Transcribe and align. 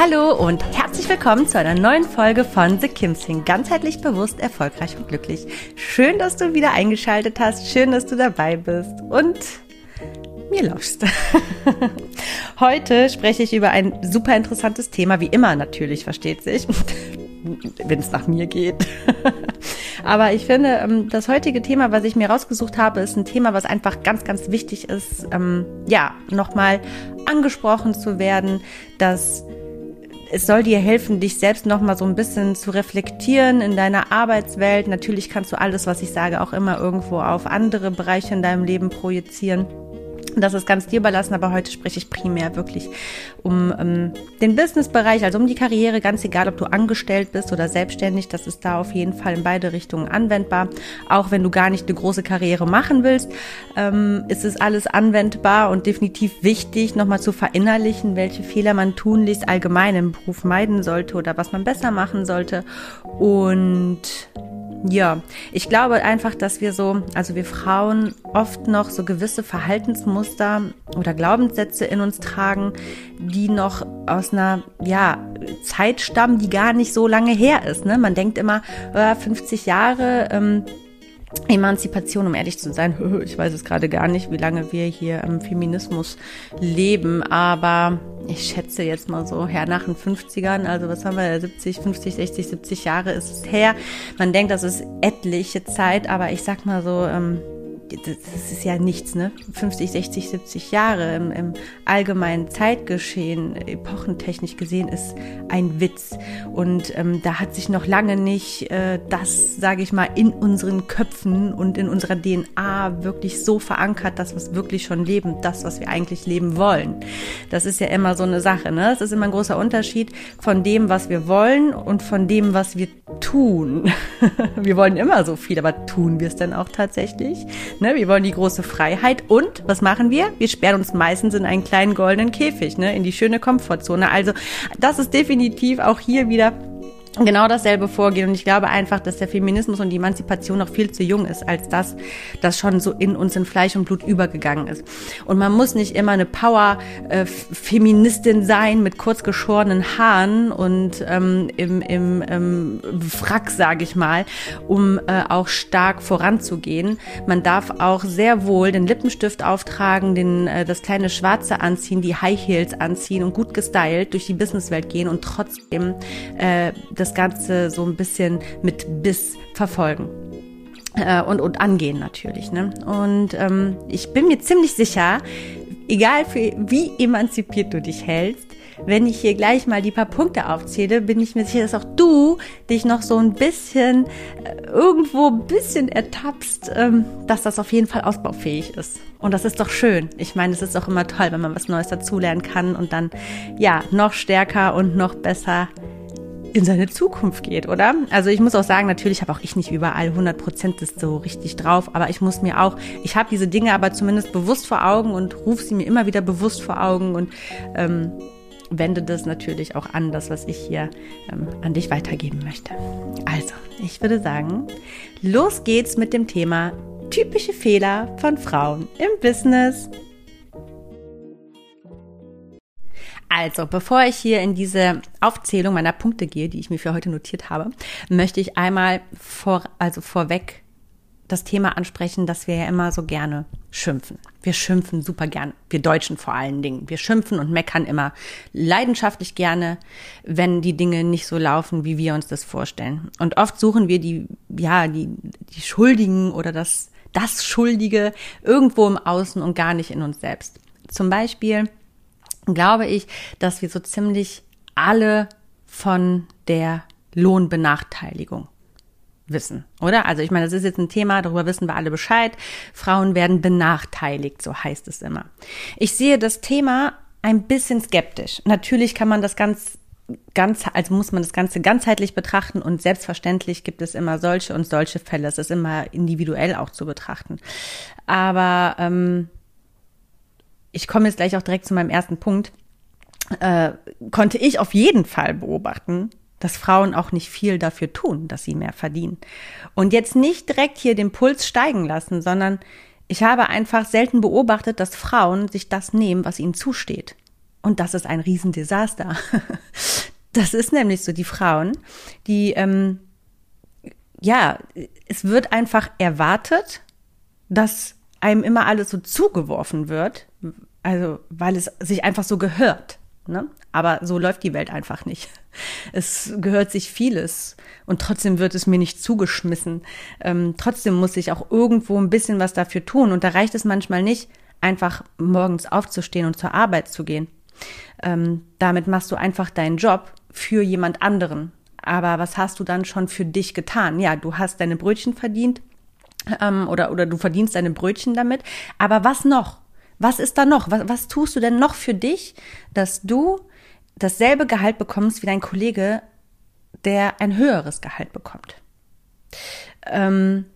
Hallo 0.00 0.32
und 0.32 0.62
herzlich 0.78 1.08
willkommen 1.08 1.48
zu 1.48 1.58
einer 1.58 1.74
neuen 1.74 2.04
Folge 2.04 2.44
von 2.44 2.78
The 2.78 2.86
Kim 2.86 3.16
Sing. 3.16 3.44
Ganzheitlich 3.44 4.00
bewusst, 4.00 4.38
erfolgreich 4.38 4.96
und 4.96 5.08
glücklich. 5.08 5.44
Schön, 5.74 6.20
dass 6.20 6.36
du 6.36 6.54
wieder 6.54 6.70
eingeschaltet 6.70 7.40
hast. 7.40 7.66
Schön, 7.66 7.90
dass 7.90 8.06
du 8.06 8.14
dabei 8.14 8.56
bist 8.56 8.92
und 9.10 9.40
mir 10.52 10.70
lauschst. 10.70 11.04
Heute 12.60 13.10
spreche 13.10 13.42
ich 13.42 13.52
über 13.52 13.70
ein 13.70 13.92
super 14.02 14.36
interessantes 14.36 14.90
Thema, 14.90 15.18
wie 15.18 15.26
immer 15.26 15.56
natürlich, 15.56 16.04
versteht 16.04 16.44
sich. 16.44 16.68
Wenn 17.84 17.98
es 17.98 18.12
nach 18.12 18.28
mir 18.28 18.46
geht. 18.46 18.86
Aber 20.04 20.32
ich 20.32 20.46
finde, 20.46 20.78
ähm, 20.80 21.08
das 21.08 21.26
heutige 21.26 21.60
Thema, 21.60 21.90
was 21.90 22.04
ich 22.04 22.14
mir 22.14 22.30
rausgesucht 22.30 22.78
habe, 22.78 23.00
ist 23.00 23.16
ein 23.16 23.24
Thema, 23.24 23.52
was 23.52 23.64
einfach 23.64 24.04
ganz, 24.04 24.22
ganz 24.22 24.48
wichtig 24.48 24.88
ist, 24.88 25.26
ähm, 25.32 25.66
ja, 25.88 26.14
nochmal 26.30 26.80
angesprochen 27.26 27.94
zu 27.94 28.20
werden, 28.20 28.60
dass 28.98 29.42
es 30.30 30.46
soll 30.46 30.62
dir 30.62 30.78
helfen, 30.78 31.20
dich 31.20 31.38
selbst 31.38 31.64
nochmal 31.64 31.96
so 31.96 32.04
ein 32.04 32.14
bisschen 32.14 32.54
zu 32.54 32.70
reflektieren 32.70 33.60
in 33.60 33.76
deiner 33.76 34.12
Arbeitswelt. 34.12 34.86
Natürlich 34.86 35.30
kannst 35.30 35.52
du 35.52 35.60
alles, 35.60 35.86
was 35.86 36.02
ich 36.02 36.10
sage, 36.10 36.40
auch 36.40 36.52
immer 36.52 36.78
irgendwo 36.78 37.20
auf 37.20 37.46
andere 37.46 37.90
Bereiche 37.90 38.34
in 38.34 38.42
deinem 38.42 38.64
Leben 38.64 38.90
projizieren. 38.90 39.66
Das 40.40 40.54
ist 40.54 40.66
ganz 40.66 40.86
dir 40.86 40.98
überlassen, 40.98 41.34
aber 41.34 41.52
heute 41.52 41.70
spreche 41.70 41.98
ich 41.98 42.10
primär 42.10 42.56
wirklich 42.56 42.90
um 43.42 43.72
ähm, 43.78 44.12
den 44.40 44.56
Businessbereich, 44.56 45.24
also 45.24 45.38
um 45.38 45.46
die 45.46 45.54
Karriere, 45.54 46.00
ganz 46.00 46.24
egal, 46.24 46.48
ob 46.48 46.56
du 46.56 46.66
angestellt 46.66 47.32
bist 47.32 47.52
oder 47.52 47.68
selbstständig. 47.68 48.28
Das 48.28 48.46
ist 48.46 48.64
da 48.64 48.80
auf 48.80 48.92
jeden 48.92 49.12
Fall 49.12 49.34
in 49.34 49.42
beide 49.42 49.72
Richtungen 49.72 50.08
anwendbar. 50.08 50.68
Auch 51.08 51.30
wenn 51.30 51.42
du 51.42 51.50
gar 51.50 51.70
nicht 51.70 51.88
eine 51.88 51.98
große 51.98 52.22
Karriere 52.22 52.66
machen 52.66 53.04
willst, 53.04 53.30
ähm, 53.76 54.24
ist 54.28 54.44
es 54.44 54.60
alles 54.60 54.86
anwendbar 54.86 55.70
und 55.70 55.86
definitiv 55.86 56.42
wichtig, 56.42 56.94
nochmal 56.94 57.20
zu 57.20 57.32
verinnerlichen, 57.32 58.16
welche 58.16 58.42
Fehler 58.42 58.74
man 58.74 58.96
tunlichst 58.96 59.48
allgemein 59.48 59.96
im 59.96 60.12
Beruf 60.12 60.44
meiden 60.44 60.82
sollte 60.82 61.16
oder 61.16 61.36
was 61.36 61.52
man 61.52 61.64
besser 61.64 61.90
machen 61.90 62.26
sollte. 62.26 62.64
Und 63.18 64.00
ja, 64.84 65.22
ich 65.52 65.68
glaube 65.68 66.02
einfach, 66.02 66.34
dass 66.34 66.60
wir 66.60 66.72
so, 66.72 67.02
also 67.14 67.34
wir 67.34 67.44
Frauen 67.44 68.14
oft 68.22 68.68
noch 68.68 68.90
so 68.90 69.04
gewisse 69.04 69.42
Verhaltensmuster 69.42 70.62
oder 70.96 71.14
Glaubenssätze 71.14 71.84
in 71.84 72.00
uns 72.00 72.20
tragen, 72.20 72.72
die 73.18 73.48
noch 73.48 73.84
aus 74.06 74.32
einer, 74.32 74.62
ja, 74.82 75.18
Zeit 75.62 76.00
stammen, 76.00 76.38
die 76.38 76.50
gar 76.50 76.72
nicht 76.72 76.92
so 76.92 77.08
lange 77.08 77.32
her 77.32 77.66
ist. 77.66 77.84
Ne? 77.84 77.98
Man 77.98 78.14
denkt 78.14 78.38
immer, 78.38 78.62
äh, 78.94 79.14
50 79.14 79.66
Jahre, 79.66 80.28
ähm, 80.30 80.64
Emanzipation, 81.48 82.26
um 82.26 82.34
ehrlich 82.34 82.58
zu 82.58 82.72
sein, 82.72 83.22
ich 83.24 83.36
weiß 83.36 83.52
es 83.52 83.64
gerade 83.64 83.88
gar 83.88 84.08
nicht, 84.08 84.30
wie 84.30 84.36
lange 84.36 84.72
wir 84.72 84.84
hier 84.86 85.22
im 85.24 85.40
Feminismus 85.40 86.16
leben, 86.60 87.22
aber 87.22 88.00
ich 88.26 88.48
schätze 88.48 88.82
jetzt 88.82 89.08
mal 89.08 89.26
so 89.26 89.46
her 89.46 89.66
nach 89.66 89.84
den 89.84 89.96
50ern, 89.96 90.64
also 90.64 90.88
was 90.88 91.04
haben 91.04 91.16
wir, 91.16 91.40
70, 91.40 91.78
50, 91.78 92.14
60, 92.14 92.48
70 92.48 92.84
Jahre 92.84 93.12
ist 93.12 93.30
es 93.30 93.50
her. 93.50 93.74
Man 94.18 94.32
denkt, 94.32 94.50
das 94.50 94.62
ist 94.62 94.84
etliche 95.00 95.64
Zeit, 95.64 96.08
aber 96.08 96.32
ich 96.32 96.42
sag 96.42 96.66
mal 96.66 96.82
so, 96.82 97.06
ähm, 97.06 97.40
das 97.96 98.52
ist 98.52 98.64
ja 98.64 98.78
nichts, 98.78 99.14
ne? 99.14 99.32
50, 99.52 99.90
60, 99.90 100.28
70 100.30 100.70
Jahre 100.72 101.16
im, 101.16 101.30
im 101.32 101.52
allgemeinen 101.84 102.50
Zeitgeschehen, 102.50 103.56
epochentechnisch 103.56 104.56
gesehen, 104.56 104.88
ist 104.88 105.14
ein 105.48 105.80
Witz. 105.80 106.18
Und 106.52 106.96
ähm, 106.96 107.22
da 107.22 107.40
hat 107.40 107.54
sich 107.54 107.68
noch 107.68 107.86
lange 107.86 108.16
nicht 108.16 108.70
äh, 108.70 108.98
das, 109.08 109.56
sage 109.56 109.82
ich 109.82 109.92
mal, 109.92 110.08
in 110.14 110.30
unseren 110.30 110.86
Köpfen 110.86 111.52
und 111.52 111.78
in 111.78 111.88
unserer 111.88 112.20
DNA 112.20 113.02
wirklich 113.02 113.44
so 113.44 113.58
verankert, 113.58 114.18
dass 114.18 114.32
wir 114.32 114.38
es 114.38 114.54
wirklich 114.54 114.84
schon 114.84 115.04
leben, 115.04 115.36
das, 115.42 115.64
was 115.64 115.80
wir 115.80 115.88
eigentlich 115.88 116.26
leben 116.26 116.56
wollen. 116.56 116.96
Das 117.50 117.64
ist 117.66 117.80
ja 117.80 117.86
immer 117.88 118.14
so 118.14 118.24
eine 118.24 118.40
Sache, 118.40 118.72
ne? 118.72 118.92
Es 118.92 119.00
ist 119.00 119.12
immer 119.12 119.26
ein 119.26 119.30
großer 119.30 119.56
Unterschied 119.56 120.12
von 120.40 120.62
dem, 120.62 120.88
was 120.88 121.08
wir 121.08 121.26
wollen 121.26 121.72
und 121.74 122.02
von 122.02 122.28
dem, 122.28 122.54
was 122.54 122.76
wir 122.76 122.88
tun. 123.20 123.90
wir 124.56 124.76
wollen 124.76 124.96
immer 124.96 125.24
so 125.24 125.36
viel, 125.36 125.58
aber 125.58 125.86
tun 125.86 126.20
wir 126.20 126.28
es 126.28 126.36
denn 126.36 126.52
auch 126.52 126.68
tatsächlich? 126.68 127.46
Ne? 127.80 127.94
Wir 127.94 128.08
wollen 128.08 128.24
die 128.24 128.32
große 128.32 128.62
Freiheit 128.62 129.24
und 129.28 129.62
was 129.66 129.82
machen 129.82 130.10
wir? 130.10 130.32
Wir 130.38 130.48
sperren 130.48 130.76
uns 130.76 130.94
meistens 130.94 131.34
in 131.34 131.44
einen 131.44 131.64
kleinen 131.64 131.94
goldenen 131.94 132.32
Käfig, 132.32 132.78
ne? 132.78 132.94
in 132.94 133.02
die 133.02 133.12
schöne 133.12 133.38
Komfortzone. 133.40 134.10
Also 134.10 134.32
das 134.78 134.98
ist 134.98 135.14
definitiv 135.14 135.78
auch 135.78 136.00
hier 136.00 136.28
wieder 136.28 136.52
genau 137.24 137.48
dasselbe 137.48 137.88
vorgehen. 137.88 138.28
Und 138.28 138.34
ich 138.34 138.44
glaube 138.44 138.68
einfach, 138.68 139.00
dass 139.00 139.16
der 139.16 139.28
Feminismus 139.28 139.80
und 139.80 139.88
die 139.90 139.96
Emanzipation 139.96 140.58
noch 140.58 140.68
viel 140.68 140.90
zu 140.90 141.02
jung 141.02 141.24
ist, 141.26 141.48
als 141.48 141.68
dass 141.68 141.96
das 142.40 142.58
schon 142.58 142.80
so 142.80 142.92
in 142.92 143.16
uns 143.16 143.36
in 143.36 143.44
Fleisch 143.44 143.76
und 143.76 143.84
Blut 143.84 144.02
übergegangen 144.02 144.66
ist. 144.68 144.84
Und 145.24 145.38
man 145.38 145.52
muss 145.52 145.74
nicht 145.74 145.94
immer 145.96 146.12
eine 146.12 146.26
Power-Feministin 146.26 148.44
sein 148.44 148.82
mit 148.82 148.98
kurz 148.98 149.22
geschorenen 149.22 149.98
Haaren 149.98 150.52
und 150.52 151.04
ähm, 151.06 151.48
im, 151.56 151.80
im 151.82 152.24
ähm, 152.28 152.80
Wrack, 153.20 153.50
sage 153.50 153.84
ich 153.84 153.96
mal, 153.96 154.24
um 154.66 154.98
äh, 154.98 155.24
auch 155.28 155.48
stark 155.48 156.02
voranzugehen. 156.02 156.98
Man 157.26 157.42
darf 157.42 157.70
auch 157.78 158.04
sehr 158.04 158.46
wohl 158.46 158.72
den 158.72 158.86
Lippenstift 158.86 159.42
auftragen, 159.42 160.14
den, 160.14 160.46
äh, 160.46 160.64
das 160.64 160.82
kleine 160.82 161.10
Schwarze 161.10 161.60
anziehen, 161.60 162.02
die 162.02 162.16
High 162.16 162.38
Heels 162.38 162.80
anziehen 162.80 163.22
und 163.22 163.34
gut 163.34 163.54
gestylt 163.54 164.12
durch 164.12 164.26
die 164.26 164.34
Businesswelt 164.34 164.88
gehen 164.88 165.08
und 165.08 165.22
trotzdem 165.22 165.94
äh, 166.38 166.72
das 166.94 167.07
das 167.08 167.14
Ganze 167.14 167.70
so 167.70 167.84
ein 167.84 167.96
bisschen 167.96 168.40
mit 168.62 169.02
Biss 169.02 169.34
verfolgen. 169.54 170.08
Äh, 170.94 171.22
und, 171.22 171.40
und 171.40 171.60
angehen 171.60 171.98
natürlich. 171.98 172.50
Ne? 172.52 172.72
Und 172.84 173.34
ähm, 173.34 173.76
ich 173.88 174.12
bin 174.12 174.28
mir 174.28 174.40
ziemlich 174.40 174.74
sicher, 174.74 175.18
egal 175.88 176.24
für, 176.24 176.52
wie 176.56 176.90
emanzipiert 176.98 177.72
du 177.72 177.80
dich 177.80 178.06
hältst, 178.06 178.48
wenn 178.86 179.06
ich 179.06 179.20
hier 179.20 179.34
gleich 179.34 179.66
mal 179.66 179.82
die 179.82 179.90
paar 179.90 180.06
Punkte 180.06 180.48
aufzähle, 180.48 181.00
bin 181.00 181.20
ich 181.20 181.34
mir 181.34 181.44
sicher, 181.44 181.62
dass 181.62 181.74
auch 181.74 181.84
du 181.96 182.38
dich 182.70 182.84
noch 182.84 183.02
so 183.02 183.16
ein 183.16 183.32
bisschen 183.32 184.06
äh, 184.44 184.66
irgendwo 184.66 185.28
ein 185.28 185.46
bisschen 185.46 185.88
ertappst, 185.88 186.70
ähm, 186.74 187.04
dass 187.26 187.42
das 187.42 187.58
auf 187.58 187.72
jeden 187.72 187.86
Fall 187.86 188.02
ausbaufähig 188.02 188.76
ist. 188.76 189.00
Und 189.18 189.34
das 189.34 189.44
ist 189.44 189.60
doch 189.60 189.68
schön. 189.68 190.10
Ich 190.16 190.34
meine, 190.36 190.52
es 190.52 190.62
ist 190.62 190.76
auch 190.76 190.88
immer 190.88 191.06
toll, 191.06 191.28
wenn 191.30 191.40
man 191.40 191.54
was 191.54 191.68
Neues 191.68 191.88
dazulernen 191.88 192.42
kann 192.42 192.76
und 192.76 192.92
dann 192.92 193.10
ja 193.58 193.82
noch 193.90 194.12
stärker 194.12 194.74
und 194.74 194.96
noch 194.96 195.14
besser 195.14 195.68
in 196.52 196.64
seine 196.64 196.88
Zukunft 196.88 197.44
geht, 197.44 197.68
oder? 197.68 197.94
Also 198.10 198.30
ich 198.30 198.40
muss 198.40 198.54
auch 198.54 198.64
sagen, 198.64 198.86
natürlich 198.86 199.20
habe 199.22 199.32
auch 199.32 199.40
ich 199.40 199.56
nicht 199.56 199.70
überall 199.70 200.06
100 200.06 200.36
Prozent 200.36 200.82
das 200.82 200.94
so 200.96 201.16
richtig 201.18 201.56
drauf, 201.56 201.94
aber 201.94 202.10
ich 202.10 202.20
muss 202.20 202.42
mir 202.42 202.60
auch, 202.60 202.76
ich 203.02 203.16
habe 203.16 203.28
diese 203.30 203.48
Dinge 203.48 203.72
aber 203.72 203.92
zumindest 203.92 204.32
bewusst 204.32 204.66
vor 204.66 204.84
Augen 204.84 205.12
und 205.12 205.36
rufe 205.46 205.62
sie 205.62 205.74
mir 205.74 205.86
immer 205.86 206.06
wieder 206.06 206.20
bewusst 206.20 206.62
vor 206.62 206.82
Augen 206.82 207.14
und 207.14 207.32
ähm, 207.74 208.12
wende 208.70 209.02
das 209.02 209.26
natürlich 209.26 209.76
auch 209.76 209.86
an, 209.92 210.12
das, 210.12 210.30
was 210.30 210.44
ich 210.44 210.56
hier 210.56 210.90
ähm, 211.32 211.48
an 211.62 211.74
dich 211.74 211.90
weitergeben 211.90 212.40
möchte. 212.44 212.74
Also, 213.24 213.54
ich 213.82 214.00
würde 214.00 214.20
sagen, 214.20 214.66
los 215.22 215.64
geht's 215.64 215.96
mit 215.96 216.12
dem 216.12 216.26
Thema 216.26 216.72
typische 217.10 217.52
Fehler 217.52 218.14
von 218.18 218.36
Frauen 218.36 218.88
im 218.98 219.20
Business. 219.20 219.88
Also, 223.28 223.66
bevor 223.66 224.02
ich 224.04 224.16
hier 224.16 224.40
in 224.40 224.54
diese 224.54 225.02
Aufzählung 225.20 225.74
meiner 225.74 225.92
Punkte 225.92 226.26
gehe, 226.26 226.48
die 226.48 226.60
ich 226.60 226.70
mir 226.70 226.78
für 226.78 226.94
heute 226.94 227.10
notiert 227.10 227.50
habe, 227.50 227.70
möchte 228.08 228.40
ich 228.40 228.56
einmal 228.56 229.00
vor, 229.18 229.64
also 229.78 230.00
vorweg 230.00 230.62
das 231.28 231.44
Thema 231.44 231.76
ansprechen, 231.76 232.26
dass 232.26 232.46
wir 232.46 232.56
ja 232.56 232.66
immer 232.66 232.90
so 232.90 233.04
gerne 233.04 233.44
schimpfen. 233.70 234.18
Wir 234.42 234.54
schimpfen 234.54 235.02
super 235.02 235.26
gern, 235.26 235.52
wir 235.68 235.80
Deutschen 235.80 236.16
vor 236.16 236.32
allen 236.32 236.62
Dingen. 236.62 236.88
Wir 236.88 236.96
schimpfen 236.96 237.38
und 237.38 237.50
meckern 237.50 237.84
immer 237.84 238.14
leidenschaftlich 238.54 239.34
gerne, 239.34 239.76
wenn 240.24 240.62
die 240.62 240.76
Dinge 240.76 241.04
nicht 241.04 241.26
so 241.26 241.36
laufen, 241.36 241.84
wie 241.84 241.98
wir 241.98 242.14
uns 242.14 242.28
das 242.28 242.44
vorstellen. 242.44 243.10
Und 243.18 243.36
oft 243.36 243.60
suchen 243.60 243.88
wir 243.88 244.00
die, 244.00 244.26
ja, 244.48 244.88
die, 244.88 245.10
die 245.54 245.60
Schuldigen 245.60 246.32
oder 246.32 246.50
das, 246.50 246.90
das 247.12 247.44
Schuldige 247.44 248.14
irgendwo 248.42 248.86
im 248.86 248.96
Außen 248.96 249.42
und 249.42 249.54
gar 249.54 249.74
nicht 249.74 249.90
in 249.90 250.00
uns 250.00 250.20
selbst. 250.20 250.58
Zum 250.88 251.10
Beispiel 251.10 251.68
glaube 252.54 252.86
ich, 252.86 253.06
dass 253.38 253.62
wir 253.62 253.68
so 253.68 253.80
ziemlich 253.80 254.42
alle 254.74 255.28
von 255.66 256.26
der 256.46 256.84
Lohnbenachteiligung 257.14 258.48
wissen, 259.26 259.64
oder? 259.80 260.06
Also 260.06 260.22
ich 260.22 260.30
meine, 260.30 260.46
das 260.46 260.52
ist 260.54 260.64
jetzt 260.64 260.78
ein 260.78 260.88
Thema, 260.88 261.20
darüber 261.22 261.46
wissen 261.46 261.66
wir 261.66 261.76
alle 261.76 261.90
Bescheid. 261.90 262.32
Frauen 262.72 263.14
werden 263.14 263.40
benachteiligt, 263.40 264.40
so 264.42 264.54
heißt 264.54 264.88
es 264.88 265.02
immer. 265.02 265.26
Ich 265.76 265.94
sehe 265.94 266.18
das 266.18 266.40
Thema 266.40 266.94
ein 267.20 267.42
bisschen 267.42 267.80
skeptisch. 267.80 268.40
Natürlich 268.44 268.94
kann 268.94 269.08
man 269.08 269.20
das 269.20 269.36
ganz 269.36 269.78
ganz, 270.34 270.64
also 270.72 270.94
muss 270.94 271.12
man 271.12 271.22
das 271.22 271.32
Ganze 271.32 271.60
ganzheitlich 271.60 272.14
betrachten 272.14 272.62
und 272.62 272.80
selbstverständlich 272.80 273.62
gibt 273.64 273.82
es 273.82 273.94
immer 273.94 274.18
solche 274.18 274.54
und 274.54 274.66
solche 274.66 274.98
Fälle. 274.98 275.28
Es 275.28 275.38
ist 275.38 275.50
immer 275.50 275.92
individuell 275.92 276.54
auch 276.54 276.70
zu 276.70 276.86
betrachten. 276.86 277.38
Aber 278.06 278.76
ähm, 278.78 279.28
ich 280.72 280.86
komme 280.86 281.06
jetzt 281.06 281.16
gleich 281.16 281.36
auch 281.36 281.42
direkt 281.42 281.66
zu 281.66 281.74
meinem 281.74 281.90
ersten 281.90 282.18
Punkt. 282.18 282.52
Äh, 283.40 283.72
konnte 284.10 284.38
ich 284.38 284.58
auf 284.58 284.74
jeden 284.74 285.04
Fall 285.04 285.34
beobachten, 285.34 286.10
dass 286.40 286.56
Frauen 286.56 286.94
auch 286.94 287.12
nicht 287.12 287.28
viel 287.28 287.58
dafür 287.58 287.92
tun, 287.92 288.28
dass 288.28 288.44
sie 288.44 288.54
mehr 288.54 288.72
verdienen. 288.72 289.18
Und 289.74 289.92
jetzt 289.92 290.16
nicht 290.16 290.48
direkt 290.48 290.78
hier 290.78 290.94
den 290.94 291.10
Puls 291.10 291.46
steigen 291.46 291.84
lassen, 291.84 292.22
sondern 292.22 292.60
ich 293.08 293.22
habe 293.22 293.48
einfach 293.48 293.86
selten 293.86 294.20
beobachtet, 294.20 294.80
dass 294.80 294.94
Frauen 294.94 295.48
sich 295.48 295.68
das 295.68 295.92
nehmen, 295.92 296.24
was 296.24 296.38
ihnen 296.38 296.54
zusteht. 296.54 297.16
Und 297.62 297.80
das 297.80 297.94
ist 297.94 298.06
ein 298.06 298.20
Riesendesaster. 298.20 299.16
Das 300.34 300.54
ist 300.54 300.72
nämlich 300.72 301.02
so, 301.02 301.10
die 301.10 301.24
Frauen, 301.24 301.72
die, 302.26 302.52
ähm, 302.52 303.00
ja, 304.20 304.58
es 305.06 305.24
wird 305.24 305.52
einfach 305.52 305.90
erwartet, 305.98 306.82
dass 307.48 307.96
einem 308.20 308.44
immer 308.44 308.66
alles 308.66 308.90
so 308.90 308.98
zugeworfen 308.98 309.88
wird, 309.88 310.27
also 310.88 311.18
weil 311.28 311.54
es 311.54 311.70
sich 311.80 312.02
einfach 312.02 312.24
so 312.24 312.38
gehört. 312.38 312.98
Ne? 313.26 313.46
Aber 313.72 313.98
so 314.00 314.18
läuft 314.18 314.42
die 314.42 314.54
Welt 314.54 314.70
einfach 314.70 315.04
nicht. 315.04 315.28
Es 315.92 316.32
gehört 316.38 316.70
sich 316.70 316.90
vieles 316.90 317.56
und 317.84 318.00
trotzdem 318.00 318.38
wird 318.38 318.54
es 318.54 318.66
mir 318.66 318.78
nicht 318.78 319.02
zugeschmissen. 319.02 319.82
Ähm, 320.20 320.54
trotzdem 320.56 320.94
muss 320.94 321.16
ich 321.16 321.30
auch 321.30 321.50
irgendwo 321.50 322.00
ein 322.00 322.08
bisschen 322.08 322.38
was 322.38 322.54
dafür 322.54 322.86
tun. 322.86 323.12
Und 323.12 323.24
da 323.24 323.30
reicht 323.30 323.54
es 323.54 323.64
manchmal 323.64 324.02
nicht, 324.02 324.30
einfach 324.62 325.04
morgens 325.18 325.66
aufzustehen 325.66 326.26
und 326.26 326.38
zur 326.38 326.54
Arbeit 326.54 326.88
zu 326.88 327.04
gehen. 327.04 327.26
Ähm, 328.02 328.44
damit 328.58 328.86
machst 328.86 329.10
du 329.10 329.16
einfach 329.16 329.50
deinen 329.50 329.76
Job 329.76 330.12
für 330.30 330.62
jemand 330.62 331.02
anderen. 331.02 331.52
Aber 331.82 332.18
was 332.18 332.38
hast 332.38 332.60
du 332.60 332.64
dann 332.64 332.86
schon 332.86 333.08
für 333.08 333.26
dich 333.26 333.52
getan? 333.52 334.00
Ja, 334.00 334.16
du 334.16 334.38
hast 334.38 334.60
deine 334.60 334.76
Brötchen 334.76 335.12
verdient 335.12 335.60
ähm, 336.40 336.66
oder, 336.66 336.92
oder 336.92 337.04
du 337.04 337.18
verdienst 337.18 337.56
deine 337.56 337.72
Brötchen 337.72 338.14
damit. 338.14 338.42
Aber 338.78 339.04
was 339.04 339.26
noch? 339.26 339.58
Was 339.98 340.18
ist 340.18 340.38
da 340.38 340.44
noch? 340.44 340.70
Was, 340.70 340.88
was 340.88 341.08
tust 341.08 341.36
du 341.36 341.40
denn 341.40 341.58
noch 341.58 341.74
für 341.74 341.94
dich, 341.94 342.34
dass 342.72 343.02
du 343.02 343.40
dasselbe 343.96 344.46
Gehalt 344.46 344.78
bekommst 344.78 345.22
wie 345.22 345.26
dein 345.26 345.40
Kollege, 345.40 346.02
der 346.84 347.20
ein 347.20 347.36
höheres 347.36 347.80
Gehalt 347.80 348.12
bekommt? 348.12 348.56
Ähm, 349.86 350.46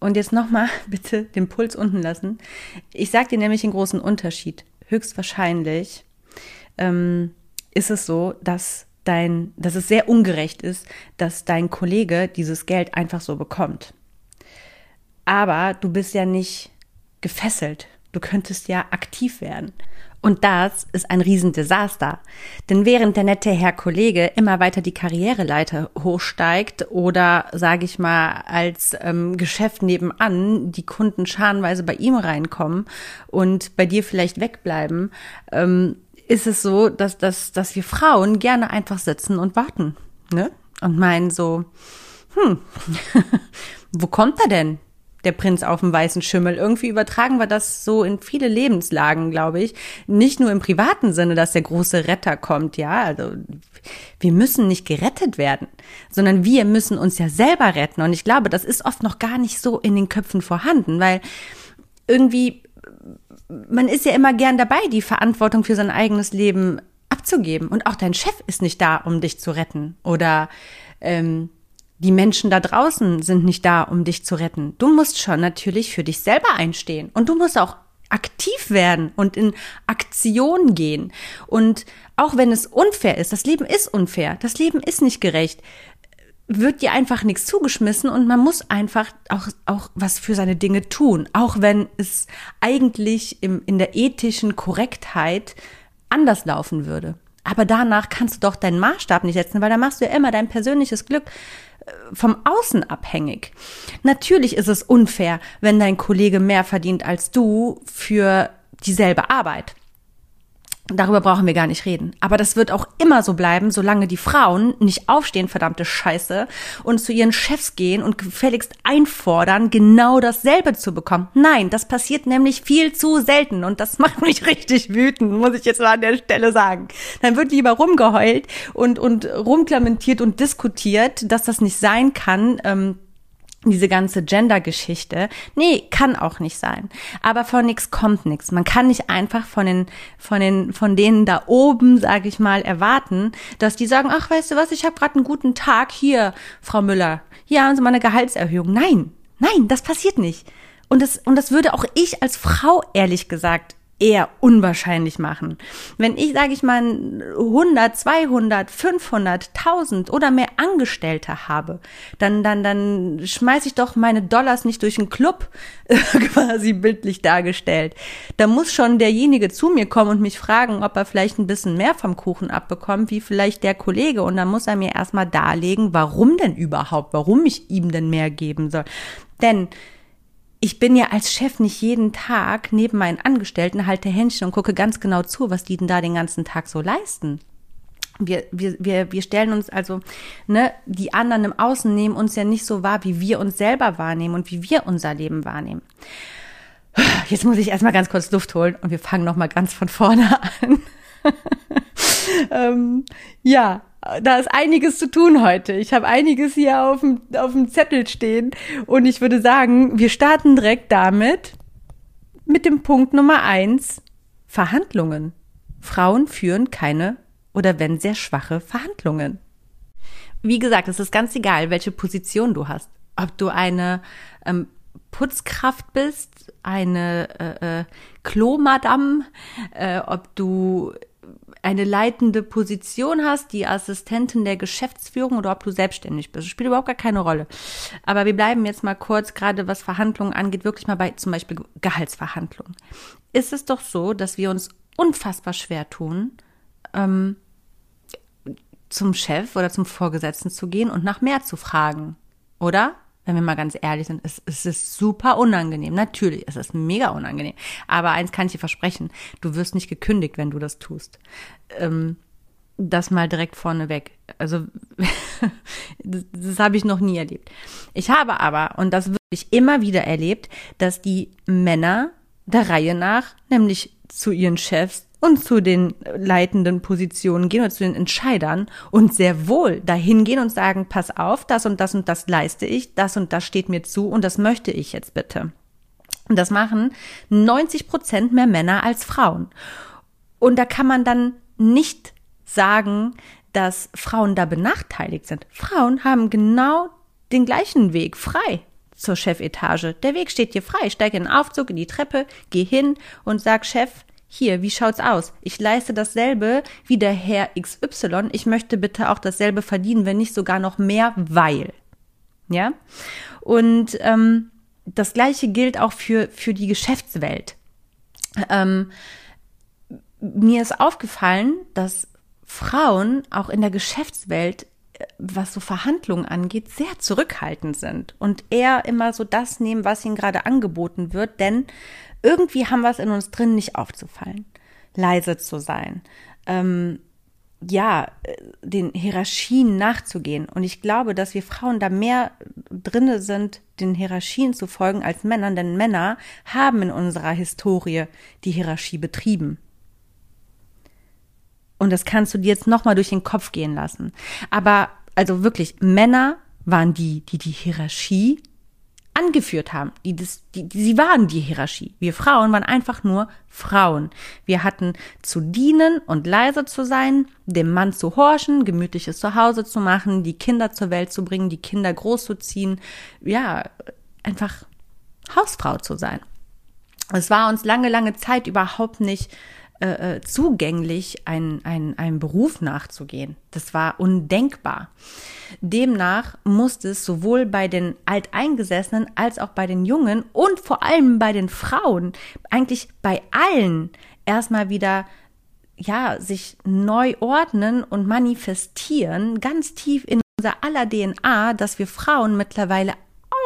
und 0.00 0.16
jetzt 0.16 0.32
nochmal 0.32 0.68
bitte 0.86 1.24
den 1.24 1.48
Puls 1.48 1.76
unten 1.76 2.02
lassen. 2.02 2.38
Ich 2.92 3.10
sage 3.10 3.28
dir 3.28 3.38
nämlich 3.38 3.60
den 3.60 3.70
großen 3.70 4.00
Unterschied. 4.00 4.64
Höchstwahrscheinlich 4.86 6.04
ähm, 6.78 7.34
ist 7.72 7.90
es 7.90 8.04
so, 8.06 8.34
dass 8.42 8.86
dein, 9.04 9.52
dass 9.56 9.74
es 9.74 9.88
sehr 9.88 10.08
ungerecht 10.08 10.62
ist, 10.62 10.86
dass 11.16 11.44
dein 11.44 11.70
Kollege 11.70 12.28
dieses 12.28 12.66
Geld 12.66 12.94
einfach 12.94 13.20
so 13.20 13.36
bekommt. 13.36 13.94
Aber 15.24 15.74
du 15.74 15.88
bist 15.88 16.14
ja 16.14 16.24
nicht 16.24 16.70
gefesselt. 17.20 17.86
Du 18.12 18.20
könntest 18.20 18.68
ja 18.68 18.84
aktiv 18.90 19.40
werden. 19.40 19.72
Und 20.20 20.44
das 20.44 20.86
ist 20.92 21.10
ein 21.10 21.20
Riesendesaster. 21.20 22.20
Denn 22.70 22.84
während 22.84 23.16
der 23.16 23.24
nette 23.24 23.50
Herr 23.50 23.72
Kollege 23.72 24.26
immer 24.36 24.60
weiter 24.60 24.80
die 24.80 24.94
Karriereleiter 24.94 25.90
hochsteigt 26.00 26.86
oder, 26.90 27.46
sage 27.52 27.84
ich 27.84 27.98
mal, 27.98 28.42
als 28.46 28.96
ähm, 29.00 29.36
Geschäft 29.36 29.82
nebenan 29.82 30.70
die 30.70 30.86
Kunden 30.86 31.26
scharenweise 31.26 31.82
bei 31.82 31.94
ihm 31.94 32.14
reinkommen 32.14 32.86
und 33.26 33.76
bei 33.76 33.84
dir 33.84 34.04
vielleicht 34.04 34.38
wegbleiben, 34.38 35.10
ähm, 35.50 35.96
ist 36.28 36.46
es 36.46 36.62
so, 36.62 36.88
dass, 36.88 37.18
dass, 37.18 37.50
dass 37.50 37.74
wir 37.74 37.82
Frauen 37.82 38.38
gerne 38.38 38.70
einfach 38.70 38.98
sitzen 38.98 39.38
und 39.38 39.56
warten. 39.56 39.96
Ne? 40.32 40.52
Und 40.80 40.98
meinen 40.98 41.30
so, 41.30 41.64
hm, 42.34 42.58
wo 43.92 44.06
kommt 44.06 44.38
er 44.40 44.48
denn? 44.48 44.78
Der 45.24 45.32
Prinz 45.32 45.62
auf 45.62 45.80
dem 45.80 45.92
weißen 45.92 46.22
Schimmel. 46.22 46.56
Irgendwie 46.56 46.88
übertragen 46.88 47.38
wir 47.38 47.46
das 47.46 47.84
so 47.84 48.04
in 48.04 48.20
viele 48.20 48.48
Lebenslagen, 48.48 49.30
glaube 49.30 49.60
ich. 49.60 49.74
Nicht 50.06 50.40
nur 50.40 50.50
im 50.50 50.60
privaten 50.60 51.12
Sinne, 51.12 51.34
dass 51.34 51.52
der 51.52 51.62
große 51.62 52.08
Retter 52.08 52.36
kommt, 52.36 52.76
ja. 52.76 53.02
Also 53.02 53.32
wir 54.20 54.32
müssen 54.32 54.68
nicht 54.68 54.86
gerettet 54.86 55.38
werden, 55.38 55.68
sondern 56.10 56.44
wir 56.44 56.64
müssen 56.64 56.98
uns 56.98 57.18
ja 57.18 57.28
selber 57.28 57.74
retten. 57.74 58.02
Und 58.02 58.12
ich 58.12 58.24
glaube, 58.24 58.50
das 58.50 58.64
ist 58.64 58.84
oft 58.84 59.02
noch 59.02 59.18
gar 59.18 59.38
nicht 59.38 59.60
so 59.60 59.78
in 59.78 59.96
den 59.96 60.08
Köpfen 60.08 60.42
vorhanden, 60.42 61.00
weil 61.00 61.20
irgendwie 62.06 62.62
man 63.70 63.88
ist 63.88 64.04
ja 64.04 64.12
immer 64.12 64.32
gern 64.32 64.58
dabei, 64.58 64.80
die 64.90 65.02
Verantwortung 65.02 65.64
für 65.64 65.74
sein 65.74 65.90
eigenes 65.90 66.32
Leben 66.32 66.80
abzugeben. 67.08 67.68
Und 67.68 67.86
auch 67.86 67.96
dein 67.96 68.14
Chef 68.14 68.34
ist 68.46 68.62
nicht 68.62 68.80
da, 68.80 68.96
um 68.96 69.20
dich 69.20 69.38
zu 69.38 69.50
retten. 69.50 69.96
Oder 70.02 70.48
ähm, 71.00 71.50
die 72.02 72.12
Menschen 72.12 72.50
da 72.50 72.58
draußen 72.58 73.22
sind 73.22 73.44
nicht 73.44 73.64
da, 73.64 73.82
um 73.82 74.04
dich 74.04 74.24
zu 74.24 74.34
retten. 74.34 74.74
Du 74.78 74.92
musst 74.92 75.20
schon 75.20 75.40
natürlich 75.40 75.94
für 75.94 76.02
dich 76.02 76.18
selber 76.20 76.54
einstehen. 76.56 77.10
Und 77.14 77.28
du 77.28 77.36
musst 77.36 77.56
auch 77.56 77.76
aktiv 78.08 78.70
werden 78.70 79.12
und 79.16 79.36
in 79.36 79.54
Aktion 79.86 80.74
gehen. 80.74 81.12
Und 81.46 81.86
auch 82.16 82.36
wenn 82.36 82.50
es 82.50 82.66
unfair 82.66 83.18
ist, 83.18 83.32
das 83.32 83.44
Leben 83.44 83.64
ist 83.64 83.86
unfair, 83.86 84.36
das 84.40 84.58
Leben 84.58 84.80
ist 84.80 85.00
nicht 85.00 85.20
gerecht, 85.20 85.62
wird 86.48 86.82
dir 86.82 86.92
einfach 86.92 87.22
nichts 87.22 87.46
zugeschmissen 87.46 88.10
und 88.10 88.26
man 88.26 88.40
muss 88.40 88.68
einfach 88.68 89.06
auch, 89.28 89.48
auch 89.64 89.90
was 89.94 90.18
für 90.18 90.34
seine 90.34 90.56
Dinge 90.56 90.88
tun, 90.88 91.28
auch 91.32 91.60
wenn 91.60 91.88
es 91.96 92.26
eigentlich 92.60 93.42
im, 93.42 93.62
in 93.64 93.78
der 93.78 93.94
ethischen 93.94 94.56
Korrektheit 94.56 95.54
anders 96.10 96.44
laufen 96.44 96.84
würde. 96.84 97.14
Aber 97.44 97.64
danach 97.64 98.08
kannst 98.08 98.36
du 98.36 98.40
doch 98.40 98.56
deinen 98.56 98.78
Maßstab 98.78 99.24
nicht 99.24 99.34
setzen, 99.34 99.60
weil 99.60 99.70
da 99.70 99.76
machst 99.76 100.00
du 100.00 100.04
ja 100.04 100.12
immer 100.12 100.30
dein 100.30 100.48
persönliches 100.48 101.06
Glück 101.06 101.24
vom 102.12 102.36
Außen 102.44 102.88
abhängig. 102.88 103.52
Natürlich 104.02 104.56
ist 104.56 104.68
es 104.68 104.82
unfair, 104.82 105.40
wenn 105.60 105.78
dein 105.78 105.96
Kollege 105.96 106.40
mehr 106.40 106.64
verdient 106.64 107.04
als 107.04 107.30
du 107.30 107.80
für 107.84 108.50
dieselbe 108.84 109.30
Arbeit. 109.30 109.74
Darüber 110.88 111.20
brauchen 111.20 111.46
wir 111.46 111.54
gar 111.54 111.68
nicht 111.68 111.86
reden. 111.86 112.16
Aber 112.18 112.36
das 112.36 112.56
wird 112.56 112.72
auch 112.72 112.88
immer 112.98 113.22
so 113.22 113.34
bleiben, 113.34 113.70
solange 113.70 114.08
die 114.08 114.16
Frauen 114.16 114.74
nicht 114.80 115.08
aufstehen, 115.08 115.46
verdammte 115.46 115.84
Scheiße, 115.84 116.48
und 116.82 116.98
zu 116.98 117.12
ihren 117.12 117.32
Chefs 117.32 117.76
gehen 117.76 118.02
und 118.02 118.18
gefälligst 118.18 118.72
einfordern, 118.82 119.70
genau 119.70 120.18
dasselbe 120.18 120.72
zu 120.72 120.92
bekommen. 120.92 121.28
Nein, 121.34 121.70
das 121.70 121.86
passiert 121.86 122.26
nämlich 122.26 122.62
viel 122.62 122.92
zu 122.92 123.20
selten 123.20 123.62
und 123.62 123.78
das 123.78 123.98
macht 124.00 124.22
mich 124.22 124.44
richtig 124.46 124.92
wütend, 124.92 125.32
muss 125.32 125.54
ich 125.54 125.64
jetzt 125.64 125.80
mal 125.80 125.94
an 125.94 126.00
der 126.00 126.16
Stelle 126.16 126.50
sagen. 126.50 126.88
Dann 127.22 127.36
wird 127.36 127.52
lieber 127.52 127.70
rumgeheult 127.70 128.48
und, 128.74 128.98
und 128.98 129.24
rumklamentiert 129.26 130.20
und 130.20 130.40
diskutiert, 130.40 131.30
dass 131.30 131.44
das 131.44 131.60
nicht 131.60 131.78
sein 131.78 132.12
kann. 132.12 132.60
Ähm, 132.64 132.98
diese 133.64 133.88
ganze 133.88 134.22
Gender-Geschichte. 134.22 135.28
Nee, 135.54 135.84
kann 135.90 136.16
auch 136.16 136.40
nicht 136.40 136.58
sein. 136.58 136.88
Aber 137.22 137.44
von 137.44 137.66
nichts 137.66 137.90
kommt 137.90 138.26
nichts. 138.26 138.50
Man 138.50 138.64
kann 138.64 138.88
nicht 138.88 139.08
einfach 139.08 139.46
von 139.46 139.66
den, 139.66 139.86
von 140.18 140.40
den, 140.40 140.72
von 140.72 140.96
denen 140.96 141.26
da 141.26 141.44
oben, 141.46 141.98
sage 141.98 142.28
ich 142.28 142.38
mal, 142.38 142.62
erwarten, 142.62 143.32
dass 143.58 143.76
die 143.76 143.86
sagen, 143.86 144.08
ach, 144.10 144.30
weißt 144.30 144.50
du 144.50 144.56
was, 144.56 144.72
ich 144.72 144.84
habe 144.84 144.94
gerade 144.94 145.16
einen 145.16 145.24
guten 145.24 145.54
Tag 145.54 145.92
hier, 145.92 146.34
Frau 146.60 146.82
Müller. 146.82 147.22
Hier 147.44 147.64
haben 147.64 147.76
Sie 147.76 147.82
mal 147.82 147.90
eine 147.90 148.00
Gehaltserhöhung. 148.00 148.72
Nein, 148.72 149.12
nein, 149.38 149.68
das 149.68 149.82
passiert 149.82 150.18
nicht. 150.18 150.50
Und 150.88 151.00
das, 151.00 151.18
und 151.18 151.36
das 151.36 151.52
würde 151.52 151.74
auch 151.74 151.84
ich 151.94 152.22
als 152.22 152.36
Frau 152.36 152.82
ehrlich 152.94 153.28
gesagt 153.28 153.76
eher 154.02 154.28
unwahrscheinlich 154.40 155.20
machen. 155.20 155.58
Wenn 155.96 156.16
ich, 156.16 156.32
sage 156.32 156.52
ich 156.52 156.64
mal, 156.64 156.82
100, 157.38 157.96
200, 157.96 158.68
500, 158.68 159.50
1000 159.56 160.12
oder 160.12 160.32
mehr 160.32 160.48
Angestellte 160.56 161.48
habe, 161.48 161.78
dann, 162.18 162.42
dann, 162.42 162.64
dann 162.64 163.20
schmeiße 163.24 163.68
ich 163.68 163.74
doch 163.74 163.94
meine 163.94 164.20
Dollars 164.20 164.64
nicht 164.64 164.82
durch 164.82 164.96
den 164.96 165.08
Club, 165.08 165.48
quasi 166.32 166.72
bildlich 166.72 167.22
dargestellt. 167.22 167.94
Da 168.38 168.48
muss 168.48 168.72
schon 168.72 168.98
derjenige 168.98 169.48
zu 169.48 169.68
mir 169.68 169.86
kommen 169.86 170.10
und 170.10 170.20
mich 170.20 170.38
fragen, 170.38 170.82
ob 170.82 170.96
er 170.96 171.04
vielleicht 171.04 171.38
ein 171.38 171.46
bisschen 171.46 171.76
mehr 171.76 171.94
vom 171.94 172.16
Kuchen 172.16 172.50
abbekommt, 172.50 173.12
wie 173.12 173.20
vielleicht 173.20 173.62
der 173.62 173.74
Kollege. 173.74 174.24
Und 174.24 174.36
dann 174.36 174.48
muss 174.48 174.66
er 174.66 174.74
mir 174.74 174.96
erstmal 174.96 175.26
darlegen, 175.26 175.94
warum 175.94 176.36
denn 176.38 176.56
überhaupt, 176.56 177.14
warum 177.14 177.46
ich 177.46 177.70
ihm 177.70 177.92
denn 177.92 178.10
mehr 178.10 178.30
geben 178.30 178.68
soll. 178.70 178.84
Denn 179.40 179.68
ich 180.64 180.78
bin 180.78 180.94
ja 180.94 181.08
als 181.10 181.32
Chef 181.32 181.58
nicht 181.58 181.82
jeden 181.82 182.12
Tag 182.12 182.72
neben 182.72 182.96
meinen 182.96 183.18
Angestellten, 183.20 183.88
halte 183.88 184.08
Händchen 184.08 184.46
und 184.46 184.52
gucke 184.52 184.72
ganz 184.72 185.00
genau 185.00 185.24
zu, 185.24 185.50
was 185.50 185.64
die 185.64 185.76
denn 185.76 185.88
da 185.88 186.00
den 186.00 186.14
ganzen 186.14 186.44
Tag 186.44 186.68
so 186.68 186.80
leisten. 186.80 187.40
Wir, 188.20 188.44
wir, 188.52 188.76
wir, 188.78 189.10
wir 189.10 189.22
stellen 189.22 189.52
uns 189.52 189.68
also, 189.68 189.98
ne, 190.46 190.70
die 190.86 191.12
anderen 191.14 191.46
im 191.46 191.58
Außen 191.58 191.92
nehmen 191.92 192.14
uns 192.14 192.36
ja 192.36 192.44
nicht 192.44 192.64
so 192.64 192.84
wahr, 192.84 193.02
wie 193.02 193.18
wir 193.18 193.40
uns 193.40 193.58
selber 193.58 193.98
wahrnehmen 193.98 194.36
und 194.36 194.52
wie 194.52 194.70
wir 194.70 194.86
unser 194.86 195.14
Leben 195.14 195.44
wahrnehmen. 195.44 195.82
Jetzt 197.28 197.44
muss 197.44 197.58
ich 197.58 197.70
erstmal 197.70 197.92
ganz 197.92 198.08
kurz 198.08 198.30
Luft 198.30 198.54
holen 198.54 198.76
und 198.82 198.90
wir 198.90 199.00
fangen 199.00 199.24
nochmal 199.24 199.48
ganz 199.48 199.72
von 199.72 199.88
vorne 199.88 200.38
an. 200.60 200.80
ähm, 202.52 203.04
ja, 203.42 203.82
da 204.22 204.38
ist 204.38 204.48
einiges 204.52 204.98
zu 204.98 205.10
tun 205.10 205.42
heute. 205.42 205.74
Ich 205.74 205.92
habe 205.92 206.06
einiges 206.06 206.54
hier 206.54 206.82
auf 206.82 207.00
dem, 207.00 207.20
auf 207.36 207.52
dem 207.52 207.68
Zettel 207.68 208.06
stehen 208.06 208.50
und 208.86 209.06
ich 209.06 209.20
würde 209.20 209.40
sagen, 209.40 209.98
wir 209.98 210.08
starten 210.08 210.56
direkt 210.56 210.90
damit 210.90 211.52
mit 212.44 212.64
dem 212.64 212.82
Punkt 212.82 213.12
Nummer 213.14 213.42
eins, 213.42 214.02
Verhandlungen. 214.46 215.32
Frauen 215.80 216.26
führen 216.26 216.70
keine 216.70 217.16
oder 217.52 217.78
wenn 217.78 218.00
sehr 218.00 218.14
schwache 218.14 218.60
Verhandlungen. 218.60 219.38
Wie 220.42 220.58
gesagt, 220.58 220.88
es 220.88 220.98
ist 220.98 221.12
ganz 221.12 221.34
egal, 221.36 221.70
welche 221.70 221.92
Position 221.92 222.54
du 222.54 222.66
hast. 222.66 222.90
Ob 223.16 223.36
du 223.38 223.48
eine 223.48 224.02
ähm, 224.44 224.66
Putzkraft 225.12 225.92
bist, 225.92 226.52
eine 226.62 227.28
äh, 227.38 227.80
äh, 227.80 227.84
Klomadam, 228.24 229.24
äh, 229.72 230.00
ob 230.00 230.34
du 230.34 230.92
eine 231.62 231.84
leitende 231.84 232.42
Position 232.42 233.24
hast, 233.24 233.52
die 233.52 233.66
Assistentin 233.66 234.44
der 234.44 234.56
Geschäftsführung 234.56 235.38
oder 235.38 235.52
ob 235.52 235.62
du 235.62 235.70
selbstständig 235.70 236.32
bist. 236.32 236.46
Das 236.46 236.50
spielt 236.50 236.66
überhaupt 236.66 236.88
gar 236.88 236.96
keine 236.96 237.20
Rolle. 237.20 237.46
Aber 238.02 238.26
wir 238.26 238.34
bleiben 238.34 238.66
jetzt 238.66 238.82
mal 238.82 238.96
kurz, 238.96 239.34
gerade 239.34 239.68
was 239.68 239.82
Verhandlungen 239.82 240.32
angeht, 240.32 240.64
wirklich 240.64 240.88
mal 240.88 240.96
bei 240.96 241.12
zum 241.12 241.30
Beispiel 241.30 241.58
Gehaltsverhandlungen. 241.80 242.74
Ist 243.32 243.52
es 243.52 243.64
doch 243.64 243.80
so, 243.80 244.12
dass 244.12 244.38
wir 244.38 244.50
uns 244.50 244.70
unfassbar 244.96 245.52
schwer 245.52 245.88
tun, 245.88 246.32
ähm, 246.92 247.36
zum 248.88 249.14
Chef 249.14 249.56
oder 249.56 249.70
zum 249.70 249.86
Vorgesetzten 249.86 250.50
zu 250.50 250.68
gehen 250.68 250.90
und 250.90 251.04
nach 251.04 251.20
mehr 251.20 251.42
zu 251.42 251.56
fragen, 251.56 252.16
oder? 252.58 252.96
Wenn 253.24 253.34
wir 253.34 253.42
mal 253.42 253.54
ganz 253.54 253.76
ehrlich 253.80 254.06
sind, 254.06 254.20
es, 254.24 254.42
es 254.46 254.66
ist 254.66 254.94
super 254.94 255.38
unangenehm. 255.38 255.94
Natürlich, 255.94 256.44
es 256.46 256.56
ist 256.56 256.74
mega 256.74 257.10
unangenehm. 257.10 257.54
Aber 257.86 258.10
eins 258.10 258.32
kann 258.32 258.46
ich 258.46 258.52
dir 258.52 258.58
versprechen, 258.58 259.10
du 259.40 259.54
wirst 259.54 259.74
nicht 259.74 259.88
gekündigt, 259.88 260.38
wenn 260.38 260.50
du 260.50 260.58
das 260.58 260.78
tust. 260.78 261.18
Ähm, 261.78 262.16
das 262.78 263.10
mal 263.10 263.28
direkt 263.28 263.56
vorneweg. 263.56 264.12
Also 264.38 264.66
das, 266.02 266.24
das 266.32 266.58
habe 266.58 266.76
ich 266.76 266.84
noch 266.84 267.00
nie 267.00 267.18
erlebt. 267.18 267.50
Ich 267.94 268.10
habe 268.10 268.40
aber, 268.40 268.78
und 268.78 268.92
das 268.92 269.10
wirklich 269.10 269.52
immer 269.52 269.82
wieder 269.82 270.02
erlebt, 270.02 270.48
dass 270.78 271.02
die 271.02 271.30
Männer 271.46 272.10
der 272.46 272.68
Reihe 272.68 272.94
nach, 272.94 273.34
nämlich 273.48 273.96
zu 274.08 274.32
ihren 274.32 274.56
Chefs, 274.56 275.06
und 275.22 275.42
zu 275.42 275.60
den 275.60 275.94
leitenden 276.16 276.82
Positionen 276.82 277.48
gehen 277.48 277.60
oder 277.60 277.70
zu 277.70 277.84
den 277.84 277.94
Entscheidern 277.94 278.66
und 278.90 279.14
sehr 279.14 279.46
wohl 279.46 279.80
dahin 279.80 280.24
gehen 280.24 280.40
und 280.40 280.50
sagen, 280.50 280.86
pass 280.88 281.16
auf, 281.16 281.46
das 281.46 281.64
und 281.64 281.80
das 281.80 281.94
und 281.94 282.08
das 282.08 282.26
leiste 282.26 282.66
ich, 282.66 282.96
das 282.96 283.16
und 283.16 283.32
das 283.32 283.44
steht 283.44 283.68
mir 283.68 283.84
zu 283.84 284.08
und 284.08 284.24
das 284.24 284.36
möchte 284.36 284.72
ich 284.72 284.92
jetzt 284.92 285.14
bitte. 285.14 285.52
Und 286.28 286.36
das 286.36 286.50
machen 286.50 286.92
90 287.28 287.86
Prozent 287.86 288.32
mehr 288.32 288.48
Männer 288.48 288.82
als 288.82 289.04
Frauen. 289.04 289.48
Und 290.40 290.56
da 290.56 290.64
kann 290.64 290.88
man 290.88 291.04
dann 291.04 291.34
nicht 291.56 292.12
sagen, 292.44 293.14
dass 293.52 293.90
Frauen 293.94 294.34
da 294.34 294.44
benachteiligt 294.44 295.28
sind. 295.28 295.46
Frauen 295.50 296.02
haben 296.02 296.30
genau 296.30 296.88
den 297.30 297.46
gleichen 297.46 297.92
Weg 297.92 298.16
frei 298.16 298.62
zur 298.96 299.14
Chefetage. 299.14 299.94
Der 300.02 300.14
Weg 300.14 300.32
steht 300.32 300.54
dir 300.54 300.62
frei. 300.62 300.90
Steig 300.90 301.14
in 301.14 301.24
den 301.24 301.32
Aufzug, 301.32 301.70
in 301.70 301.76
die 301.76 301.86
Treppe, 301.86 302.26
geh 302.50 302.64
hin 302.64 302.96
und 303.22 303.40
sag, 303.40 303.64
Chef, 303.64 304.04
hier, 304.34 304.62
wie 304.62 304.70
schaut's 304.70 304.98
aus? 304.98 305.34
Ich 305.42 305.60
leiste 305.60 305.92
dasselbe 305.92 306.62
wie 306.86 306.96
der 306.96 307.12
Herr 307.12 307.50
XY. 307.60 308.30
Ich 308.32 308.46
möchte 308.46 308.78
bitte 308.78 309.10
auch 309.10 309.18
dasselbe 309.18 309.60
verdienen, 309.60 310.06
wenn 310.06 310.16
nicht 310.16 310.32
sogar 310.32 310.58
noch 310.58 310.78
mehr, 310.78 311.12
weil. 311.16 311.74
Ja? 312.48 312.72
Und 313.42 313.98
ähm, 314.00 314.50
das 314.86 315.12
gleiche 315.12 315.48
gilt 315.48 315.78
auch 315.78 315.92
für, 315.92 316.28
für 316.28 316.54
die 316.54 316.66
Geschäftswelt. 316.66 317.56
Ähm, 318.48 318.90
mir 320.18 320.62
ist 320.62 320.80
aufgefallen, 320.80 321.52
dass 321.74 322.08
Frauen 322.42 323.24
auch 323.28 323.50
in 323.50 323.60
der 323.60 323.70
Geschäftswelt 323.70 324.62
äh, 324.94 325.04
was 325.18 325.52
so 325.52 325.60
Verhandlungen 325.60 326.24
angeht, 326.24 326.70
sehr 326.70 326.98
zurückhaltend 326.98 327.76
sind 327.76 328.14
und 328.18 328.44
eher 328.48 328.86
immer 328.86 329.12
so 329.12 329.24
das 329.24 329.60
nehmen, 329.60 329.84
was 329.84 330.06
ihnen 330.06 330.16
gerade 330.16 330.46
angeboten 330.46 331.12
wird, 331.12 331.38
denn 331.38 331.66
irgendwie 332.22 332.66
haben 332.66 332.82
wir 332.82 332.90
es 332.90 332.98
in 332.98 333.10
uns 333.10 333.30
drin, 333.30 333.54
nicht 333.54 333.76
aufzufallen, 333.76 334.46
leise 334.96 335.36
zu 335.36 335.58
sein, 335.58 336.02
ähm, 336.46 337.00
ja, 337.70 338.10
den 338.62 338.92
Hierarchien 338.92 339.76
nachzugehen. 339.76 340.48
Und 340.48 340.64
ich 340.64 340.80
glaube, 340.80 341.14
dass 341.14 341.34
wir 341.34 341.42
Frauen 341.42 341.78
da 341.78 341.88
mehr 341.88 342.32
drinne 342.70 343.20
sind, 343.20 343.60
den 343.80 343.94
Hierarchien 343.94 344.54
zu 344.54 344.66
folgen 344.66 345.02
als 345.02 345.24
Männern, 345.24 345.54
denn 345.56 345.76
Männer 345.76 346.18
haben 346.44 346.82
in 346.82 346.90
unserer 346.90 347.30
Historie 347.30 348.04
die 348.44 348.50
Hierarchie 348.50 348.98
betrieben. 348.98 349.58
Und 351.78 351.90
das 351.90 352.04
kannst 352.04 352.32
du 352.34 352.38
dir 352.38 352.48
jetzt 352.48 352.66
nochmal 352.66 352.94
durch 352.94 353.08
den 353.10 353.24
Kopf 353.24 353.52
gehen 353.52 353.74
lassen. 353.74 354.12
Aber, 354.50 354.88
also 355.14 355.42
wirklich, 355.42 355.76
Männer 355.80 356.38
waren 356.64 356.94
die, 356.94 357.20
die 357.26 357.38
die 357.38 357.50
Hierarchie 357.50 358.40
angeführt 359.14 359.72
haben. 359.72 359.92
Die, 360.04 360.16
das, 360.16 360.42
die, 360.54 360.68
die, 360.68 360.82
sie 360.82 360.98
waren 360.98 361.28
die 361.28 361.40
Hierarchie. 361.40 361.94
Wir 361.98 362.14
Frauen 362.14 362.52
waren 362.52 362.62
einfach 362.62 363.04
nur 363.04 363.28
Frauen. 363.48 364.10
Wir 364.46 364.64
hatten 364.64 364.94
zu 365.20 365.40
dienen 365.40 366.00
und 366.06 366.26
leise 366.26 366.64
zu 366.64 366.84
sein, 366.84 367.26
dem 367.46 367.72
Mann 367.72 367.92
zu 367.92 368.16
horchen, 368.16 368.64
gemütliches 368.64 369.20
Zuhause 369.20 369.64
zu 369.64 369.80
machen, 369.80 370.22
die 370.22 370.38
Kinder 370.38 370.72
zur 370.72 370.90
Welt 370.90 371.12
zu 371.12 371.24
bringen, 371.24 371.50
die 371.50 371.60
Kinder 371.60 371.92
großzuziehen. 371.92 372.80
Ja, 373.20 373.64
einfach 374.22 374.64
Hausfrau 375.34 375.76
zu 375.76 375.96
sein. 375.96 376.20
Es 377.12 377.28
war 377.28 377.50
uns 377.50 377.64
lange, 377.64 377.90
lange 377.90 378.14
Zeit 378.14 378.46
überhaupt 378.46 379.00
nicht 379.00 379.30
äh, 379.82 380.16
äh, 380.16 380.20
zugänglich, 380.20 381.26
einen 381.26 381.64
ein 381.64 382.20
Beruf 382.20 382.60
nachzugehen. 382.60 383.34
Das 383.50 383.74
war 383.74 383.98
undenkbar. 383.98 384.90
Demnach 385.60 386.38
musste 386.44 386.90
es 386.90 387.04
sowohl 387.04 387.46
bei 387.46 387.66
den 387.66 387.96
Alteingesessenen 388.06 389.10
als 389.16 389.40
auch 389.40 389.48
bei 389.48 389.66
den 389.66 389.84
Jungen 389.84 390.24
und 390.32 390.60
vor 390.60 390.84
allem 390.84 391.18
bei 391.18 391.32
den 391.32 391.48
Frauen, 391.48 392.12
eigentlich 392.48 392.90
bei 393.02 393.22
allen, 393.32 393.90
erstmal 394.24 394.68
wieder 394.68 395.04
ja, 395.76 396.20
sich 396.20 396.56
neu 396.64 397.16
ordnen 397.18 397.82
und 397.82 398.06
manifestieren, 398.06 399.40
ganz 399.40 399.74
tief 399.74 400.04
in 400.06 400.20
unser 400.38 400.62
aller 400.62 400.88
DNA, 400.88 401.54
dass 401.54 401.80
wir 401.80 401.88
Frauen 401.88 402.36
mittlerweile 402.36 402.92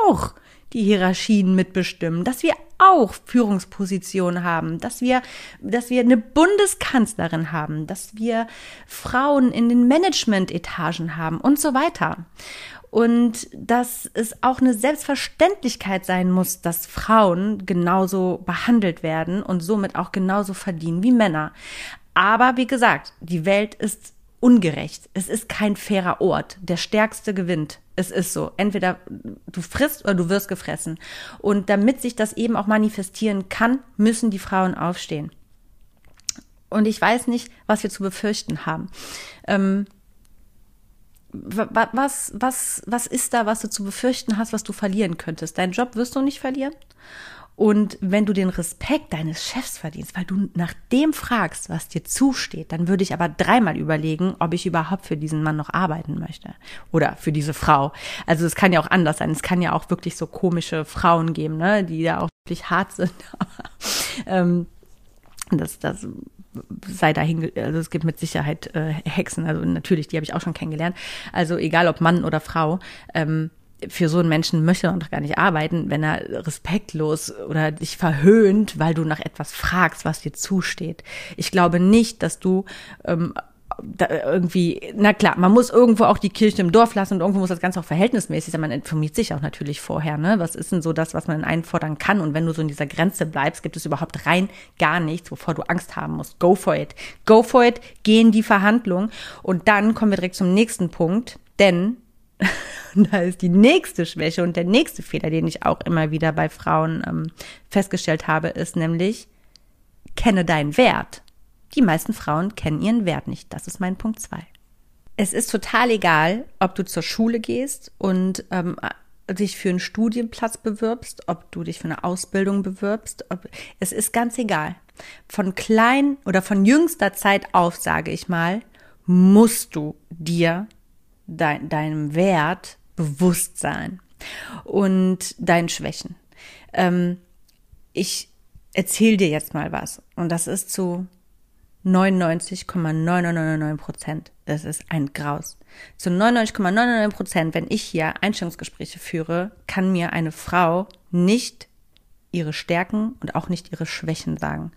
auch 0.07 0.35
die 0.77 0.83
Hierarchien 0.83 1.55
mitbestimmen, 1.55 2.23
dass 2.23 2.43
wir 2.43 2.53
auch 2.77 3.15
Führungspositionen 3.25 4.45
haben, 4.45 4.79
dass 4.79 5.01
wir, 5.01 5.23
dass 5.61 5.89
wir 5.89 6.03
eine 6.03 6.19
Bundeskanzlerin 6.19 7.51
haben, 7.51 7.87
dass 7.87 8.15
wir 8.17 8.47
Frauen 8.87 9.53
in 9.53 9.71
den 9.71 9.89
Management-Etagen 9.89 11.17
haben 11.17 11.41
und 11.41 11.59
so 11.59 11.73
weiter. 11.73 12.27
Und 12.91 13.49
dass 13.55 14.11
es 14.13 14.43
auch 14.43 14.61
eine 14.61 14.75
Selbstverständlichkeit 14.75 16.05
sein 16.05 16.31
muss, 16.31 16.61
dass 16.61 16.87
Frauen 16.87 17.65
genauso 17.65 18.43
behandelt 18.45 19.03
werden 19.03 19.43
und 19.43 19.61
somit 19.61 19.97
auch 19.97 20.13
genauso 20.13 20.53
verdienen 20.53 21.03
wie 21.03 21.13
Männer. 21.13 21.53
Aber 22.13 22.59
wie 22.59 22.67
gesagt, 22.67 23.15
die 23.21 23.47
Welt 23.47 23.75
ist 23.75 24.13
ungerecht. 24.47 25.11
Es 25.13 25.29
ist 25.29 25.49
kein 25.49 25.75
fairer 25.75 26.21
Ort. 26.21 26.57
Der 26.61 26.77
Stärkste 26.77 27.35
gewinnt. 27.35 27.81
Es 27.97 28.13
ist 28.13 28.33
so. 28.33 28.53
Entweder 28.57 29.01
du 29.51 29.61
frisst 29.61 30.05
oder 30.05 30.15
du 30.15 30.29
wirst 30.29 30.47
gefressen. 30.47 31.01
Und 31.41 31.69
damit 31.69 32.01
sich 32.01 32.15
das 32.15 32.35
eben 32.35 32.55
auch 32.55 32.69
manifestieren 32.69 33.49
kann, 33.49 33.81
müssen 33.97 34.31
die 34.31 34.39
Frauen 34.39 34.77
aufstehen. 34.77 35.33
Und 36.69 36.87
ich 36.87 37.01
weiß 37.01 37.27
nicht, 37.27 37.51
was 37.67 37.83
wir 37.83 37.91
zu 37.91 38.05
befürchten 38.05 38.67
haben. 38.67 38.89
Ähm, 39.49 39.87
was, 41.33 42.31
was, 42.33 42.83
was 42.87 43.09
ist 43.09 43.35
da, 43.35 43.47
was 43.47 43.63
du 43.63 43.69
zu 43.69 43.83
befürchten 43.83 44.37
hast, 44.37 44.53
was 44.53 44.63
du 44.63 44.73
verlieren 44.73 45.19
könntest? 45.19 45.59
Deinen 45.59 45.73
Job 45.73 45.97
wirst 45.97 46.15
du 46.15 46.23
nicht 46.23 46.39
verlieren. 46.39 46.75
Und 47.57 47.97
wenn 48.03 48.27
du 48.27 48.35
den 48.35 48.51
Respekt 48.51 49.15
deines 49.15 49.49
Chefs 49.49 49.79
verdienst, 49.79 50.15
weil 50.15 50.27
du 50.27 50.51
nach 50.55 50.75
dem 50.93 51.15
fragst, 51.15 51.71
was 51.71 51.89
dir 51.89 52.05
zusteht, 52.05 52.71
dann 52.71 52.87
würde 52.87 53.03
ich 53.03 53.15
aber 53.15 53.31
dreimal 53.31 53.79
überlegen, 53.79 54.35
ob 54.39 54.53
ich 54.53 54.67
überhaupt 54.67 55.07
für 55.07 55.17
diesen 55.17 55.43
Mann 55.43 55.57
noch 55.57 55.73
arbeiten 55.73 56.19
möchte 56.19 56.55
oder 56.93 57.17
für 57.17 57.33
diese 57.33 57.55
Frau. 57.55 57.93
Also 58.27 58.45
es 58.45 58.55
kann 58.55 58.75
ja 58.75 58.81
auch 58.81 58.91
anders 58.91 59.19
sein. 59.19 59.31
Es 59.31 59.43
kann 59.43 59.63
ja 59.63 59.73
auch 59.73 59.89
wirklich 59.89 60.17
so 60.17 60.27
komische 60.27 60.85
Frauen 60.85 61.33
geben, 61.33 61.57
ne, 61.57 61.83
die 61.83 62.05
da 62.05 62.21
auch 62.21 62.29
wirklich 62.47 62.69
hart 62.69 62.93
sind. 62.93 63.15
ähm, 64.27 64.67
das, 65.51 65.79
das 65.79 66.07
sei 66.87 67.13
dahin, 67.13 67.51
also 67.57 67.79
es 67.79 67.91
gibt 67.91 68.05
mit 68.05 68.19
Sicherheit 68.19 68.75
äh, 68.75 68.95
Hexen, 69.05 69.47
also 69.47 69.63
natürlich, 69.63 70.09
die 70.09 70.17
habe 70.17 70.25
ich 70.25 70.35
auch 70.35 70.41
schon 70.41 70.55
kennengelernt. 70.55 70.97
Also 71.33 71.57
egal 71.57 71.89
ob 71.89 72.01
Mann 72.01 72.25
oder 72.25 72.41
Frau, 72.41 72.81
ähm, 73.15 73.51
für 73.89 74.09
so 74.09 74.19
einen 74.19 74.29
Menschen 74.29 74.65
möchte 74.65 74.89
man 74.89 75.01
doch 75.01 75.11
gar 75.11 75.21
nicht 75.21 75.39
arbeiten, 75.39 75.91
wenn 75.91 76.03
er 76.03 76.47
respektlos 76.47 77.35
oder 77.35 77.73
dich 77.73 77.97
verhöhnt, 77.97 78.79
weil 78.79 78.95
du 78.95 79.05
nach 79.05 79.21
etwas 79.21 79.53
fragst, 79.53 80.05
was 80.05 80.23
dir 80.23 80.33
zusteht. 80.33 81.05
Ich 81.37 81.51
glaube 81.51 81.79
nicht, 81.79 82.23
dass 82.23 82.39
du 82.39 82.65
ähm, 83.05 83.35
da 83.83 84.09
irgendwie, 84.09 84.81
na 84.95 85.13
klar, 85.13 85.37
man 85.39 85.53
muss 85.53 85.71
irgendwo 85.71 86.05
auch 86.05 86.19
die 86.19 86.31
Kirche 86.31 86.63
im 86.63 86.73
Dorf 86.73 86.95
lassen 86.95 87.15
und 87.15 87.21
irgendwo 87.21 87.41
muss 87.41 87.51
das 87.51 87.61
Ganze 87.61 87.81
auch 87.81 87.85
verhältnismäßig 87.85 88.53
sein. 88.53 88.61
Man 88.61 88.71
informiert 88.71 89.15
sich 89.15 89.35
auch 89.35 89.43
natürlich 89.43 89.81
vorher, 89.81 90.17
ne? 90.17 90.39
Was 90.39 90.55
ist 90.55 90.73
denn 90.73 90.81
so 90.81 90.95
das, 90.95 91.13
was 91.13 91.27
man 91.27 91.45
einfordern 91.45 91.99
kann? 91.99 92.21
Und 92.21 92.33
wenn 92.33 92.47
du 92.47 92.55
so 92.55 92.63
in 92.63 92.69
dieser 92.69 92.87
Grenze 92.87 93.27
bleibst, 93.27 93.63
gibt 93.63 93.77
es 93.77 93.85
überhaupt 93.85 94.25
rein 94.25 94.49
gar 94.79 95.01
nichts, 95.01 95.31
wovor 95.31 95.55
du 95.55 95.63
Angst 95.63 95.97
haben 95.97 96.15
musst. 96.15 96.39
Go 96.39 96.55
for 96.55 96.75
it. 96.75 96.95
Go 97.27 97.43
for 97.43 97.65
it. 97.65 97.81
Geh 98.03 98.21
in 98.21 98.33
die 98.33 98.43
Verhandlung. 98.43 99.11
Und 99.43 99.69
dann 99.69 99.95
kommen 99.95 100.13
wir 100.13 100.17
direkt 100.17 100.37
zum 100.37 100.55
nächsten 100.55 100.89
Punkt, 100.89 101.39
denn 101.59 101.99
da 102.95 103.19
ist 103.19 103.43
die 103.43 103.49
nächste 103.49 104.07
Schwäche 104.07 104.43
und 104.43 104.57
der 104.57 104.65
nächste 104.65 105.03
Fehler, 105.03 105.31
den 105.31 105.47
ich 105.47 105.65
auch 105.65 105.81
immer 105.83 106.11
wieder 106.11 106.33
bei 106.33 106.49
Frauen 106.49 107.03
ähm, 107.07 107.33
festgestellt 107.71 108.27
habe, 108.27 108.49
ist 108.49 108.77
nämlich, 108.77 109.29
kenne 110.17 110.45
deinen 110.45 110.77
Wert. 110.77 111.23
Die 111.75 111.83
meisten 111.83 112.13
Frauen 112.13 112.55
kennen 112.55 112.81
ihren 112.81 113.05
Wert 113.05 113.29
nicht. 113.29 113.53
Das 113.53 113.67
ist 113.67 113.81
mein 113.81 113.97
Punkt 113.97 114.21
zwei. 114.21 114.47
Es 115.17 115.33
ist 115.33 115.51
total 115.51 115.91
egal, 115.91 116.45
ob 116.59 116.75
du 116.75 116.85
zur 116.85 117.03
Schule 117.03 117.41
gehst 117.41 117.91
und 117.99 118.45
ähm, 118.51 118.77
dich 119.31 119.57
für 119.57 119.71
einen 119.71 119.81
Studienplatz 119.81 120.59
bewirbst, 120.59 121.23
ob 121.27 121.51
du 121.53 121.65
dich 121.65 121.79
für 121.79 121.87
eine 121.87 122.05
Ausbildung 122.05 122.63
bewirbst. 122.63 123.25
Ob, 123.31 123.49
es 123.81 123.93
ist 123.93 124.13
ganz 124.13 124.39
egal. 124.39 124.77
Von 125.29 125.55
klein 125.55 126.17
oder 126.25 126.43
von 126.43 126.65
jüngster 126.65 127.13
Zeit 127.13 127.53
auf, 127.53 127.77
sage 127.77 128.11
ich 128.11 128.29
mal, 128.29 128.61
musst 129.07 129.75
du 129.75 129.97
dir 130.11 130.67
dein, 131.27 131.69
deinem 131.69 132.15
Wert 132.15 132.79
bewusst 132.97 133.59
sein 133.59 134.01
und 134.65 135.35
deinen 135.39 135.69
Schwächen. 135.69 136.17
Ähm, 136.73 137.19
ich 137.93 138.29
erzähle 138.73 139.17
dir 139.17 139.29
jetzt 139.29 139.55
mal 139.55 139.73
was 139.73 140.03
und 140.17 140.31
das 140.31 140.47
ist 140.47 140.73
zu 140.73 141.07
99,999 141.87 143.81
Prozent. 143.81 144.33
Das 144.45 144.65
ist 144.65 144.85
ein 144.89 145.13
Graus. 145.13 145.57
Zu 145.97 146.11
99,99 146.11 147.09
Prozent, 147.11 147.55
wenn 147.55 147.67
ich 147.69 147.83
hier 147.83 148.15
Einstellungsgespräche 148.23 148.99
führe, 148.99 149.53
kann 149.67 149.93
mir 149.93 150.13
eine 150.13 150.33
Frau 150.33 150.89
nicht 151.11 151.69
ihre 152.37 152.53
Stärken 152.53 153.17
und 153.21 153.35
auch 153.35 153.49
nicht 153.49 153.73
ihre 153.73 153.87
Schwächen 153.87 154.37
sagen. 154.37 154.73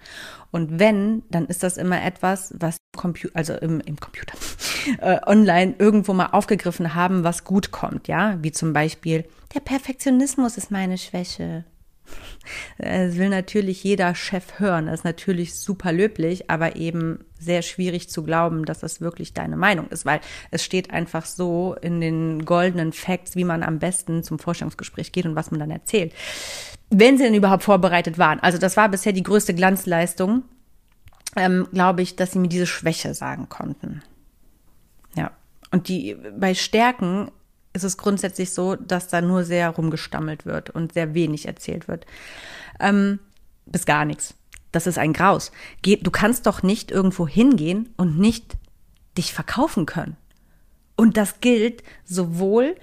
Und 0.52 0.80
wenn, 0.80 1.24
dann 1.30 1.46
ist 1.46 1.62
das 1.62 1.78
immer 1.78 2.02
etwas, 2.04 2.54
was 2.58 2.78
Computer, 2.96 3.36
also 3.36 3.54
im, 3.54 3.82
im 3.82 4.00
Computer, 4.00 4.34
äh, 5.00 5.20
online 5.26 5.76
irgendwo 5.78 6.14
mal 6.14 6.28
aufgegriffen 6.28 6.96
haben, 6.96 7.24
was 7.24 7.44
gut 7.44 7.72
kommt, 7.72 8.08
ja, 8.08 8.38
wie 8.42 8.52
zum 8.52 8.74
Beispiel 8.74 9.26
der 9.54 9.60
Perfektionismus 9.60 10.58
ist 10.58 10.72
meine 10.72 10.98
Schwäche. 10.98 11.66
Es 12.80 13.18
will 13.18 13.30
natürlich 13.30 13.84
jeder 13.84 14.16
Chef 14.16 14.60
hören. 14.60 14.88
Das 14.88 15.02
ist 15.02 15.04
natürlich 15.04 15.54
super 15.54 15.92
löblich, 15.92 16.50
aber 16.50 16.76
eben 16.76 17.26
sehr 17.38 17.62
schwierig 17.62 18.10
zu 18.10 18.24
glauben, 18.24 18.66
dass 18.66 18.80
das 18.80 19.02
wirklich 19.02 19.34
deine 19.34 19.58
Meinung 19.58 19.88
ist, 19.90 20.06
weil 20.06 20.20
es 20.50 20.64
steht 20.64 20.90
einfach 20.90 21.26
so 21.26 21.76
in 21.82 22.02
den 22.02 22.46
goldenen 22.46 22.92
Facts, 22.92 23.36
wie 23.36 23.44
man 23.44 23.62
am 23.62 23.78
besten 23.78 24.24
zum 24.24 24.40
Vorstellungsgespräch 24.40 25.12
geht 25.12 25.26
und 25.26 25.36
was 25.36 25.52
man 25.52 25.60
dann 25.60 25.72
erzählt 25.72 26.14
wenn 26.90 27.18
sie 27.18 27.24
denn 27.24 27.34
überhaupt 27.34 27.64
vorbereitet 27.64 28.18
waren. 28.18 28.40
Also 28.40 28.58
das 28.58 28.78
war 28.78 28.90
bisher 28.90 29.14
die 29.14 29.24
größte 29.24 29.54
Glanzleistung, 29.54 30.44
ähm, 31.36 31.68
glaube 31.72 32.02
ich, 32.02 32.16
dass 32.16 32.32
sie 32.32 32.40
mir 32.40 32.48
diese 32.48 32.68
Schwäche 32.68 33.14
sagen 33.14 33.50
konnten. 33.50 34.02
Ja. 35.16 35.32
Und 35.72 35.88
die 35.88 36.16
bei 36.38 36.56
Stärken 36.56 37.32
ist 37.74 37.84
es 37.84 37.98
grundsätzlich 37.98 38.52
so, 38.52 38.76
dass 38.76 39.08
da 39.08 39.22
nur 39.22 39.44
sehr 39.44 39.70
rumgestammelt 39.70 40.46
wird 40.46 40.72
und 40.72 40.94
sehr 40.94 41.14
wenig 41.14 41.48
erzählt 41.48 41.88
wird. 41.88 42.06
Ähm, 42.80 43.20
bis 43.66 43.86
gar 43.86 44.06
nichts. 44.06 44.34
Das 44.72 44.88
ist 44.88 44.98
ein 44.98 45.14
Graus. 45.14 45.52
du 45.84 46.12
kannst 46.12 46.46
doch 46.46 46.64
nicht 46.64 46.92
irgendwo 46.92 47.28
hingehen 47.28 47.94
und 47.98 48.20
nicht 48.20 48.58
dich 49.18 49.34
verkaufen 49.34 49.86
können. 49.86 50.18
Und 50.96 51.18
das 51.18 51.40
gilt 51.40 51.84
sowohl 52.04 52.76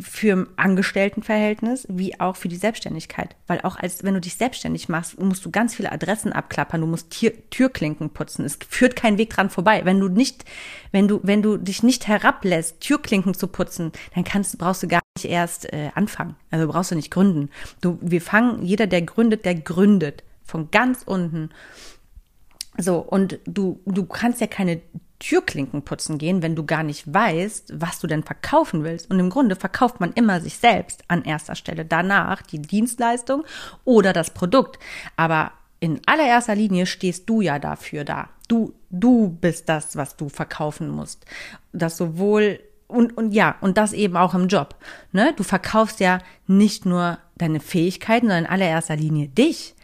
für 0.00 0.46
Angestelltenverhältnis 0.56 1.86
wie 1.90 2.20
auch 2.20 2.36
für 2.36 2.48
die 2.48 2.56
Selbstständigkeit. 2.56 3.34
Weil 3.48 3.60
auch 3.62 3.76
als 3.76 4.04
wenn 4.04 4.14
du 4.14 4.20
dich 4.20 4.36
selbstständig 4.36 4.88
machst, 4.88 5.18
musst 5.18 5.44
du 5.44 5.50
ganz 5.50 5.74
viele 5.74 5.90
Adressen 5.90 6.32
abklappern, 6.32 6.80
du 6.80 6.86
musst 6.86 7.10
Tür, 7.10 7.32
Türklinken 7.50 8.10
putzen. 8.10 8.44
Es 8.44 8.58
führt 8.68 8.94
kein 8.94 9.18
Weg 9.18 9.30
dran 9.30 9.50
vorbei. 9.50 9.84
Wenn 9.84 9.98
du 9.98 10.08
nicht, 10.08 10.44
wenn 10.92 11.08
du, 11.08 11.18
wenn 11.24 11.42
du 11.42 11.56
dich 11.56 11.82
nicht 11.82 12.06
herablässt, 12.06 12.80
Türklinken 12.80 13.34
zu 13.34 13.48
putzen, 13.48 13.90
dann 14.14 14.22
kannst, 14.22 14.56
brauchst 14.58 14.84
du 14.84 14.88
gar 14.88 15.00
nicht 15.16 15.24
erst 15.24 15.72
äh, 15.72 15.90
anfangen. 15.94 16.36
Also 16.50 16.68
brauchst 16.68 16.92
du 16.92 16.94
nicht 16.94 17.10
gründen. 17.10 17.50
Du, 17.80 17.98
wir 18.00 18.20
fangen, 18.20 18.64
jeder, 18.64 18.86
der 18.86 19.02
gründet, 19.02 19.44
der 19.44 19.56
gründet. 19.56 20.22
Von 20.44 20.70
ganz 20.70 21.02
unten. 21.04 21.50
So, 22.78 22.98
und 22.98 23.40
du, 23.44 23.80
du 23.84 24.06
kannst 24.06 24.40
ja 24.40 24.46
keine 24.46 24.80
Türklinken 25.18 25.82
putzen 25.82 26.18
gehen, 26.18 26.42
wenn 26.42 26.54
du 26.54 26.64
gar 26.64 26.82
nicht 26.82 27.12
weißt, 27.12 27.72
was 27.80 27.98
du 27.98 28.06
denn 28.06 28.22
verkaufen 28.22 28.84
willst. 28.84 29.10
Und 29.10 29.18
im 29.18 29.30
Grunde 29.30 29.56
verkauft 29.56 30.00
man 30.00 30.12
immer 30.12 30.40
sich 30.40 30.58
selbst 30.58 31.02
an 31.08 31.24
erster 31.24 31.56
Stelle. 31.56 31.84
Danach 31.84 32.42
die 32.42 32.62
Dienstleistung 32.62 33.44
oder 33.84 34.12
das 34.12 34.32
Produkt. 34.32 34.78
Aber 35.16 35.52
in 35.80 36.00
allererster 36.06 36.54
Linie 36.54 36.86
stehst 36.86 37.28
du 37.28 37.40
ja 37.40 37.58
dafür 37.58 38.04
da. 38.04 38.28
Du, 38.46 38.74
du 38.90 39.28
bist 39.28 39.68
das, 39.68 39.96
was 39.96 40.16
du 40.16 40.28
verkaufen 40.28 40.88
musst. 40.88 41.24
Das 41.72 41.96
sowohl 41.96 42.60
und, 42.86 43.16
und 43.16 43.32
ja, 43.32 43.56
und 43.60 43.76
das 43.76 43.92
eben 43.92 44.16
auch 44.16 44.34
im 44.34 44.48
Job. 44.48 44.74
Ne? 45.12 45.34
Du 45.36 45.42
verkaufst 45.42 46.00
ja 46.00 46.20
nicht 46.46 46.86
nur 46.86 47.18
deine 47.36 47.60
Fähigkeiten, 47.60 48.26
sondern 48.26 48.44
in 48.44 48.50
allererster 48.50 48.96
Linie 48.96 49.28
dich. 49.28 49.74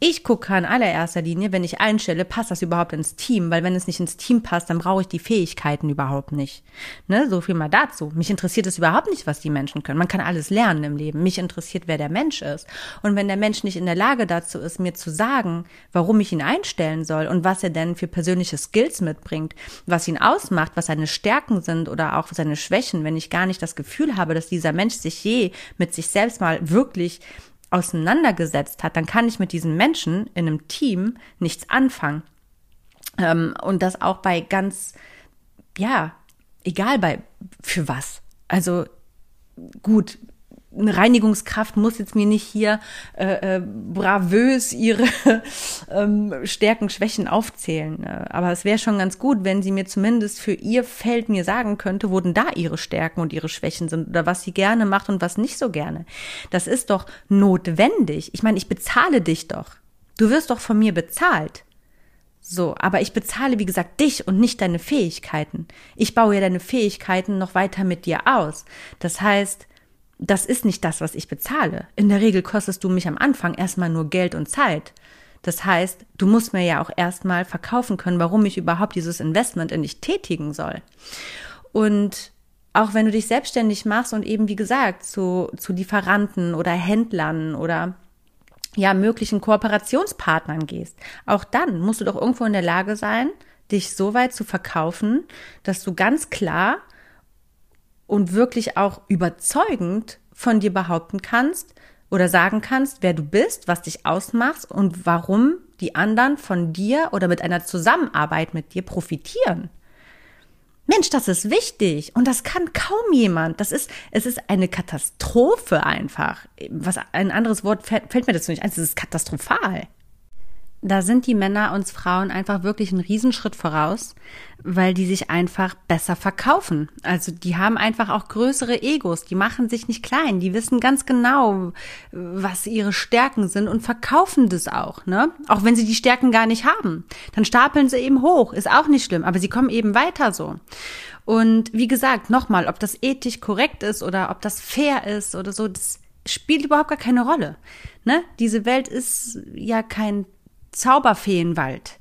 Ich 0.00 0.22
gucke 0.22 0.56
in 0.56 0.64
allererster 0.64 1.22
Linie, 1.22 1.50
wenn 1.50 1.64
ich 1.64 1.80
einstelle, 1.80 2.24
passt 2.24 2.52
das 2.52 2.62
überhaupt 2.62 2.92
ins 2.92 3.16
Team, 3.16 3.50
weil 3.50 3.64
wenn 3.64 3.74
es 3.74 3.88
nicht 3.88 3.98
ins 3.98 4.16
Team 4.16 4.44
passt, 4.44 4.70
dann 4.70 4.78
brauche 4.78 5.00
ich 5.00 5.08
die 5.08 5.18
Fähigkeiten 5.18 5.90
überhaupt 5.90 6.30
nicht. 6.30 6.62
Ne, 7.08 7.28
so 7.28 7.40
viel 7.40 7.56
mal 7.56 7.68
dazu. 7.68 8.12
Mich 8.14 8.30
interessiert 8.30 8.68
es 8.68 8.78
überhaupt 8.78 9.10
nicht, 9.10 9.26
was 9.26 9.40
die 9.40 9.50
Menschen 9.50 9.82
können. 9.82 9.98
Man 9.98 10.06
kann 10.06 10.20
alles 10.20 10.50
lernen 10.50 10.84
im 10.84 10.96
Leben. 10.96 11.24
Mich 11.24 11.36
interessiert, 11.38 11.88
wer 11.88 11.98
der 11.98 12.10
Mensch 12.10 12.42
ist. 12.42 12.68
Und 13.02 13.16
wenn 13.16 13.26
der 13.26 13.36
Mensch 13.36 13.64
nicht 13.64 13.76
in 13.76 13.86
der 13.86 13.96
Lage 13.96 14.28
dazu 14.28 14.60
ist, 14.60 14.78
mir 14.78 14.94
zu 14.94 15.10
sagen, 15.10 15.64
warum 15.90 16.20
ich 16.20 16.30
ihn 16.30 16.42
einstellen 16.42 17.04
soll 17.04 17.26
und 17.26 17.42
was 17.42 17.64
er 17.64 17.70
denn 17.70 17.96
für 17.96 18.06
persönliche 18.06 18.56
Skills 18.56 19.00
mitbringt, 19.00 19.56
was 19.86 20.06
ihn 20.06 20.18
ausmacht, 20.18 20.72
was 20.76 20.86
seine 20.86 21.08
Stärken 21.08 21.60
sind 21.60 21.88
oder 21.88 22.18
auch 22.18 22.28
seine 22.28 22.54
Schwächen, 22.54 23.02
wenn 23.02 23.16
ich 23.16 23.30
gar 23.30 23.46
nicht 23.46 23.60
das 23.62 23.74
Gefühl 23.74 24.16
habe, 24.16 24.34
dass 24.34 24.46
dieser 24.46 24.72
Mensch 24.72 24.94
sich 24.94 25.24
je 25.24 25.50
mit 25.76 25.92
sich 25.92 26.06
selbst 26.06 26.40
mal 26.40 26.60
wirklich 26.62 27.20
auseinandergesetzt 27.70 28.82
hat, 28.82 28.96
dann 28.96 29.06
kann 29.06 29.28
ich 29.28 29.38
mit 29.38 29.52
diesen 29.52 29.76
Menschen 29.76 30.26
in 30.34 30.46
einem 30.46 30.68
Team 30.68 31.18
nichts 31.38 31.68
anfangen. 31.68 32.22
Ähm, 33.18 33.54
und 33.62 33.82
das 33.82 34.00
auch 34.00 34.18
bei 34.18 34.40
ganz, 34.40 34.94
ja, 35.76 36.14
egal 36.64 36.98
bei, 36.98 37.22
für 37.62 37.88
was. 37.88 38.22
Also 38.48 38.86
gut, 39.82 40.18
eine 40.76 40.96
Reinigungskraft 40.96 41.76
muss 41.76 41.98
jetzt 41.98 42.14
mir 42.14 42.26
nicht 42.26 42.42
hier 42.42 42.80
äh, 43.16 43.56
äh, 43.56 43.60
bravös 43.60 44.72
ihre 44.72 45.04
ähm, 45.90 46.34
Stärken, 46.44 46.90
Schwächen 46.90 47.26
aufzählen. 47.26 48.04
Äh, 48.04 48.26
aber 48.28 48.52
es 48.52 48.64
wäre 48.64 48.78
schon 48.78 48.98
ganz 48.98 49.18
gut, 49.18 49.38
wenn 49.44 49.62
sie 49.62 49.72
mir 49.72 49.86
zumindest 49.86 50.40
für 50.40 50.52
ihr 50.52 50.84
Feld 50.84 51.30
mir 51.30 51.44
sagen 51.44 51.78
könnte, 51.78 52.10
wo 52.10 52.20
denn 52.20 52.34
da 52.34 52.50
ihre 52.54 52.76
Stärken 52.76 53.20
und 53.20 53.32
ihre 53.32 53.48
Schwächen 53.48 53.88
sind 53.88 54.08
oder 54.08 54.26
was 54.26 54.42
sie 54.42 54.52
gerne 54.52 54.84
macht 54.84 55.08
und 55.08 55.22
was 55.22 55.38
nicht 55.38 55.58
so 55.58 55.70
gerne. 55.70 56.04
Das 56.50 56.66
ist 56.66 56.90
doch 56.90 57.06
notwendig. 57.28 58.30
Ich 58.34 58.42
meine, 58.42 58.58
ich 58.58 58.68
bezahle 58.68 59.22
dich 59.22 59.48
doch. 59.48 59.70
Du 60.18 60.28
wirst 60.30 60.50
doch 60.50 60.60
von 60.60 60.78
mir 60.78 60.92
bezahlt. 60.92 61.64
So, 62.40 62.74
aber 62.78 63.00
ich 63.00 63.12
bezahle, 63.12 63.58
wie 63.58 63.66
gesagt, 63.66 64.00
dich 64.00 64.26
und 64.26 64.38
nicht 64.38 64.60
deine 64.60 64.78
Fähigkeiten. 64.78 65.66
Ich 65.96 66.14
baue 66.14 66.34
ja 66.34 66.40
deine 66.40 66.60
Fähigkeiten 66.60 67.38
noch 67.38 67.54
weiter 67.54 67.84
mit 67.84 68.06
dir 68.06 68.20
aus. 68.26 68.64
Das 69.00 69.20
heißt, 69.20 69.67
das 70.18 70.46
ist 70.46 70.64
nicht 70.64 70.84
das, 70.84 71.00
was 71.00 71.14
ich 71.14 71.28
bezahle. 71.28 71.86
In 71.96 72.08
der 72.08 72.20
Regel 72.20 72.42
kostest 72.42 72.82
du 72.82 72.88
mich 72.88 73.06
am 73.06 73.18
Anfang 73.18 73.54
erstmal 73.54 73.88
nur 73.88 74.10
Geld 74.10 74.34
und 74.34 74.48
Zeit. 74.48 74.92
Das 75.42 75.64
heißt, 75.64 76.04
du 76.16 76.26
musst 76.26 76.52
mir 76.52 76.64
ja 76.64 76.82
auch 76.82 76.90
erstmal 76.96 77.44
verkaufen 77.44 77.96
können, 77.96 78.18
warum 78.18 78.44
ich 78.44 78.58
überhaupt 78.58 78.96
dieses 78.96 79.20
Investment 79.20 79.70
in 79.70 79.82
dich 79.82 80.00
tätigen 80.00 80.52
soll. 80.52 80.82
Und 81.72 82.32
auch 82.72 82.94
wenn 82.94 83.06
du 83.06 83.12
dich 83.12 83.28
selbstständig 83.28 83.84
machst 83.84 84.12
und 84.12 84.24
eben, 84.24 84.48
wie 84.48 84.56
gesagt, 84.56 85.04
zu, 85.04 85.50
zu 85.56 85.72
Lieferanten 85.72 86.54
oder 86.54 86.72
Händlern 86.72 87.54
oder 87.54 87.94
ja, 88.76 88.94
möglichen 88.94 89.40
Kooperationspartnern 89.40 90.66
gehst, 90.66 90.96
auch 91.26 91.44
dann 91.44 91.80
musst 91.80 92.00
du 92.00 92.04
doch 92.04 92.16
irgendwo 92.16 92.44
in 92.44 92.52
der 92.52 92.62
Lage 92.62 92.96
sein, 92.96 93.30
dich 93.70 93.96
so 93.96 94.14
weit 94.14 94.32
zu 94.32 94.44
verkaufen, 94.44 95.24
dass 95.62 95.82
du 95.82 95.94
ganz 95.94 96.30
klar 96.30 96.78
und 98.08 98.32
wirklich 98.32 98.76
auch 98.76 99.02
überzeugend 99.06 100.18
von 100.32 100.58
dir 100.58 100.74
behaupten 100.74 101.22
kannst 101.22 101.74
oder 102.10 102.28
sagen 102.28 102.60
kannst, 102.60 103.02
wer 103.02 103.14
du 103.14 103.22
bist, 103.22 103.68
was 103.68 103.82
dich 103.82 104.04
ausmacht 104.04 104.68
und 104.70 105.06
warum 105.06 105.58
die 105.78 105.94
anderen 105.94 106.36
von 106.36 106.72
dir 106.72 107.10
oder 107.12 107.28
mit 107.28 107.42
einer 107.42 107.64
Zusammenarbeit 107.64 108.54
mit 108.54 108.74
dir 108.74 108.82
profitieren. 108.82 109.70
Mensch, 110.86 111.10
das 111.10 111.28
ist 111.28 111.50
wichtig 111.50 112.16
und 112.16 112.26
das 112.26 112.42
kann 112.42 112.72
kaum 112.72 113.12
jemand. 113.12 113.60
Das 113.60 113.72
ist, 113.72 113.90
es 114.10 114.24
ist 114.24 114.48
eine 114.48 114.68
Katastrophe 114.68 115.84
einfach. 115.84 116.46
Was 116.70 116.96
ein 117.12 117.30
anderes 117.30 117.62
Wort 117.62 117.86
fällt, 117.86 118.10
fällt 118.10 118.26
mir 118.26 118.32
dazu 118.32 118.50
nicht 118.50 118.62
ein. 118.62 118.70
Es 118.70 118.78
ist 118.78 118.96
katastrophal 118.96 119.86
da 120.80 121.02
sind 121.02 121.26
die 121.26 121.34
Männer 121.34 121.72
uns 121.72 121.90
Frauen 121.90 122.30
einfach 122.30 122.62
wirklich 122.62 122.92
einen 122.92 123.00
Riesenschritt 123.00 123.56
voraus, 123.56 124.14
weil 124.62 124.94
die 124.94 125.06
sich 125.06 125.28
einfach 125.28 125.74
besser 125.74 126.14
verkaufen. 126.14 126.88
Also 127.02 127.32
die 127.32 127.56
haben 127.56 127.76
einfach 127.76 128.08
auch 128.08 128.28
größere 128.28 128.82
Egos, 128.82 129.24
die 129.24 129.34
machen 129.34 129.68
sich 129.68 129.88
nicht 129.88 130.02
klein, 130.02 130.38
die 130.40 130.54
wissen 130.54 130.78
ganz 130.78 131.04
genau, 131.04 131.72
was 132.12 132.66
ihre 132.66 132.92
Stärken 132.92 133.48
sind 133.48 133.66
und 133.66 133.80
verkaufen 133.80 134.48
das 134.48 134.68
auch, 134.68 135.04
ne? 135.06 135.30
Auch 135.48 135.64
wenn 135.64 135.76
sie 135.76 135.84
die 135.84 135.94
Stärken 135.94 136.30
gar 136.30 136.46
nicht 136.46 136.64
haben. 136.64 137.04
Dann 137.34 137.44
stapeln 137.44 137.88
sie 137.88 137.98
eben 137.98 138.22
hoch, 138.22 138.52
ist 138.52 138.70
auch 138.70 138.86
nicht 138.86 139.04
schlimm, 139.04 139.24
aber 139.24 139.38
sie 139.38 139.48
kommen 139.48 139.70
eben 139.70 139.94
weiter 139.94 140.32
so. 140.32 140.56
Und 141.24 141.72
wie 141.72 141.88
gesagt, 141.88 142.30
nochmal, 142.30 142.68
ob 142.68 142.78
das 142.78 142.98
ethisch 143.02 143.40
korrekt 143.40 143.82
ist 143.82 144.02
oder 144.02 144.30
ob 144.30 144.40
das 144.40 144.60
fair 144.60 145.06
ist 145.06 145.34
oder 145.34 145.52
so, 145.52 145.68
das 145.68 145.98
spielt 146.26 146.64
überhaupt 146.64 146.88
gar 146.88 146.98
keine 146.98 147.24
Rolle. 147.24 147.56
Ne? 148.04 148.22
Diese 148.38 148.64
Welt 148.64 148.88
ist 148.88 149.38
ja 149.54 149.82
kein 149.82 150.24
Zauberfeenwald. 150.78 151.98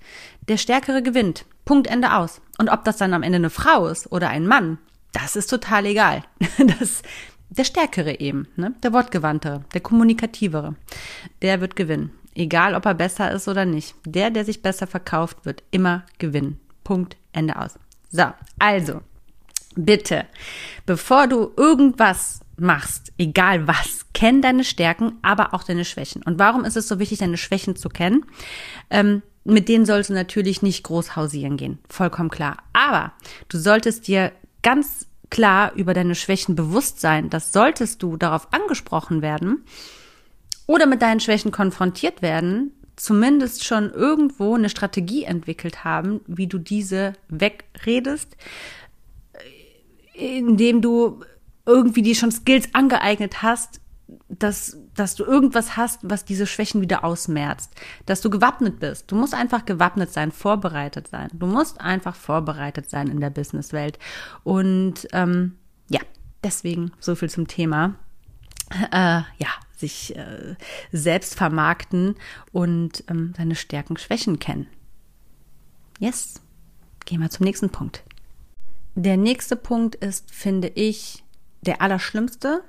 Der 0.48 0.58
Stärkere 0.58 1.02
gewinnt. 1.02 1.46
Punkt 1.66 1.88
Ende 1.88 2.13
aus. 2.13 2.42
Und 2.60 2.70
ob 2.70 2.86
das 2.86 2.98
dann 2.98 3.13
am 3.13 3.24
Ende 3.24 3.38
eine 3.38 3.50
Frau 3.50 3.88
ist 3.88 4.12
oder 4.12 4.30
ein 4.30 4.48
Mann, 4.48 4.78
das 5.13 5.36
ist 5.36 5.48
total 5.48 5.86
egal. 5.86 6.24
Das, 6.80 7.02
der 7.50 7.63
Stärkere 7.63 8.20
eben, 8.20 8.48
ne? 8.56 8.74
der 8.84 8.94
Wortgewandtere, 8.94 9.63
der 9.74 9.82
Kommunikativere, 9.82 10.76
der 11.42 11.62
wird 11.62 11.76
gewinnen. 11.76 12.12
Egal, 12.36 12.76
ob 12.76 12.86
er 12.86 12.94
besser 12.94 13.32
ist 13.32 13.48
oder 13.48 13.66
nicht. 13.66 13.96
Der, 14.06 14.30
der 14.30 14.46
sich 14.46 14.62
besser 14.62 14.86
verkauft, 14.86 15.46
wird 15.46 15.63
immer 15.72 16.04
gewinnen. 16.20 16.60
Punkt, 16.84 17.18
Ende 17.32 17.58
aus. 17.60 17.80
So, 18.12 18.26
also, 18.60 19.02
bitte, 19.76 20.26
bevor 20.86 21.28
du 21.28 21.52
irgendwas 21.58 22.42
machst, 22.58 23.13
egal 23.17 23.67
was, 23.67 24.06
kenn 24.13 24.41
deine 24.41 24.63
Stärken, 24.63 25.13
aber 25.22 25.54
auch 25.54 25.63
deine 25.63 25.86
Schwächen. 25.86 26.24
Und 26.24 26.39
warum 26.39 26.65
ist 26.65 26.78
es 26.78 26.88
so 26.88 27.00
wichtig, 27.00 27.20
deine 27.20 27.38
Schwächen 27.38 27.76
zu 27.76 27.89
kennen? 27.89 28.26
Ähm, 28.89 29.22
mit 29.43 29.70
denen 29.70 29.86
sollst 29.86 30.10
du 30.10 30.13
natürlich 30.13 30.62
nicht 30.62 30.84
groß 30.84 31.15
hausieren 31.15 31.56
gehen, 31.56 31.80
vollkommen 31.89 32.30
klar. 32.30 32.58
Aber 32.74 33.13
du 33.48 33.58
solltest 33.58 34.08
dir 34.08 34.34
ganz 34.62 35.08
klar 35.30 35.74
über 35.74 35.93
deine 35.93 36.15
Schwächen 36.15 36.56
bewusst 36.56 37.00
sein, 37.00 37.30
dass 37.30 37.54
solltest 37.54 38.04
du 38.04 38.17
darauf 38.17 38.52
angesprochen 38.52 39.22
werden 39.22 39.63
oder 40.65 40.86
mit 40.86 41.02
deinen 41.02 41.20
Schwächen 41.20 41.52
konfrontiert 41.52 42.22
werden, 42.22 42.72
zumindest 42.98 43.63
schon 43.63 43.91
irgendwo 43.91 44.56
eine 44.56 44.70
Strategie 44.70 45.24
entwickelt 45.24 45.84
haben, 45.84 46.22
wie 46.28 46.48
du 46.48 46.58
diese 46.58 47.13
wegredest, 47.30 48.36
indem 50.13 50.82
du 50.82 51.24
irgendwie 51.67 52.01
die 52.01 52.15
schon 52.15 52.32
Skills 52.32 52.73
angeeignet 52.73 53.43
hast, 53.43 53.82
dass, 54.30 54.77
dass 54.95 55.15
du 55.15 55.25
irgendwas 55.25 55.75
hast, 55.75 55.99
was 56.01 56.23
diese 56.23 56.47
Schwächen 56.47 56.82
wieder 56.82 57.03
ausmerzt, 57.03 57.73
dass 58.06 58.21
du 58.21 58.30
gewappnet 58.30 58.80
bist. 58.80 59.12
Du 59.12 59.15
musst 59.15 59.34
einfach 59.34 59.65
gewappnet 59.65 60.12
sein, 60.12 60.32
vorbereitet 60.32 61.10
sein. 61.10 61.30
Du 61.34 61.45
musst 61.45 61.82
einfach 61.82 62.15
vorbereitet 62.15 62.89
sein 62.89 63.08
in 63.08 63.19
der 63.19 63.30
Businesswelt. 63.30 63.99
Und 64.43 65.08
ähm, 65.12 65.58
ja, 65.89 65.99
deswegen 66.43 66.91
so 66.99 67.15
viel 67.15 67.30
zum 67.30 67.47
Thema. 67.47 67.95
Äh, 68.91 69.21
ja, 69.38 69.49
sich 69.75 70.15
äh, 70.15 70.56
selbst 70.91 71.36
vermarkten 71.36 72.15
und 72.51 73.03
ähm, 73.10 73.34
seine 73.38 73.56
Stärken, 73.56 73.97
Schwächen 73.97 74.39
kennen. 74.39 74.67
Yes, 75.99 76.41
gehen 77.06 77.21
wir 77.21 77.30
zum 77.30 77.45
nächsten 77.45 77.69
Punkt. 77.69 78.03
Der 78.95 79.17
nächste 79.17 79.56
Punkt 79.56 79.95
ist, 79.95 80.32
finde 80.32 80.69
ich, 80.69 81.23
der 81.62 81.82
allerschlimmste 81.82 82.63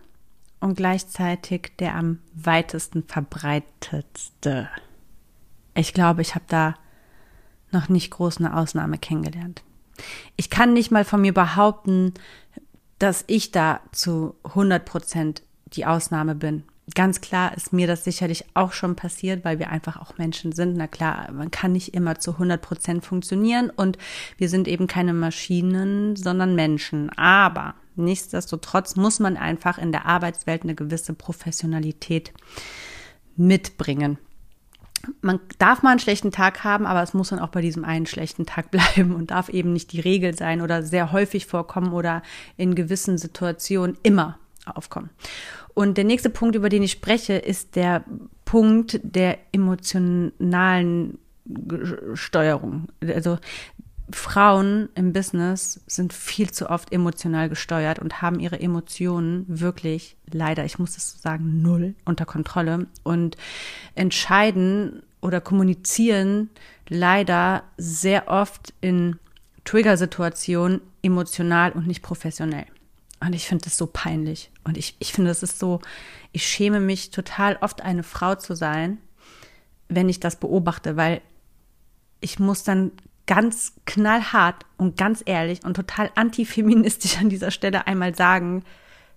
und 0.60 0.76
gleichzeitig 0.76 1.72
der 1.78 1.94
am 1.94 2.18
weitesten 2.34 3.04
verbreitetste. 3.04 4.68
Ich 5.74 5.94
glaube, 5.94 6.22
ich 6.22 6.34
habe 6.34 6.44
da 6.48 6.74
noch 7.70 7.88
nicht 7.88 8.10
groß 8.10 8.38
eine 8.38 8.56
Ausnahme 8.56 8.98
kennengelernt. 8.98 9.62
Ich 10.36 10.50
kann 10.50 10.72
nicht 10.72 10.90
mal 10.90 11.04
von 11.04 11.20
mir 11.20 11.34
behaupten, 11.34 12.14
dass 12.98 13.24
ich 13.26 13.52
da 13.52 13.80
zu 13.92 14.34
100 14.44 14.84
Prozent 14.84 15.42
die 15.66 15.86
Ausnahme 15.86 16.34
bin. 16.34 16.64
Ganz 16.94 17.20
klar 17.20 17.54
ist 17.54 17.72
mir 17.72 17.86
das 17.86 18.04
sicherlich 18.04 18.44
auch 18.54 18.72
schon 18.72 18.96
passiert, 18.96 19.44
weil 19.44 19.58
wir 19.58 19.68
einfach 19.68 20.00
auch 20.00 20.16
Menschen 20.16 20.52
sind. 20.52 20.76
Na 20.76 20.86
klar, 20.86 21.30
man 21.32 21.50
kann 21.50 21.72
nicht 21.72 21.94
immer 21.94 22.18
zu 22.18 22.32
100 22.32 22.62
Prozent 22.62 23.04
funktionieren 23.04 23.70
und 23.70 23.98
wir 24.38 24.48
sind 24.48 24.66
eben 24.66 24.86
keine 24.86 25.12
Maschinen, 25.12 26.16
sondern 26.16 26.54
Menschen. 26.54 27.10
Aber 27.10 27.74
nichtsdestotrotz 27.98 28.96
muss 28.96 29.20
man 29.20 29.36
einfach 29.36 29.78
in 29.78 29.92
der 29.92 30.06
Arbeitswelt 30.06 30.62
eine 30.62 30.74
gewisse 30.74 31.14
Professionalität 31.14 32.32
mitbringen. 33.36 34.18
Man 35.20 35.38
darf 35.58 35.82
mal 35.82 35.90
einen 35.90 36.00
schlechten 36.00 36.32
Tag 36.32 36.64
haben, 36.64 36.84
aber 36.84 37.02
es 37.02 37.14
muss 37.14 37.28
dann 37.28 37.38
auch 37.38 37.50
bei 37.50 37.60
diesem 37.60 37.84
einen 37.84 38.06
schlechten 38.06 38.46
Tag 38.46 38.70
bleiben 38.72 39.14
und 39.14 39.30
darf 39.30 39.48
eben 39.48 39.72
nicht 39.72 39.92
die 39.92 40.00
Regel 40.00 40.36
sein 40.36 40.60
oder 40.60 40.82
sehr 40.82 41.12
häufig 41.12 41.46
vorkommen 41.46 41.92
oder 41.92 42.22
in 42.56 42.74
gewissen 42.74 43.18
Situationen 43.18 43.96
immer 44.02 44.38
aufkommen. 44.64 45.10
Und 45.74 45.96
der 45.96 46.04
nächste 46.04 46.30
Punkt, 46.30 46.56
über 46.56 46.68
den 46.68 46.82
ich 46.82 46.92
spreche, 46.92 47.34
ist 47.34 47.76
der 47.76 48.04
Punkt 48.44 49.00
der 49.02 49.38
emotionalen 49.52 51.18
Steuerung. 52.14 52.88
Also 53.00 53.38
Frauen 54.10 54.88
im 54.94 55.12
Business 55.12 55.80
sind 55.86 56.12
viel 56.12 56.50
zu 56.50 56.70
oft 56.70 56.92
emotional 56.92 57.48
gesteuert 57.48 57.98
und 57.98 58.22
haben 58.22 58.40
ihre 58.40 58.58
Emotionen 58.60 59.44
wirklich 59.48 60.16
leider, 60.30 60.64
ich 60.64 60.78
muss 60.78 60.94
das 60.94 61.12
so 61.12 61.18
sagen, 61.18 61.60
null 61.62 61.94
unter 62.04 62.24
Kontrolle 62.24 62.86
und 63.02 63.36
entscheiden 63.94 65.02
oder 65.20 65.40
kommunizieren 65.40 66.50
leider 66.88 67.64
sehr 67.76 68.28
oft 68.28 68.72
in 68.80 69.18
Trigger-Situationen 69.64 70.80
emotional 71.02 71.72
und 71.72 71.86
nicht 71.86 72.02
professionell. 72.02 72.66
Und 73.20 73.34
ich 73.34 73.46
finde 73.46 73.64
das 73.64 73.76
so 73.76 73.86
peinlich. 73.86 74.50
Und 74.64 74.78
ich, 74.78 74.96
ich 75.00 75.12
finde, 75.12 75.30
es 75.30 75.42
ist 75.42 75.58
so, 75.58 75.80
ich 76.32 76.46
schäme 76.46 76.80
mich 76.80 77.10
total 77.10 77.58
oft 77.60 77.82
eine 77.82 78.04
Frau 78.04 78.36
zu 78.36 78.54
sein, 78.54 78.98
wenn 79.88 80.08
ich 80.08 80.20
das 80.20 80.36
beobachte, 80.36 80.96
weil 80.96 81.20
ich 82.20 82.38
muss 82.38 82.62
dann 82.62 82.92
ganz 83.28 83.74
knallhart 83.84 84.64
und 84.78 84.96
ganz 84.96 85.22
ehrlich 85.24 85.64
und 85.64 85.74
total 85.74 86.10
antifeministisch 86.16 87.18
an 87.18 87.28
dieser 87.28 87.52
Stelle 87.52 87.86
einmal 87.86 88.16
sagen, 88.16 88.64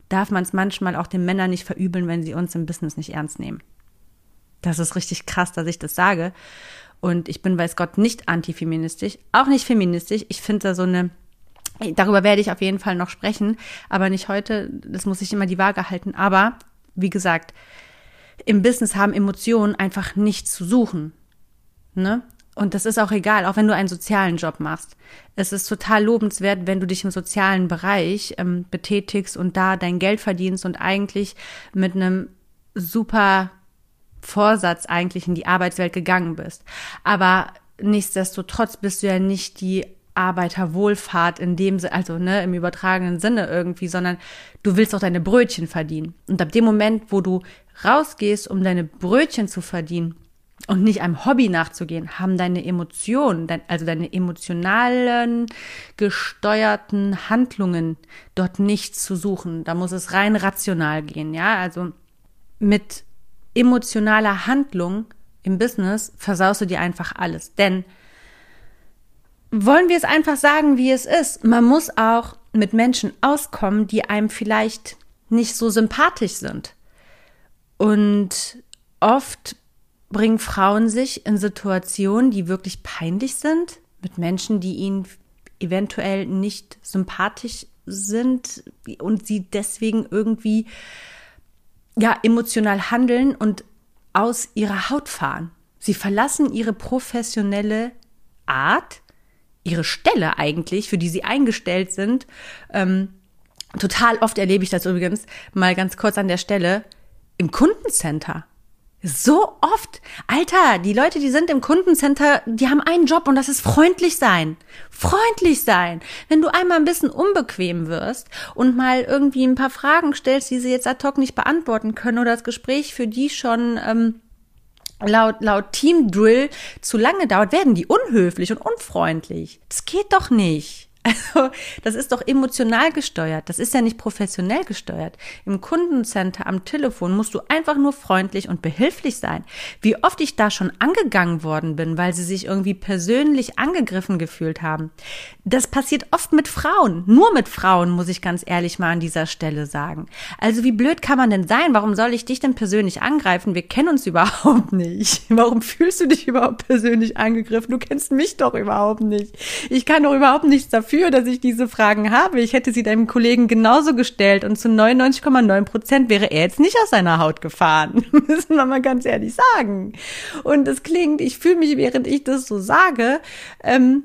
darf 0.10 0.30
man 0.30 0.44
es 0.44 0.54
manchmal 0.54 0.96
auch 0.96 1.08
den 1.08 1.26
Männern 1.26 1.50
nicht 1.50 1.64
verübeln, 1.64 2.08
wenn 2.08 2.22
sie 2.22 2.36
uns 2.36 2.54
im 2.54 2.68
Business 2.68 2.98
nicht 2.98 3.14
ernst 3.14 3.40
nehmen. 3.40 3.64
Das 4.62 4.78
ist 4.78 4.96
richtig 4.96 5.26
krass, 5.26 5.54
dass 5.54 5.66
ich 5.66 5.80
das 5.80 5.96
sage. 5.96 6.34
Und 7.00 7.30
ich 7.30 7.42
bin, 7.42 7.58
weiß 7.58 7.76
Gott, 7.76 7.98
nicht 7.98 8.28
antifeministisch, 8.28 9.18
auch 9.32 9.48
nicht 9.48 9.66
feministisch. 9.66 10.26
Ich 10.30 10.42
finde 10.42 10.68
da 10.68 10.76
so 10.76 10.84
eine 10.84 11.10
Darüber 11.96 12.22
werde 12.22 12.42
ich 12.42 12.52
auf 12.52 12.62
jeden 12.62 12.78
Fall 12.78 12.96
noch 12.96 13.10
sprechen, 13.10 13.58
aber 13.90 14.12
nicht 14.12 14.28
heute. 14.28 14.70
Das 14.86 15.08
muss 15.08 15.22
ich 15.22 15.34
immer 15.34 15.48
die 15.48 15.58
Waage 15.58 15.90
halten. 15.90 16.14
Aber 16.14 16.60
wie 16.94 17.10
gesagt, 17.10 17.56
im 18.46 18.62
Business 18.62 18.96
haben 18.96 19.14
Emotionen 19.14 19.74
einfach 19.74 20.16
nichts 20.16 20.54
zu 20.54 20.64
suchen. 20.64 21.14
Ne? 21.96 22.22
Und 22.56 22.74
das 22.74 22.86
ist 22.86 23.00
auch 23.00 23.12
egal, 23.12 23.46
auch 23.46 23.56
wenn 23.56 23.68
du 23.68 23.74
einen 23.74 23.88
sozialen 23.88 24.36
Job 24.36 24.60
machst. 24.60 24.98
Es 25.36 25.54
ist 25.54 25.68
total 25.68 26.04
lobenswert, 26.04 26.68
wenn 26.68 26.82
du 26.82 26.88
dich 26.88 27.04
im 27.04 27.12
sozialen 27.12 27.68
Bereich 27.68 28.36
ähm, 28.38 28.66
betätigst 28.70 29.38
und 29.38 29.56
da 29.56 29.78
dein 29.78 30.00
Geld 30.00 30.20
verdienst 30.20 30.66
und 30.66 30.76
eigentlich 30.76 31.36
mit 31.74 31.96
einem 31.96 32.30
super 32.76 33.52
Vorsatz 34.22 34.86
eigentlich 34.86 35.28
in 35.28 35.36
die 35.36 35.48
Arbeitswelt 35.48 35.94
gegangen 35.94 36.36
bist. 36.36 36.64
Aber 37.04 37.48
nichtsdestotrotz 37.82 38.78
bist 38.78 39.02
du 39.02 39.08
ja 39.08 39.20
nicht 39.20 39.62
die 39.62 39.86
Arbeiterwohlfahrt 40.14 41.40
in 41.40 41.56
dem 41.56 41.80
also 41.90 42.18
ne, 42.18 42.44
im 42.44 42.54
übertragenen 42.54 43.20
Sinne 43.20 43.48
irgendwie, 43.48 43.88
sondern 43.88 44.18
du 44.62 44.76
willst 44.76 44.94
auch 44.94 45.00
deine 45.00 45.22
Brötchen 45.22 45.68
verdienen. 45.68 46.14
Und 46.28 46.42
ab 46.42 46.52
dem 46.52 46.66
Moment, 46.66 47.06
wo 47.14 47.22
du 47.22 47.42
rausgehst, 47.86 48.50
um 48.50 48.62
deine 48.62 48.84
Brötchen 48.84 49.48
zu 49.48 49.62
verdienen 49.62 50.16
und 50.68 50.84
nicht 50.84 51.02
einem 51.02 51.26
Hobby 51.26 51.50
nachzugehen, 51.50 52.20
haben 52.20 52.38
deine 52.38 52.66
Emotionen, 52.66 53.48
dein, 53.48 53.62
also 53.68 53.86
deine 53.86 54.12
emotionalen 54.12 55.46
gesteuerten 55.98 57.30
Handlungen 57.30 57.98
dort 58.36 58.60
nichts 58.60 59.04
zu 59.04 59.16
suchen. 59.16 59.64
Da 59.64 59.74
muss 59.74 59.92
es 59.92 60.14
rein 60.14 60.36
rational 60.36 61.04
gehen, 61.04 61.34
ja, 61.34 61.58
also 61.58 61.92
mit 62.60 63.04
emotionaler 63.54 64.48
Handlung 64.48 65.06
im 65.44 65.58
Business 65.58 66.14
versaust 66.18 66.62
du 66.62 66.66
dir 66.66 66.80
einfach 66.80 67.14
alles. 67.16 67.56
Denn 67.56 67.84
wollen 69.52 69.90
wir 69.90 69.98
es 69.98 70.04
einfach 70.04 70.38
sagen, 70.38 70.78
wie 70.78 70.92
es 70.92 71.06
ist. 71.06 71.44
Man 71.44 71.64
muss 71.64 71.96
auch 71.98 72.38
mit 72.54 72.74
Menschen 72.74 73.14
auskommen, 73.22 73.88
die 73.88 74.10
einem 74.10 74.30
vielleicht 74.30 74.98
nicht 75.30 75.56
so 75.56 75.70
sympathisch 75.70 76.34
sind. 76.34 76.76
Und 77.78 78.60
oft 79.00 79.56
bringen 80.12 80.40
Frauen 80.40 80.90
sich 80.90 81.26
in 81.26 81.38
Situationen, 81.38 82.32
die 82.32 82.48
wirklich 82.48 82.84
peinlich 82.84 83.36
sind, 83.36 83.80
mit 84.02 84.18
Menschen, 84.18 84.60
die 84.60 84.76
ihnen 84.76 85.08
eventuell 85.60 86.26
nicht 86.26 86.78
sympathisch 86.82 87.66
sind 87.86 88.64
und 89.00 89.26
sie 89.26 89.42
deswegen 89.42 90.06
irgendwie 90.10 90.66
ja 91.98 92.18
emotional 92.24 92.92
handeln 92.92 93.36
und 93.36 93.64
aus 94.14 94.50
ihrer 94.54 94.90
Haut 94.90 95.10
fahren. 95.10 95.52
Sie 95.80 95.94
verlassen 95.94 96.52
ihre 96.52 96.74
professionelle 96.74 97.92
Art, 98.46 99.02
ihre 99.64 99.84
Stelle 99.84 100.38
eigentlich, 100.38 100.90
für 100.90 100.98
die 100.98 101.10
sie 101.10 101.24
eingestellt 101.24 101.92
sind. 101.94 102.28
Ähm, 102.72 103.14
total 103.80 104.18
oft 104.18 104.38
erlebe 104.38 104.64
ich 104.64 104.70
das 104.70 104.86
übrigens, 104.86 105.26
mal 105.54 105.76
ganz 105.76 105.98
kurz 105.98 106.18
an 106.18 106.28
der 106.28 106.38
Stelle, 106.38 106.84
im 107.38 107.52
Kundencenter. 107.52 108.46
So 109.04 109.58
oft. 109.62 110.00
Alter, 110.28 110.78
die 110.78 110.94
Leute, 110.94 111.20
die 111.20 111.32
sind 111.32 111.50
im 111.50 111.60
Kundencenter, 111.60 112.44
die 112.46 112.68
haben 112.68 112.82
einen 112.82 113.08
Job 113.08 113.28
und 113.28 113.34
das 113.34 113.50
ist 113.50 113.62
freundlich 113.62 114.18
sein. 114.18 114.58
Freundlich 114.92 115.64
sein. 115.64 116.02
Wenn 116.30 116.42
du 116.42 116.54
einmal 116.54 116.78
ein 116.78 116.86
bisschen 116.86 117.10
unbequem 117.10 117.88
wirst 117.88 118.28
und 118.54 118.78
mal 118.78 119.02
irgendwie 119.02 119.44
ein 119.44 119.56
paar 119.56 119.72
Fragen 119.72 120.14
stellst, 120.14 120.52
die 120.52 120.60
sie 120.60 120.70
jetzt 120.70 120.86
ad 120.86 121.06
hoc 121.06 121.18
nicht 121.18 121.34
beantworten 121.34 121.96
können 121.96 122.20
oder 122.20 122.32
das 122.32 122.44
Gespräch 122.44 122.94
für 122.94 123.08
die 123.08 123.32
schon 123.32 123.80
ähm, 123.84 124.22
laut, 125.04 125.38
laut 125.40 125.72
Team 125.72 126.12
Drill 126.12 126.52
zu 126.82 127.00
lange 127.00 127.26
dauert, 127.26 127.54
werden 127.54 127.74
die 127.74 127.88
unhöflich 127.88 128.52
und 128.52 128.60
unfreundlich. 128.60 129.62
Das 129.68 129.86
geht 129.86 130.14
doch 130.14 130.30
nicht. 130.30 130.91
Also, 131.04 131.50
das 131.84 131.96
ist 131.96 132.12
doch 132.12 132.22
emotional 132.28 132.92
gesteuert. 132.92 133.50
Das 133.50 133.58
ist 133.58 133.74
ja 133.74 133.82
nicht 133.82 133.98
professionell 133.98 134.64
gesteuert. 134.66 135.18
Im 135.46 135.60
Kundencenter 135.60 136.46
am 136.46 136.64
Telefon 136.64 137.16
musst 137.16 137.34
du 137.34 137.42
einfach 137.48 137.76
nur 137.76 137.92
freundlich 137.92 138.50
und 138.50 138.62
behilflich 138.62 139.18
sein. 139.18 139.44
Wie 139.82 140.02
oft 140.04 140.22
ich 140.22 140.36
da 140.36 140.52
schon 140.52 140.72
angegangen 140.78 141.44
worden 141.44 141.76
bin, 141.76 141.98
weil 141.98 142.14
sie 142.14 142.24
sich 142.24 142.46
irgendwie 142.46 142.76
persönlich 142.76 143.58
angegriffen 143.58 144.20
gefühlt 144.20 144.62
haben. 144.62 144.92
Das 145.44 145.66
passiert 145.66 146.06
oft 146.12 146.34
mit 146.34 146.48
Frauen. 146.48 147.04
Nur 147.08 147.34
mit 147.34 147.50
Frauen, 147.50 147.90
muss 147.90 148.08
ich 148.08 148.22
ganz 148.22 148.44
ehrlich 148.46 148.78
mal 148.78 148.92
an 148.92 149.00
dieser 149.00 149.26
Stelle 149.26 149.66
sagen. 149.66 150.06
Also, 150.38 150.64
wie 150.64 150.72
blöd 150.72 151.02
kann 151.02 151.18
man 151.18 151.32
denn 151.32 151.48
sein? 151.48 151.74
Warum 151.74 151.96
soll 151.96 152.14
ich 152.14 152.26
dich 152.26 152.40
denn 152.40 152.54
persönlich 152.54 153.02
angreifen? 153.02 153.56
Wir 153.56 153.64
kennen 153.64 153.90
uns 153.90 154.06
überhaupt 154.06 154.72
nicht. 154.72 155.24
Warum 155.30 155.64
fühlst 155.64 156.00
du 156.02 156.08
dich 156.08 156.28
überhaupt 156.28 156.68
persönlich 156.68 157.18
angegriffen? 157.18 157.72
Du 157.72 157.80
kennst 157.80 158.12
mich 158.12 158.38
doch 158.38 158.54
überhaupt 158.54 159.02
nicht. 159.02 159.36
Ich 159.72 159.86
kann 159.86 160.04
doch 160.04 160.14
überhaupt 160.14 160.44
nichts 160.44 160.70
dafür 160.70 160.91
dafür, 160.92 161.12
dass 161.12 161.26
ich 161.26 161.40
diese 161.40 161.68
Fragen 161.68 162.12
habe. 162.12 162.42
Ich 162.42 162.54
hätte 162.54 162.74
sie 162.74 162.84
deinem 162.84 163.08
Kollegen 163.08 163.48
genauso 163.48 163.96
gestellt 163.96 164.44
und 164.44 164.58
zu 164.58 164.68
99,9 164.68 165.64
Prozent 165.64 166.10
wäre 166.10 166.32
er 166.32 166.42
jetzt 166.42 166.60
nicht 166.60 166.76
aus 166.84 166.90
seiner 166.90 167.20
Haut 167.20 167.42
gefahren. 167.42 168.06
Müssen 168.28 168.56
wir 168.56 168.66
mal 168.66 168.82
ganz 168.82 169.06
ehrlich 169.06 169.34
sagen. 169.34 169.94
Und 170.44 170.68
es 170.68 170.84
klingt, 170.84 171.22
ich 171.22 171.38
fühle 171.38 171.56
mich, 171.56 171.78
während 171.78 172.08
ich 172.08 172.24
das 172.24 172.46
so 172.46 172.60
sage, 172.60 173.22
ähm, 173.64 174.04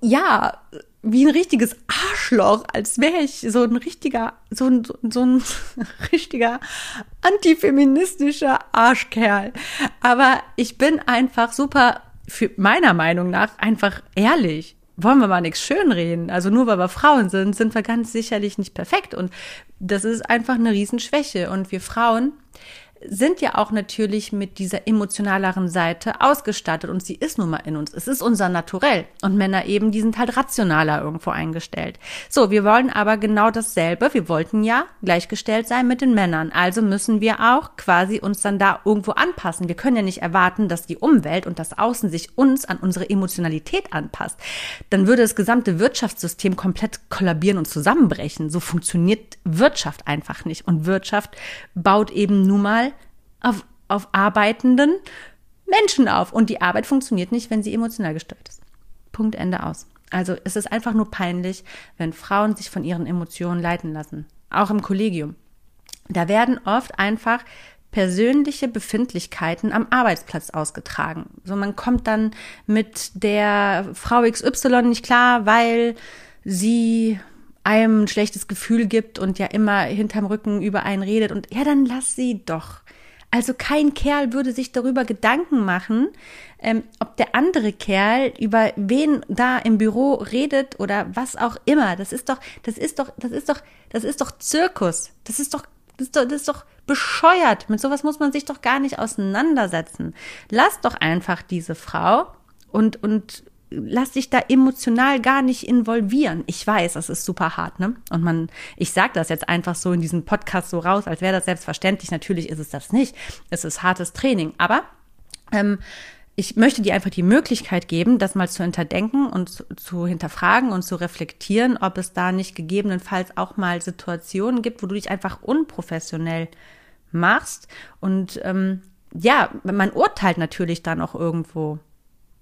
ja, 0.00 0.58
wie 1.02 1.26
ein 1.26 1.32
richtiges 1.32 1.76
Arschloch, 1.88 2.64
als 2.72 2.98
wäre 2.98 3.18
ich 3.22 3.40
so 3.48 3.62
ein 3.62 3.76
richtiger, 3.76 4.34
so 4.50 4.66
ein, 4.66 4.84
so 4.84 5.24
ein 5.24 5.42
richtiger 6.12 6.60
antifeministischer 7.22 8.58
Arschkerl. 8.72 9.52
Aber 10.00 10.40
ich 10.56 10.78
bin 10.78 11.00
einfach 11.00 11.52
super, 11.52 12.02
für 12.28 12.50
meiner 12.56 12.94
Meinung 12.94 13.28
nach, 13.28 13.58
einfach 13.58 14.02
ehrlich 14.14 14.76
wollen 15.02 15.18
wir 15.18 15.28
mal 15.28 15.40
nichts 15.40 15.60
schönreden. 15.60 16.30
Also 16.30 16.50
nur 16.50 16.66
weil 16.66 16.78
wir 16.78 16.88
Frauen 16.88 17.28
sind, 17.30 17.56
sind 17.56 17.74
wir 17.74 17.82
ganz 17.82 18.12
sicherlich 18.12 18.58
nicht 18.58 18.74
perfekt. 18.74 19.14
Und 19.14 19.32
das 19.78 20.04
ist 20.04 20.28
einfach 20.28 20.54
eine 20.54 20.72
Riesenschwäche. 20.72 21.50
Und 21.50 21.72
wir 21.72 21.80
Frauen 21.80 22.32
sind 23.08 23.40
ja 23.40 23.56
auch 23.56 23.70
natürlich 23.70 24.32
mit 24.32 24.58
dieser 24.58 24.86
emotionaleren 24.86 25.68
Seite 25.68 26.20
ausgestattet 26.20 26.90
und 26.90 27.02
sie 27.02 27.14
ist 27.14 27.38
nun 27.38 27.50
mal 27.50 27.62
in 27.64 27.76
uns. 27.76 27.94
Es 27.94 28.06
ist 28.06 28.22
unser 28.22 28.48
Naturell 28.48 29.06
und 29.22 29.36
Männer 29.36 29.64
eben, 29.64 29.90
die 29.90 30.02
sind 30.02 30.18
halt 30.18 30.36
rationaler 30.36 31.00
irgendwo 31.02 31.30
eingestellt. 31.30 31.98
So, 32.28 32.50
wir 32.50 32.62
wollen 32.62 32.90
aber 32.90 33.16
genau 33.16 33.50
dasselbe. 33.50 34.12
Wir 34.12 34.28
wollten 34.28 34.64
ja 34.64 34.84
gleichgestellt 35.02 35.66
sein 35.66 35.88
mit 35.88 36.02
den 36.02 36.14
Männern. 36.14 36.52
Also 36.52 36.82
müssen 36.82 37.20
wir 37.20 37.40
auch 37.40 37.76
quasi 37.76 38.20
uns 38.20 38.42
dann 38.42 38.58
da 38.58 38.80
irgendwo 38.84 39.12
anpassen. 39.12 39.68
Wir 39.68 39.76
können 39.76 39.96
ja 39.96 40.02
nicht 40.02 40.20
erwarten, 40.20 40.68
dass 40.68 40.86
die 40.86 40.98
Umwelt 40.98 41.46
und 41.46 41.58
das 41.58 41.78
Außen 41.78 42.10
sich 42.10 42.36
uns 42.36 42.66
an 42.66 42.76
unsere 42.78 43.08
Emotionalität 43.08 43.92
anpasst. 43.92 44.38
Dann 44.90 45.06
würde 45.06 45.22
das 45.22 45.36
gesamte 45.36 45.78
Wirtschaftssystem 45.78 46.56
komplett 46.56 47.08
kollabieren 47.08 47.58
und 47.58 47.66
zusammenbrechen. 47.66 48.50
So 48.50 48.60
funktioniert 48.60 49.38
Wirtschaft 49.44 50.06
einfach 50.06 50.44
nicht. 50.44 50.66
Und 50.68 50.84
Wirtschaft 50.84 51.36
baut 51.74 52.10
eben 52.10 52.46
nun 52.46 52.62
mal 52.62 52.89
auf, 53.40 53.64
auf 53.88 54.08
arbeitenden 54.12 54.96
Menschen 55.66 56.08
auf. 56.08 56.32
Und 56.32 56.50
die 56.50 56.60
Arbeit 56.60 56.86
funktioniert 56.86 57.32
nicht, 57.32 57.50
wenn 57.50 57.62
sie 57.62 57.74
emotional 57.74 58.14
gesteuert 58.14 58.48
ist. 58.48 58.62
Punkt 59.12 59.34
Ende 59.34 59.64
aus. 59.64 59.86
Also 60.10 60.36
es 60.44 60.56
ist 60.56 60.70
einfach 60.72 60.92
nur 60.92 61.10
peinlich, 61.10 61.64
wenn 61.96 62.12
Frauen 62.12 62.56
sich 62.56 62.70
von 62.70 62.84
ihren 62.84 63.06
Emotionen 63.06 63.62
leiten 63.62 63.92
lassen. 63.92 64.26
Auch 64.50 64.70
im 64.70 64.82
Kollegium. 64.82 65.36
Da 66.08 66.26
werden 66.26 66.58
oft 66.64 66.98
einfach 66.98 67.44
persönliche 67.92 68.68
Befindlichkeiten 68.68 69.72
am 69.72 69.86
Arbeitsplatz 69.90 70.50
ausgetragen. 70.50 71.26
So 71.44 71.56
man 71.56 71.76
kommt 71.76 72.06
dann 72.06 72.32
mit 72.66 73.10
der 73.14 73.88
Frau 73.94 74.22
XY 74.22 74.82
nicht 74.82 75.04
klar, 75.04 75.46
weil 75.46 75.96
sie 76.44 77.20
einem 77.64 78.04
ein 78.04 78.08
schlechtes 78.08 78.48
Gefühl 78.48 78.86
gibt 78.86 79.18
und 79.18 79.38
ja 79.38 79.46
immer 79.46 79.80
hinterm 79.82 80.26
Rücken 80.26 80.62
über 80.62 80.84
einen 80.84 81.02
redet 81.02 81.32
und 81.32 81.52
ja, 81.52 81.64
dann 81.64 81.84
lass 81.84 82.16
sie 82.16 82.42
doch. 82.44 82.80
Also 83.32 83.54
kein 83.56 83.94
Kerl 83.94 84.32
würde 84.32 84.52
sich 84.52 84.72
darüber 84.72 85.04
Gedanken 85.04 85.64
machen, 85.64 86.08
ähm, 86.58 86.82
ob 86.98 87.16
der 87.16 87.34
andere 87.34 87.72
Kerl 87.72 88.32
über 88.40 88.72
wen 88.74 89.24
da 89.28 89.58
im 89.58 89.78
Büro 89.78 90.14
redet 90.14 90.80
oder 90.80 91.06
was 91.14 91.36
auch 91.36 91.56
immer. 91.64 91.94
Das 91.94 92.12
ist 92.12 92.28
doch, 92.28 92.40
das 92.64 92.76
ist 92.76 92.98
doch, 92.98 93.12
das 93.18 93.30
ist 93.30 93.48
doch, 93.48 93.62
das 93.90 94.02
ist 94.02 94.20
doch 94.20 94.36
Zirkus. 94.38 95.12
Das 95.24 95.38
ist 95.38 95.54
doch, 95.54 95.64
das 95.96 96.08
ist 96.08 96.16
doch, 96.16 96.24
das 96.24 96.32
ist 96.32 96.48
doch 96.48 96.64
bescheuert. 96.86 97.70
Mit 97.70 97.80
sowas 97.80 98.02
muss 98.02 98.18
man 98.18 98.32
sich 98.32 98.46
doch 98.46 98.62
gar 98.62 98.80
nicht 98.80 98.98
auseinandersetzen. 98.98 100.14
Lass 100.50 100.80
doch 100.80 100.94
einfach 100.94 101.42
diese 101.42 101.76
Frau 101.76 102.26
und, 102.72 103.00
und 103.02 103.44
lass 103.70 104.12
dich 104.12 104.30
da 104.30 104.40
emotional 104.48 105.20
gar 105.20 105.42
nicht 105.42 105.66
involvieren. 105.66 106.42
Ich 106.46 106.66
weiß, 106.66 106.94
das 106.94 107.08
ist 107.08 107.24
super 107.24 107.56
hart, 107.56 107.78
ne? 107.78 107.94
Und 108.10 108.22
man, 108.22 108.48
ich 108.76 108.92
sage 108.92 109.12
das 109.14 109.28
jetzt 109.28 109.48
einfach 109.48 109.76
so 109.76 109.92
in 109.92 110.00
diesem 110.00 110.24
Podcast 110.24 110.70
so 110.70 110.80
raus, 110.80 111.06
als 111.06 111.20
wäre 111.20 111.32
das 111.32 111.44
selbstverständlich. 111.44 112.10
Natürlich 112.10 112.48
ist 112.48 112.58
es 112.58 112.70
das 112.70 112.92
nicht. 112.92 113.14
Es 113.48 113.64
ist 113.64 113.82
hartes 113.82 114.12
Training. 114.12 114.54
Aber 114.58 114.82
ähm, 115.52 115.78
ich 116.34 116.56
möchte 116.56 116.82
dir 116.82 116.94
einfach 116.94 117.10
die 117.10 117.22
Möglichkeit 117.22 117.86
geben, 117.86 118.18
das 118.18 118.34
mal 118.34 118.48
zu 118.48 118.62
hinterdenken 118.62 119.28
und 119.28 119.50
zu, 119.50 119.64
zu, 119.76 120.06
hinterfragen 120.06 120.72
und 120.72 120.82
zu 120.82 120.96
reflektieren, 120.96 121.76
ob 121.76 121.98
es 121.98 122.12
da 122.12 122.32
nicht 122.32 122.56
gegebenenfalls 122.56 123.36
auch 123.36 123.56
mal 123.56 123.80
Situationen 123.80 124.62
gibt, 124.62 124.82
wo 124.82 124.86
du 124.86 124.94
dich 124.94 125.10
einfach 125.10 125.42
unprofessionell 125.42 126.48
machst. 127.12 127.68
Und 128.00 128.40
ähm, 128.42 128.82
ja, 129.12 129.50
man 129.64 129.90
urteilt 129.90 130.38
natürlich 130.38 130.82
dann 130.82 131.00
auch 131.00 131.14
irgendwo 131.14 131.78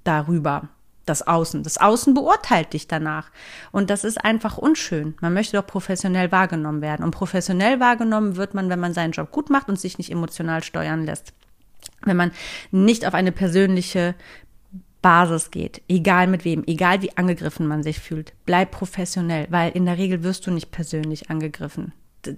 darüber 0.04 0.68
das 1.08 1.26
Außen. 1.26 1.62
Das 1.62 1.78
Außen 1.78 2.14
beurteilt 2.14 2.72
dich 2.72 2.88
danach. 2.88 3.30
Und 3.72 3.90
das 3.90 4.04
ist 4.04 4.24
einfach 4.24 4.58
unschön. 4.58 5.14
Man 5.20 5.34
möchte 5.34 5.56
doch 5.56 5.66
professionell 5.66 6.32
wahrgenommen 6.32 6.82
werden. 6.82 7.04
Und 7.04 7.12
professionell 7.12 7.80
wahrgenommen 7.80 8.36
wird 8.36 8.54
man, 8.54 8.68
wenn 8.68 8.80
man 8.80 8.94
seinen 8.94 9.12
Job 9.12 9.30
gut 9.30 9.50
macht 9.50 9.68
und 9.68 9.78
sich 9.78 9.98
nicht 9.98 10.10
emotional 10.10 10.62
steuern 10.62 11.04
lässt. 11.04 11.32
Wenn 12.02 12.16
man 12.16 12.32
nicht 12.70 13.06
auf 13.06 13.14
eine 13.14 13.32
persönliche 13.32 14.14
Basis 15.00 15.50
geht, 15.50 15.82
egal 15.88 16.26
mit 16.26 16.44
wem, 16.44 16.64
egal 16.66 17.02
wie 17.02 17.16
angegriffen 17.16 17.66
man 17.66 17.82
sich 17.82 18.00
fühlt, 18.00 18.32
bleib 18.46 18.72
professionell, 18.72 19.46
weil 19.50 19.70
in 19.72 19.86
der 19.86 19.96
Regel 19.96 20.24
wirst 20.24 20.46
du 20.46 20.50
nicht 20.50 20.70
persönlich 20.72 21.30
angegriffen 21.30 21.92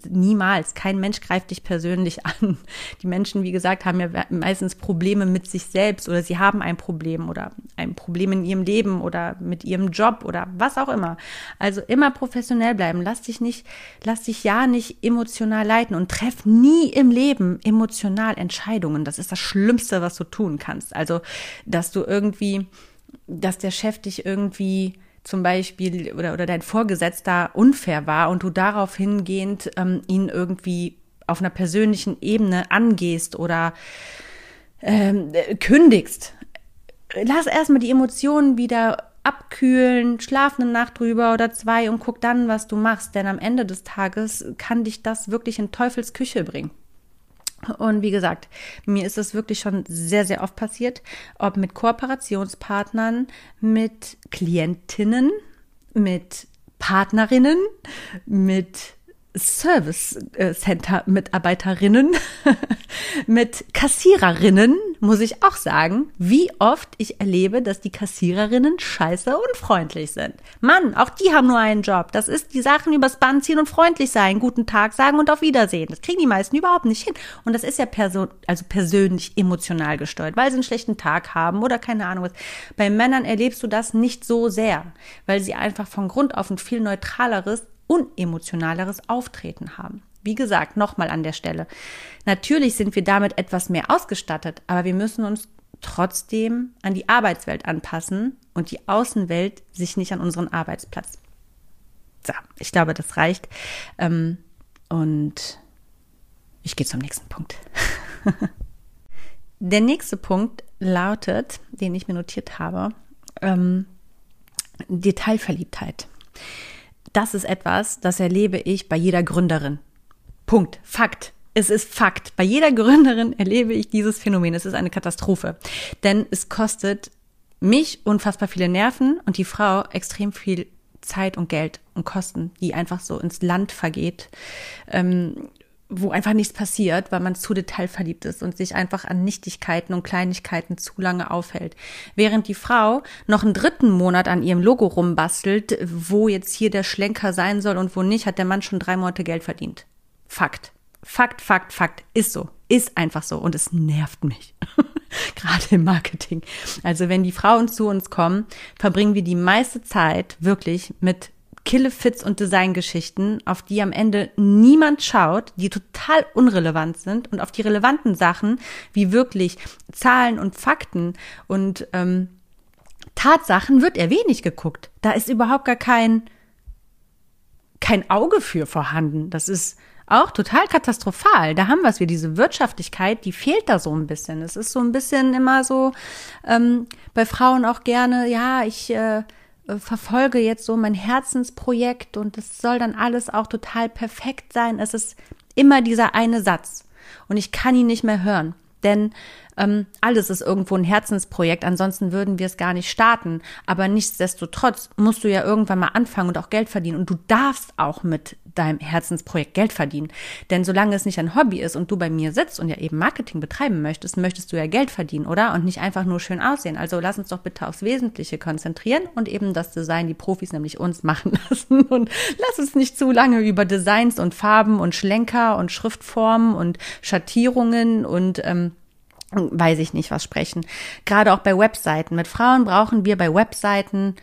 niemals. 0.09 0.75
Kein 0.75 0.99
Mensch 0.99 1.21
greift 1.21 1.51
dich 1.51 1.65
persönlich 1.65 2.25
an. 2.41 2.59
Die 3.03 3.07
Menschen, 3.07 3.43
wie 3.43 3.53
gesagt, 3.53 3.85
haben 3.85 4.01
ja 4.01 4.09
meistens 4.31 4.75
Probleme 4.75 5.27
mit 5.27 5.47
sich 5.47 5.65
selbst 5.65 6.09
oder 6.09 6.23
sie 6.23 6.39
haben 6.39 6.63
ein 6.63 6.77
Problem 6.77 7.29
oder 7.29 7.53
ein 7.77 7.95
Problem 7.95 8.33
in 8.33 8.45
ihrem 8.45 8.63
Leben 8.63 9.01
oder 9.01 9.37
mit 9.41 9.65
ihrem 9.65 9.89
Job 9.89 10.25
oder 10.25 10.49
was 10.57 10.79
auch 10.79 10.89
immer. 10.89 11.17
Also 11.59 11.81
immer 11.83 12.11
professionell 12.11 12.75
bleiben. 12.75 13.03
Lass 13.03 13.23
dich 13.23 13.41
nicht, 13.41 13.67
lass 14.05 14.23
dich 14.23 14.45
ja 14.45 14.67
nicht 14.67 14.99
emotional 15.03 15.67
leiten 15.67 15.95
und 15.97 16.11
treff 16.11 16.45
nie 16.45 16.91
im 16.91 17.11
Leben 17.11 17.59
emotional 17.65 18.37
Entscheidungen. 18.37 19.05
Das 19.05 19.19
ist 19.19 19.33
das 19.33 19.39
Schlimmste, 19.39 20.03
was 20.03 20.17
du 20.17 20.25
tun 20.25 20.59
kannst. 20.59 20.95
Also, 20.95 21.21
dass 21.67 21.91
du 21.91 22.05
irgendwie, 22.05 22.67
dass 23.27 23.59
der 23.59 23.71
Chef 23.71 23.99
dich 23.99 24.27
irgendwie 24.27 24.95
zum 25.25 25.43
Beispiel 25.43 26.13
oder, 26.15 26.33
oder 26.33 26.47
dein 26.47 26.63
Vorgesetzter 26.63 27.51
unfair 27.55 28.07
war 28.07 28.31
und 28.31 28.43
du 28.43 28.51
darauf 28.51 28.97
hingehend 28.97 29.71
ähm, 29.77 30.03
ihn 30.07 30.29
irgendwie 30.29 30.97
auf 31.27 31.41
einer 31.41 31.51
persönlichen 31.51 32.17
Ebene 32.21 32.71
angehst 32.71 33.39
oder 33.39 33.75
ähm, 34.83 35.33
kündigst. 35.61 36.35
Lass 37.23 37.47
erstmal 37.47 37.81
die 37.81 37.91
Emotionen 37.91 38.57
wieder 38.57 39.11
abkühlen, 39.23 40.19
schlaf 40.21 40.59
eine 40.59 40.71
Nacht 40.71 40.99
drüber 40.99 41.35
oder 41.35 41.53
zwei 41.53 41.91
und 41.91 42.01
guck 42.01 42.21
dann, 42.21 42.49
was 42.49 42.67
du 42.67 42.77
machst. 42.77 43.15
Denn 43.15 43.27
am 43.27 43.39
Ende 43.39 43.67
des 43.67 43.83
Tages 43.83 44.45
kann 44.59 44.85
dich 44.85 45.03
das 45.03 45.31
wirklich 45.31 45.59
in 45.59 45.73
Teufels 45.73 46.13
Küche 46.13 46.45
bringen. 46.45 46.71
Und 47.79 48.03
wie 48.03 48.11
gesagt, 48.11 48.49
mir 48.87 49.07
ist 49.07 49.19
das 49.19 49.35
wirklich 49.35 49.61
schon 49.61 49.85
sehr, 49.87 50.25
sehr 50.25 50.43
oft 50.43 50.57
passiert, 50.57 51.03
ob 51.39 51.57
mit 51.57 51.75
Kooperationspartnern, 51.75 53.27
mit 53.61 54.17
Klientinnen, 54.31 55.31
mit 55.93 56.47
Partnerinnen, 56.79 57.59
mit 58.25 58.95
Service 59.37 60.19
Center 60.55 61.05
Mitarbeiterinnen, 61.07 62.17
mit 63.27 63.65
Kassiererinnen, 63.73 64.77
muss 64.99 65.21
ich 65.21 65.43
auch 65.43 65.57
sagen, 65.57 66.11
wie 66.19 66.51
oft 66.59 66.89
ich 66.99 67.21
erlebe, 67.21 67.63
dass 67.63 67.81
die 67.81 67.91
Kassiererinnen 67.91 68.79
scheiße 68.79 69.37
und 69.37 69.57
freundlich 69.57 70.11
sind. 70.13 70.35
Mann, 70.61 70.95
auch 70.95 71.11
die 71.11 71.33
haben 71.33 71.47
nur 71.47 71.59
einen 71.59 71.83
Job. 71.83 72.13
Das 72.13 72.29
ist 72.29 72.55
die 72.55 72.63
Sachen 72.63 72.93
übers 72.93 73.19
Band 73.19 73.45
ziehen 73.45 73.59
und 73.59 73.69
freundlich 73.69 74.11
sein, 74.11 74.41
guten 74.41 74.67
Tag 74.67 74.93
sagen 74.93 75.19
und 75.19 75.31
auf 75.31 75.43
Wiedersehen. 75.43 75.87
Das 75.89 76.01
kriegen 76.01 76.19
die 76.19 76.27
meisten 76.27 76.57
überhaupt 76.57 76.85
nicht 76.85 77.05
hin. 77.05 77.15
Und 77.45 77.53
das 77.53 77.65
ist 77.65 77.79
ja 77.79 77.87
person 77.87 78.29
also 78.47 78.65
persönlich 78.69 79.33
emotional 79.37 79.97
gesteuert, 79.97 80.37
weil 80.37 80.51
sie 80.51 80.57
einen 80.57 80.65
schlechten 80.65 80.97
Tag 80.97 81.35
haben 81.35 81.63
oder 81.63 81.79
keine 81.79 82.07
Ahnung 82.07 82.25
was. 82.25 82.33
Bei 82.77 82.91
Männern 82.91 83.25
erlebst 83.25 83.63
du 83.63 83.69
das 83.69 83.95
nicht 83.95 84.25
so 84.25 84.49
sehr, 84.49 84.93
weil 85.27 85.41
sie 85.41 85.55
einfach 85.55 85.87
von 85.87 86.09
Grund 86.09 86.37
auf 86.37 86.51
ein 86.51 86.59
viel 86.59 86.81
neutraleres 86.81 87.63
unemotionaleres 87.91 89.09
Auftreten 89.09 89.77
haben. 89.77 90.03
Wie 90.23 90.37
gesagt, 90.37 90.77
nochmal 90.77 91.11
an 91.11 91.25
der 91.25 91.33
Stelle. 91.33 91.67
Natürlich 92.25 92.77
sind 92.77 92.95
wir 92.95 93.03
damit 93.03 93.37
etwas 93.37 93.69
mehr 93.69 93.91
ausgestattet, 93.91 94.63
aber 94.69 94.85
wir 94.85 94.95
müssen 94.95 95.25
uns 95.25 95.49
trotzdem 95.81 96.71
an 96.83 96.95
die 96.95 97.09
Arbeitswelt 97.09 97.67
anpassen 97.67 98.37
und 98.55 98.71
die 98.71 98.87
Außenwelt 98.87 99.63
sich 99.73 99.97
nicht 99.97 100.13
an 100.13 100.21
unseren 100.21 100.49
Arbeitsplatz. 100.49 101.19
So, 102.25 102.33
ich 102.59 102.71
glaube, 102.71 102.95
das 102.95 103.17
reicht. 103.17 103.49
Ähm, 103.99 104.39
und 104.89 105.59
ich 106.63 106.77
gehe 106.77 106.87
zum 106.87 107.01
nächsten 107.01 107.29
Punkt. 107.29 107.57
der 109.59 109.81
nächste 109.81 110.17
Punkt 110.17 110.63
lautet, 110.79 111.61
den 111.73 111.95
ich 111.95 112.07
mir 112.07 112.15
notiert 112.15 112.59
habe, 112.61 112.91
ähm, 113.41 113.87
Detailverliebtheit 114.89 116.07
das 117.13 117.35
ist 117.35 117.45
etwas, 117.45 118.01
das 118.01 118.21
erlebe 118.21 118.59
ich 118.59 118.89
bei 118.89 118.97
jeder 118.97 119.23
Gründerin. 119.23 119.79
Punkt. 120.47 120.81
Fakt. 120.83 121.33
Es 121.55 121.71
ist 121.71 121.93
Fakt. 121.93 122.35
Bei 122.37 122.45
jeder 122.45 122.73
Gründerin 122.73 123.33
erlebe 123.39 123.73
ich 123.73 123.89
dieses 123.89 124.19
Phänomen. 124.19 124.55
Es 124.55 124.67
ist 124.67 124.75
eine 124.75 124.91
Katastrophe. 124.91 125.57
Denn 126.03 126.27
es 126.31 126.49
kostet 126.49 127.11
mich 127.61 128.01
unfassbar 128.05 128.49
viele 128.49 128.69
Nerven 128.69 129.21
und 129.27 129.37
die 129.37 129.45
Frau 129.45 129.83
extrem 129.91 130.33
viel 130.33 130.67
Zeit 131.01 131.37
und 131.37 131.49
Geld 131.49 131.81
und 131.95 132.05
Kosten, 132.05 132.53
die 132.61 132.75
einfach 132.75 133.01
so 133.01 133.19
ins 133.19 133.43
Land 133.43 133.73
vergeht. 133.73 134.29
Ähm, 134.89 135.51
wo 135.91 136.11
einfach 136.11 136.33
nichts 136.33 136.53
passiert, 136.53 137.13
weil 137.13 137.21
man 137.21 137.35
zu 137.35 137.53
detailverliebt 137.53 138.25
ist 138.25 138.43
und 138.43 138.57
sich 138.57 138.75
einfach 138.75 139.05
an 139.05 139.25
Nichtigkeiten 139.25 139.93
und 139.93 140.05
Kleinigkeiten 140.05 140.79
zu 140.79 140.93
lange 140.97 141.31
aufhält. 141.31 141.77
Während 142.15 142.49
die 142.49 142.55
Frau 142.55 143.03
noch 143.27 143.43
einen 143.43 143.55
dritten 143.55 143.91
Monat 143.91 144.29
an 144.29 144.43
ihrem 144.43 144.63
Logo 144.63 144.87
rumbastelt, 144.87 145.79
wo 145.83 146.29
jetzt 146.29 146.55
hier 146.55 146.71
der 146.71 146.85
Schlenker 146.85 147.33
sein 147.33 147.61
soll 147.61 147.77
und 147.77 147.95
wo 147.97 148.03
nicht, 148.03 148.27
hat 148.27 148.39
der 148.39 148.45
Mann 148.45 148.63
schon 148.63 148.79
drei 148.79 148.97
Monate 148.97 149.25
Geld 149.25 149.43
verdient. 149.43 149.87
Fakt. 150.29 150.73
Fakt, 151.03 151.41
Fakt, 151.41 151.73
Fakt. 151.73 152.05
Ist 152.15 152.33
so. 152.33 152.49
Ist 152.69 152.97
einfach 152.97 153.23
so. 153.23 153.39
Und 153.39 153.55
es 153.55 153.73
nervt 153.73 154.23
mich. 154.23 154.55
Gerade 155.35 155.65
im 155.71 155.85
Marketing. 155.85 156.43
Also 156.83 157.09
wenn 157.09 157.25
die 157.25 157.33
Frauen 157.33 157.69
zu 157.69 157.89
uns 157.89 158.11
kommen, 158.11 158.47
verbringen 158.79 159.15
wir 159.15 159.23
die 159.23 159.35
meiste 159.35 159.83
Zeit 159.83 160.37
wirklich 160.39 160.95
mit 161.01 161.31
Killefits 161.65 162.25
und 162.25 162.41
Designgeschichten, 162.41 163.43
auf 163.47 163.63
die 163.63 163.83
am 163.83 163.93
Ende 163.93 164.31
niemand 164.37 165.03
schaut, 165.03 165.53
die 165.57 165.71
total 165.71 166.25
unrelevant 166.35 166.97
sind 166.97 167.31
und 167.33 167.41
auf 167.41 167.53
die 167.53 167.63
relevanten 167.63 168.15
Sachen, 168.15 168.59
wie 168.93 169.13
wirklich 169.13 169.59
Zahlen 169.93 170.39
und 170.39 170.57
Fakten 170.57 171.15
und 171.47 171.87
ähm, 171.93 172.29
Tatsachen, 173.15 173.83
wird 173.83 173.99
eher 173.99 174.11
wenig 174.11 174.43
geguckt. 174.43 174.91
Da 175.03 175.13
ist 175.13 175.29
überhaupt 175.29 175.67
gar 175.67 175.77
kein, 175.77 176.23
kein 177.81 178.09
Auge 178.09 178.41
für 178.41 178.67
vorhanden. 178.67 179.31
Das 179.31 179.49
ist 179.49 179.79
auch 180.07 180.33
total 180.33 180.67
katastrophal. 180.67 181.55
Da 181.55 181.69
haben 181.69 181.83
wir 181.83 181.89
es 181.89 182.01
wieder, 182.01 182.09
diese 182.09 182.37
Wirtschaftlichkeit, 182.37 183.25
die 183.25 183.33
fehlt 183.33 183.69
da 183.69 183.79
so 183.79 183.95
ein 183.95 184.07
bisschen. 184.07 184.43
Es 184.43 184.57
ist 184.57 184.73
so 184.73 184.81
ein 184.81 184.93
bisschen 184.93 185.35
immer 185.35 185.63
so 185.63 185.93
ähm, 186.45 186.87
bei 187.15 187.25
Frauen 187.25 187.65
auch 187.65 187.85
gerne, 187.85 188.27
ja, 188.29 188.65
ich 188.65 188.93
äh, 188.93 189.23
verfolge 189.67 190.39
jetzt 190.39 190.65
so 190.65 190.77
mein 190.77 190.95
Herzensprojekt 190.95 192.17
und 192.17 192.39
es 192.39 192.59
soll 192.59 192.79
dann 192.79 192.95
alles 192.95 193.29
auch 193.29 193.47
total 193.47 193.89
perfekt 193.89 194.53
sein. 194.53 194.79
Es 194.79 194.95
ist 194.95 195.17
immer 195.55 195.83
dieser 195.83 196.15
eine 196.15 196.43
Satz 196.43 196.85
und 197.29 197.37
ich 197.37 197.53
kann 197.53 197.75
ihn 197.75 197.87
nicht 197.87 198.05
mehr 198.05 198.23
hören. 198.23 198.55
Denn 198.83 199.13
ähm, 199.61 199.87
alles 200.01 200.31
ist 200.31 200.41
irgendwo 200.41 200.75
ein 200.77 200.85
Herzensprojekt, 200.85 201.65
ansonsten 201.65 202.13
würden 202.13 202.39
wir 202.39 202.47
es 202.47 202.57
gar 202.57 202.73
nicht 202.73 202.91
starten. 202.91 203.43
Aber 203.67 203.89
nichtsdestotrotz 203.89 204.91
musst 204.97 205.23
du 205.23 205.31
ja 205.31 205.45
irgendwann 205.45 205.79
mal 205.79 205.89
anfangen 205.89 206.29
und 206.29 206.39
auch 206.39 206.51
Geld 206.51 206.69
verdienen. 206.69 206.99
Und 206.99 207.11
du 207.11 207.19
darfst 207.29 207.75
auch 207.77 208.03
mit 208.03 208.37
deinem 208.55 208.79
Herzensprojekt 208.79 209.55
Geld 209.55 209.73
verdienen. 209.73 210.09
Denn 210.51 210.65
solange 210.65 210.97
es 210.97 211.05
nicht 211.05 211.19
ein 211.19 211.35
Hobby 211.35 211.61
ist 211.61 211.77
und 211.77 211.91
du 211.91 211.97
bei 211.97 212.11
mir 212.11 212.33
sitzt 212.33 212.59
und 212.61 212.69
ja 212.69 212.77
eben 212.79 212.99
Marketing 212.99 213.41
betreiben 213.41 213.83
möchtest, 213.83 214.17
möchtest 214.17 214.53
du 214.53 214.57
ja 214.57 214.67
Geld 214.67 214.91
verdienen, 214.91 215.27
oder? 215.27 215.55
Und 215.55 215.65
nicht 215.65 215.81
einfach 215.81 216.05
nur 216.05 216.21
schön 216.21 216.41
aussehen. 216.41 216.77
Also 216.77 217.01
lass 217.01 217.19
uns 217.19 217.29
doch 217.29 217.39
bitte 217.39 217.69
aufs 217.69 217.83
Wesentliche 217.83 218.39
konzentrieren 218.39 219.03
und 219.15 219.29
eben 219.29 219.55
das 219.55 219.73
Design, 219.73 220.09
die 220.09 220.15
Profis 220.15 220.53
nämlich 220.53 220.81
uns 220.81 221.03
machen 221.11 221.39
lassen. 221.49 221.83
Und 221.83 222.11
lass 222.39 222.59
uns 222.59 222.75
nicht 222.75 222.99
zu 222.99 223.11
lange 223.13 223.41
über 223.41 223.65
Designs 223.65 224.19
und 224.19 224.35
Farben 224.35 224.81
und 224.81 224.95
Schlenker 224.95 225.57
und 225.57 225.71
Schriftformen 225.71 226.55
und 226.55 226.79
Schattierungen 227.03 228.05
und 228.05 228.41
ähm, 228.45 228.73
weiß 229.31 229.79
ich 229.79 229.95
nicht 229.95 230.11
was 230.11 230.25
sprechen. 230.25 230.67
Gerade 231.05 231.33
auch 231.33 231.39
bei 231.39 231.57
Webseiten. 231.57 232.17
Mit 232.17 232.27
Frauen 232.27 232.65
brauchen 232.65 233.05
wir 233.05 233.17
bei 233.17 233.33
Webseiten 233.33 234.17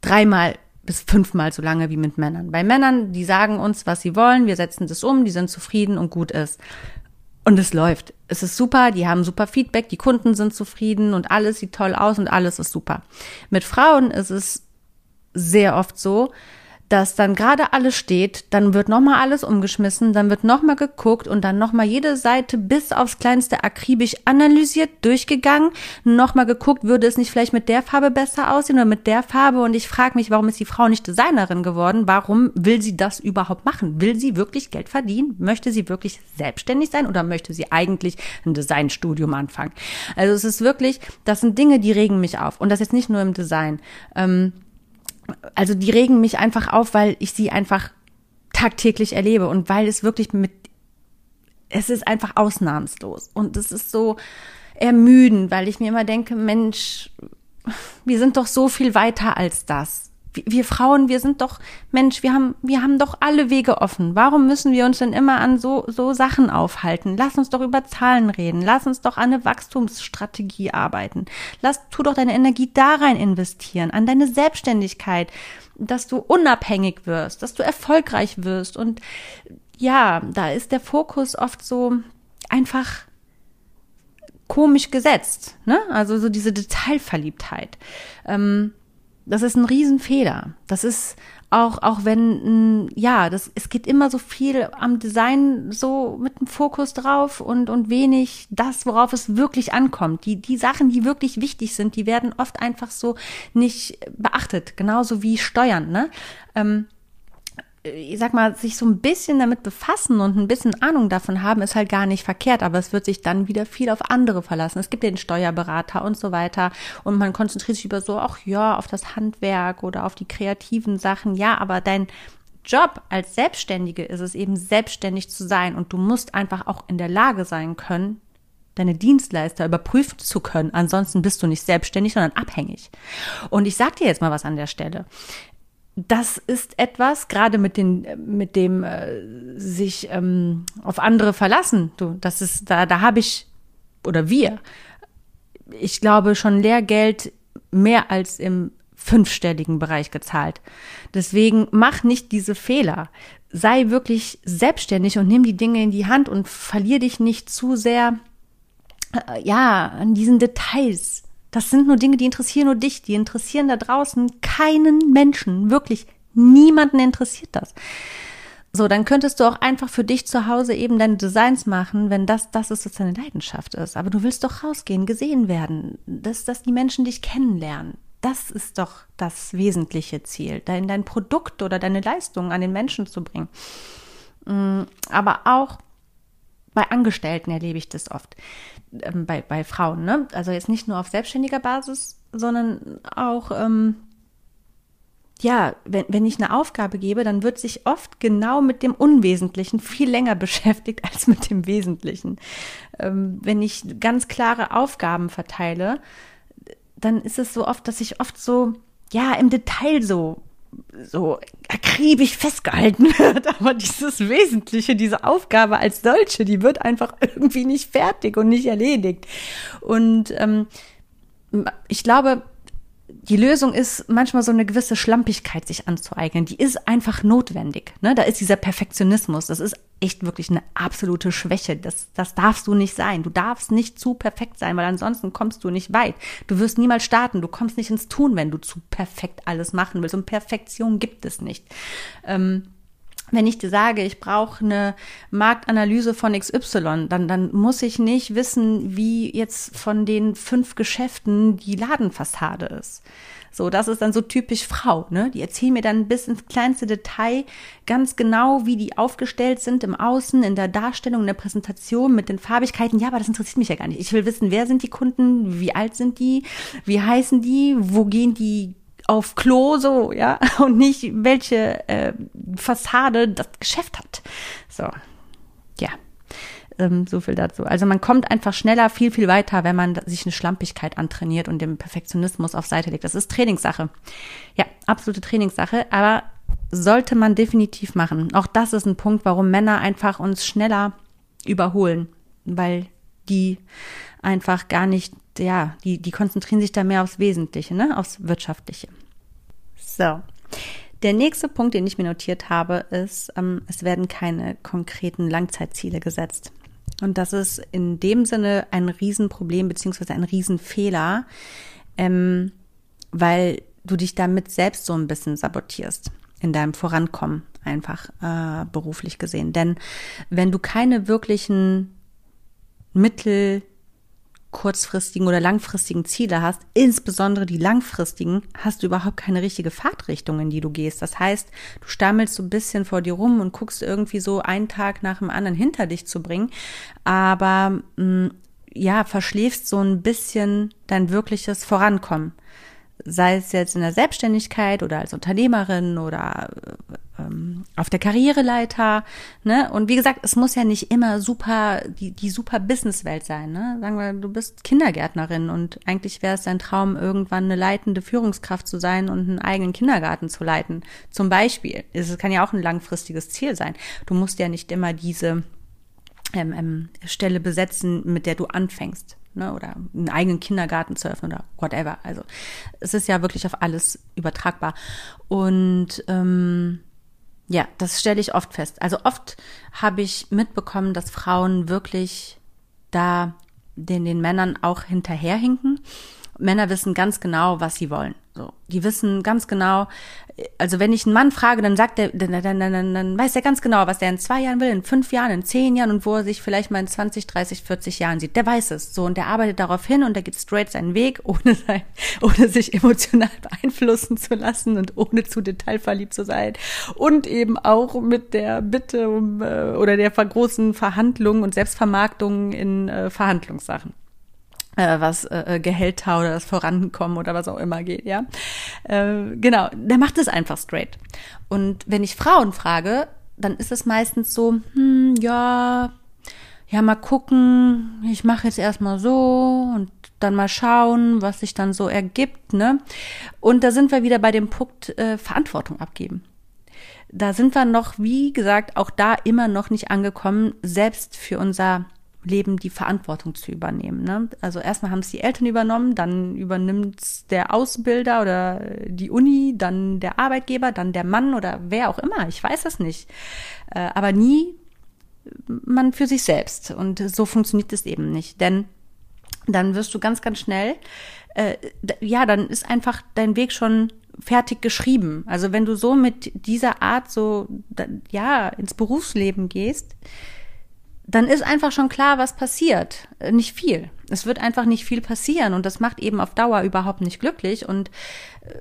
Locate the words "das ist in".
307.18-307.98